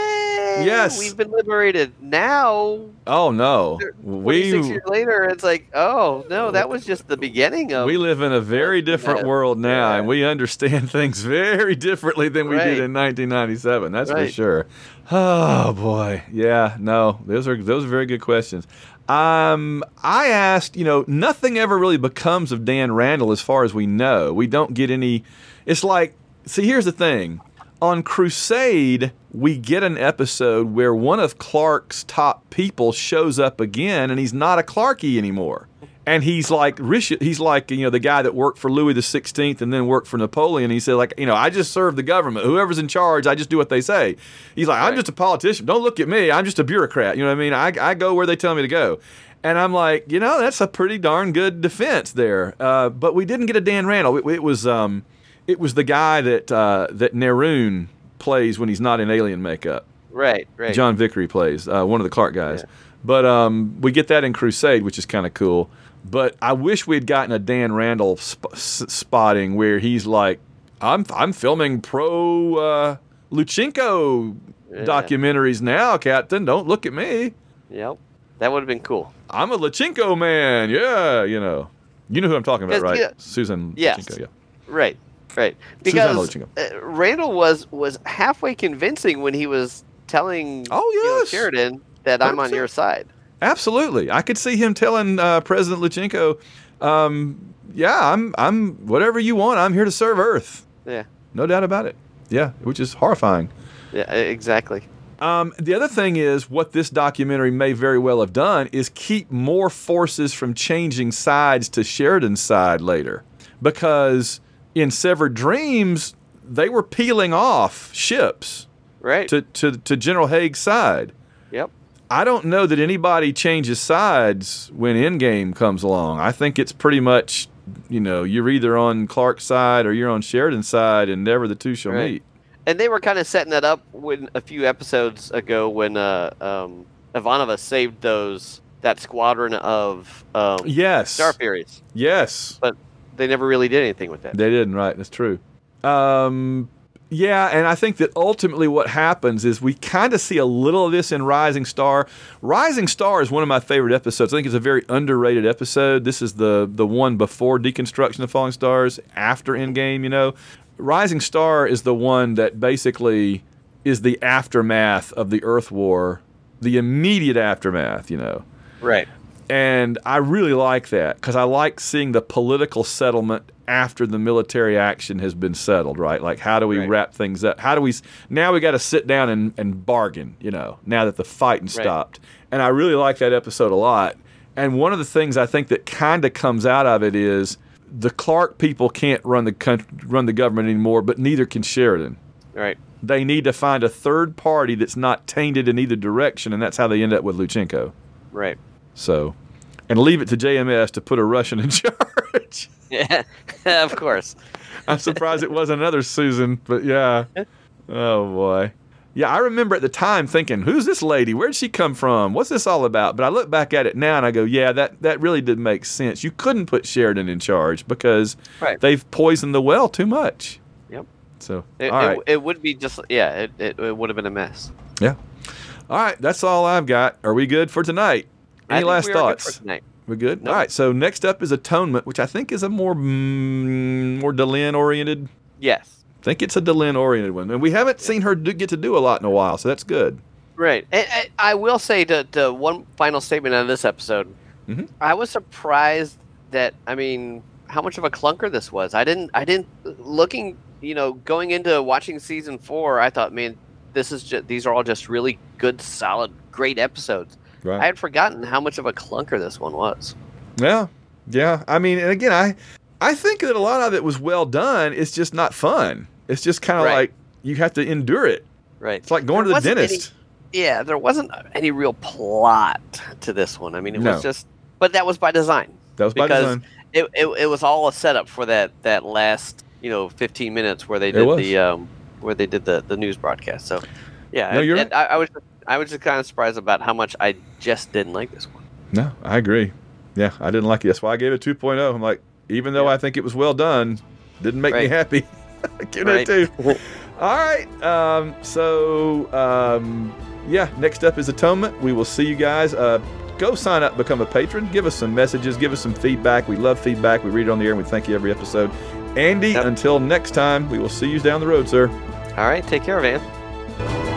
[0.65, 0.99] Yes.
[0.99, 6.67] we've been liberated." Now, Oh no, 26 we years later, it's like, "Oh no, that
[6.69, 9.25] was just the beginning of." we live in a very different Yeah.
[9.27, 9.97] world now, Yeah.
[9.99, 12.65] and we understand things very differently than we Right.
[12.65, 13.91] did in 1997.
[13.93, 14.65] That's for sure.
[15.09, 18.67] Oh boy, yeah, no, those are those are very good questions.
[19.07, 23.73] Um, I asked, you know, nothing ever really becomes of Dan Randall as far as
[23.73, 24.33] we know.
[24.33, 25.23] We don't get any.
[25.65, 26.13] It's like,
[26.47, 27.41] see, here's the thing.
[27.81, 34.09] On Crusade, we get an episode where one of Clark's top people shows up again,
[34.09, 35.67] and he's not a Clarkie anymore.
[36.07, 39.61] And he's like he's like you know the guy that worked for Louis the Sixteenth
[39.61, 40.71] and then worked for Napoleon.
[40.71, 42.45] He said like you know I just serve the government.
[42.45, 44.15] Whoever's in charge, I just do what they say.
[44.55, 45.65] He's like I'm just a politician.
[45.65, 46.31] Don't look at me.
[46.31, 47.17] I'm just a bureaucrat.
[47.17, 47.53] You know what I mean?
[47.53, 48.99] I, I go where they tell me to go.
[49.43, 52.55] And I'm like, you know, that's a pretty darn good defense there.
[52.57, 54.17] Uh, but we didn't get a Dan Randall.
[54.17, 55.03] It, it was um,
[55.47, 57.87] it was the guy that uh, that Neroon
[58.19, 59.85] plays when he's not in alien makeup.
[60.11, 60.73] right, right.
[60.73, 62.63] John Vickery plays uh, one of the Clark guys.
[63.03, 65.69] But um, we get that in Crusade, which is kind of cool.
[66.03, 70.39] But I wish we'd gotten a Dan Randall sp- s- spotting where he's like,
[70.81, 72.97] "I'm I'm filming pro uh,
[73.31, 74.35] Luchenko
[74.71, 76.43] documentaries now, Captain.
[76.45, 77.33] Don't look at me.
[77.69, 77.97] Yep,
[78.39, 79.13] that would have been cool.
[79.29, 80.69] I'm a Luchenko man.
[80.69, 81.69] Yeah, you know,
[82.09, 82.99] you know who I'm talking about, right?
[82.99, 83.11] yeah.
[83.17, 83.99] Susan Yes.
[84.05, 84.19] Luchenko.
[84.21, 84.25] Yeah.
[84.67, 84.97] Right,
[85.37, 85.55] right.
[85.83, 91.29] Because uh, Randall was was halfway convincing when he was telling Oh, you know, yes.
[91.29, 93.07] Sheridan that I'm on your side.
[93.41, 96.39] Absolutely, I could see him telling uh, President Luchenko,
[96.81, 99.59] um, "Yeah, I'm I'm whatever you want.
[99.59, 101.03] I'm here to serve Earth." Yeah,
[101.33, 101.95] No doubt about it.
[102.29, 103.49] Yeah, which is horrifying.
[103.93, 104.83] yeah, exactly.
[105.19, 109.31] Um, the other thing is, what this documentary may very well have done is keep
[109.31, 113.23] more forces from changing sides to Sheridan's side later.
[113.61, 114.39] Because
[114.81, 116.15] in Severed Dreams,
[116.47, 118.67] they were peeling off ships
[119.01, 119.27] Right.
[119.29, 121.11] to, to, to General Hague's side.
[121.51, 121.69] yep.
[122.09, 126.19] I don't know that anybody changes sides when Endgame comes along.
[126.21, 127.49] I think it's pretty much,
[127.89, 131.55] you know, you're either on Clark's side or you're on Sheridan's side, and never the
[131.55, 132.11] two shall Right.
[132.13, 132.23] meet.
[132.65, 136.33] And they were kind of setting that up when a few episodes ago when uh,
[136.39, 141.17] um, Ivanova saved those that squadron of um, Yes.
[141.19, 142.57] Starfuries, Yes.
[142.61, 142.75] but
[143.17, 144.37] they never really did anything with that.
[144.37, 144.95] They didn't, right?
[144.95, 145.39] That's true.
[145.83, 146.69] Um,
[147.09, 150.85] yeah, and I think that ultimately what happens is we kind of see a little
[150.85, 152.07] of this in Rising Star.
[152.41, 154.33] Rising Star is one of my favorite episodes.
[154.33, 156.03] I think it's a very underrated episode.
[156.03, 160.03] This is the the one before Deconstruction of Falling Stars, after Endgame.
[160.03, 160.33] You know,
[160.77, 163.41] Rising Star is the one that basically
[163.85, 166.21] is the aftermath of the Earth War,
[166.59, 168.11] the immediate aftermath.
[168.11, 168.43] You know.
[168.81, 169.07] Right.
[169.49, 174.77] And I really like that because I like seeing the political settlement after the military
[174.77, 176.21] action has been settled, right?
[176.21, 176.89] Like, how do we Right.
[176.89, 177.59] wrap things up?
[177.59, 177.93] How do we,
[178.29, 181.65] now we got to sit down and, and bargain, you know, now that the fighting
[181.65, 181.71] Right.
[181.83, 182.19] stopped.
[182.51, 184.15] And I really like that episode a lot.
[184.55, 187.57] And one of the things I think that kind of comes out of it is
[187.91, 192.17] the Clark people can't run the country, run the government anymore, but neither can Sheridan.
[192.53, 192.77] Right.
[193.03, 196.77] They need to find a third party that's not tainted in either direction, and that's
[196.77, 197.91] how they end up with Luchenko.
[198.31, 198.57] Right.
[198.97, 199.35] So,
[199.89, 202.69] and leave it to JMS to put a Russian in charge.
[202.89, 203.23] Yeah.
[203.65, 204.35] of course.
[204.87, 207.25] I'm surprised it wasn't another Susan, but yeah.
[207.87, 208.71] Oh boy.
[209.13, 211.33] Yeah, I remember at the time thinking, "Who's this lady?
[211.33, 212.33] Where'd she come from?
[212.33, 214.71] What's this all about?" But I look back at it now and I go, "Yeah,
[214.73, 216.23] that that really did make sense.
[216.23, 218.79] You couldn't put Sheridan in charge because Right.
[218.79, 220.59] they've poisoned the well too much."
[220.89, 221.05] Yep.
[221.39, 223.33] So, It, all it, it would be just yeah.
[223.43, 224.71] It, it, it would have been a mess.
[225.01, 225.15] yeah,
[225.89, 226.19] all right.
[226.21, 227.17] That's all I've got.
[227.23, 228.27] Are we good for tonight?
[228.69, 229.61] Any last we are good thoughts?
[230.07, 230.43] We're good.
[230.43, 230.51] No.
[230.51, 230.71] All right.
[230.71, 235.27] So next up is Atonement, which I think is a more mm, more Delenn oriented.
[235.59, 236.03] Yes.
[236.21, 238.77] I think it's a Delenn oriented one, and we haven't seen her do, get to
[238.77, 240.19] do a lot in a while, so that's good.
[240.55, 240.85] Right.
[240.91, 244.33] And, and I will say to, to one final statement on this episode.
[244.67, 244.89] Mhm.
[244.99, 246.17] I was surprised
[246.51, 248.93] that I mean how much of a clunker this was.
[248.93, 249.67] I didn't I didn't
[249.99, 252.99] looking you know going into watching season four.
[252.99, 253.57] I thought man
[253.93, 257.37] this is just these are all just really good solid great episodes.
[257.67, 257.81] Right.
[257.81, 260.15] I had forgotten how much of a clunker this one was.
[260.57, 260.87] yeah.
[261.29, 261.63] Yeah.
[261.67, 262.55] I mean, and again, I
[263.01, 264.93] I think that a lot of it was well done.
[264.93, 266.07] It's just not fun.
[266.29, 266.95] It's just kind of Right.
[266.95, 267.13] like
[267.43, 268.45] you have to endure it.
[268.79, 268.99] Right.
[268.99, 270.13] It's like going There to the wasn't any- dentist.
[270.53, 272.81] yeah, there wasn't any real plot
[273.21, 273.75] to this one.
[273.75, 274.13] I mean, it No.
[274.13, 274.47] was just,
[274.79, 275.73] but that was by design.
[275.97, 276.65] That was by because design.
[276.93, 280.87] It, it, it was all a setup for that that last you know 15 minutes
[280.87, 281.87] where they did the um
[282.21, 283.67] where they did the, the news broadcast.
[283.67, 283.81] So
[284.31, 285.29] yeah, No, and- you're and I, I was
[285.67, 288.63] I was just kind of surprised about how much I just didn't like this one.
[288.93, 289.73] No, I agree.
[290.15, 290.87] Yeah, I didn't like it.
[290.87, 291.93] That's why I gave it 2.0.
[291.93, 292.93] I'm like, even though Yeah.
[292.93, 293.99] I think it was well done,
[294.41, 295.25] didn't make me happy.
[295.91, 296.27] Give Right.
[296.27, 296.75] it a two.
[297.19, 297.67] All right.
[297.83, 300.13] Um, so, um,
[300.47, 301.79] yeah, next up is Atonement.
[301.81, 302.73] We will see you guys.
[302.73, 302.99] Uh,
[303.37, 304.69] go sign up, become a patron.
[304.71, 305.57] Give us some messages.
[305.57, 306.47] Give us some feedback.
[306.47, 307.23] We love feedback.
[307.23, 308.71] We read it on the air and we thank you every episode.
[309.17, 309.65] Andy, Yep.
[309.65, 311.89] until next time, we will see you down the road, sir.
[312.37, 314.16] All right, take care, Van.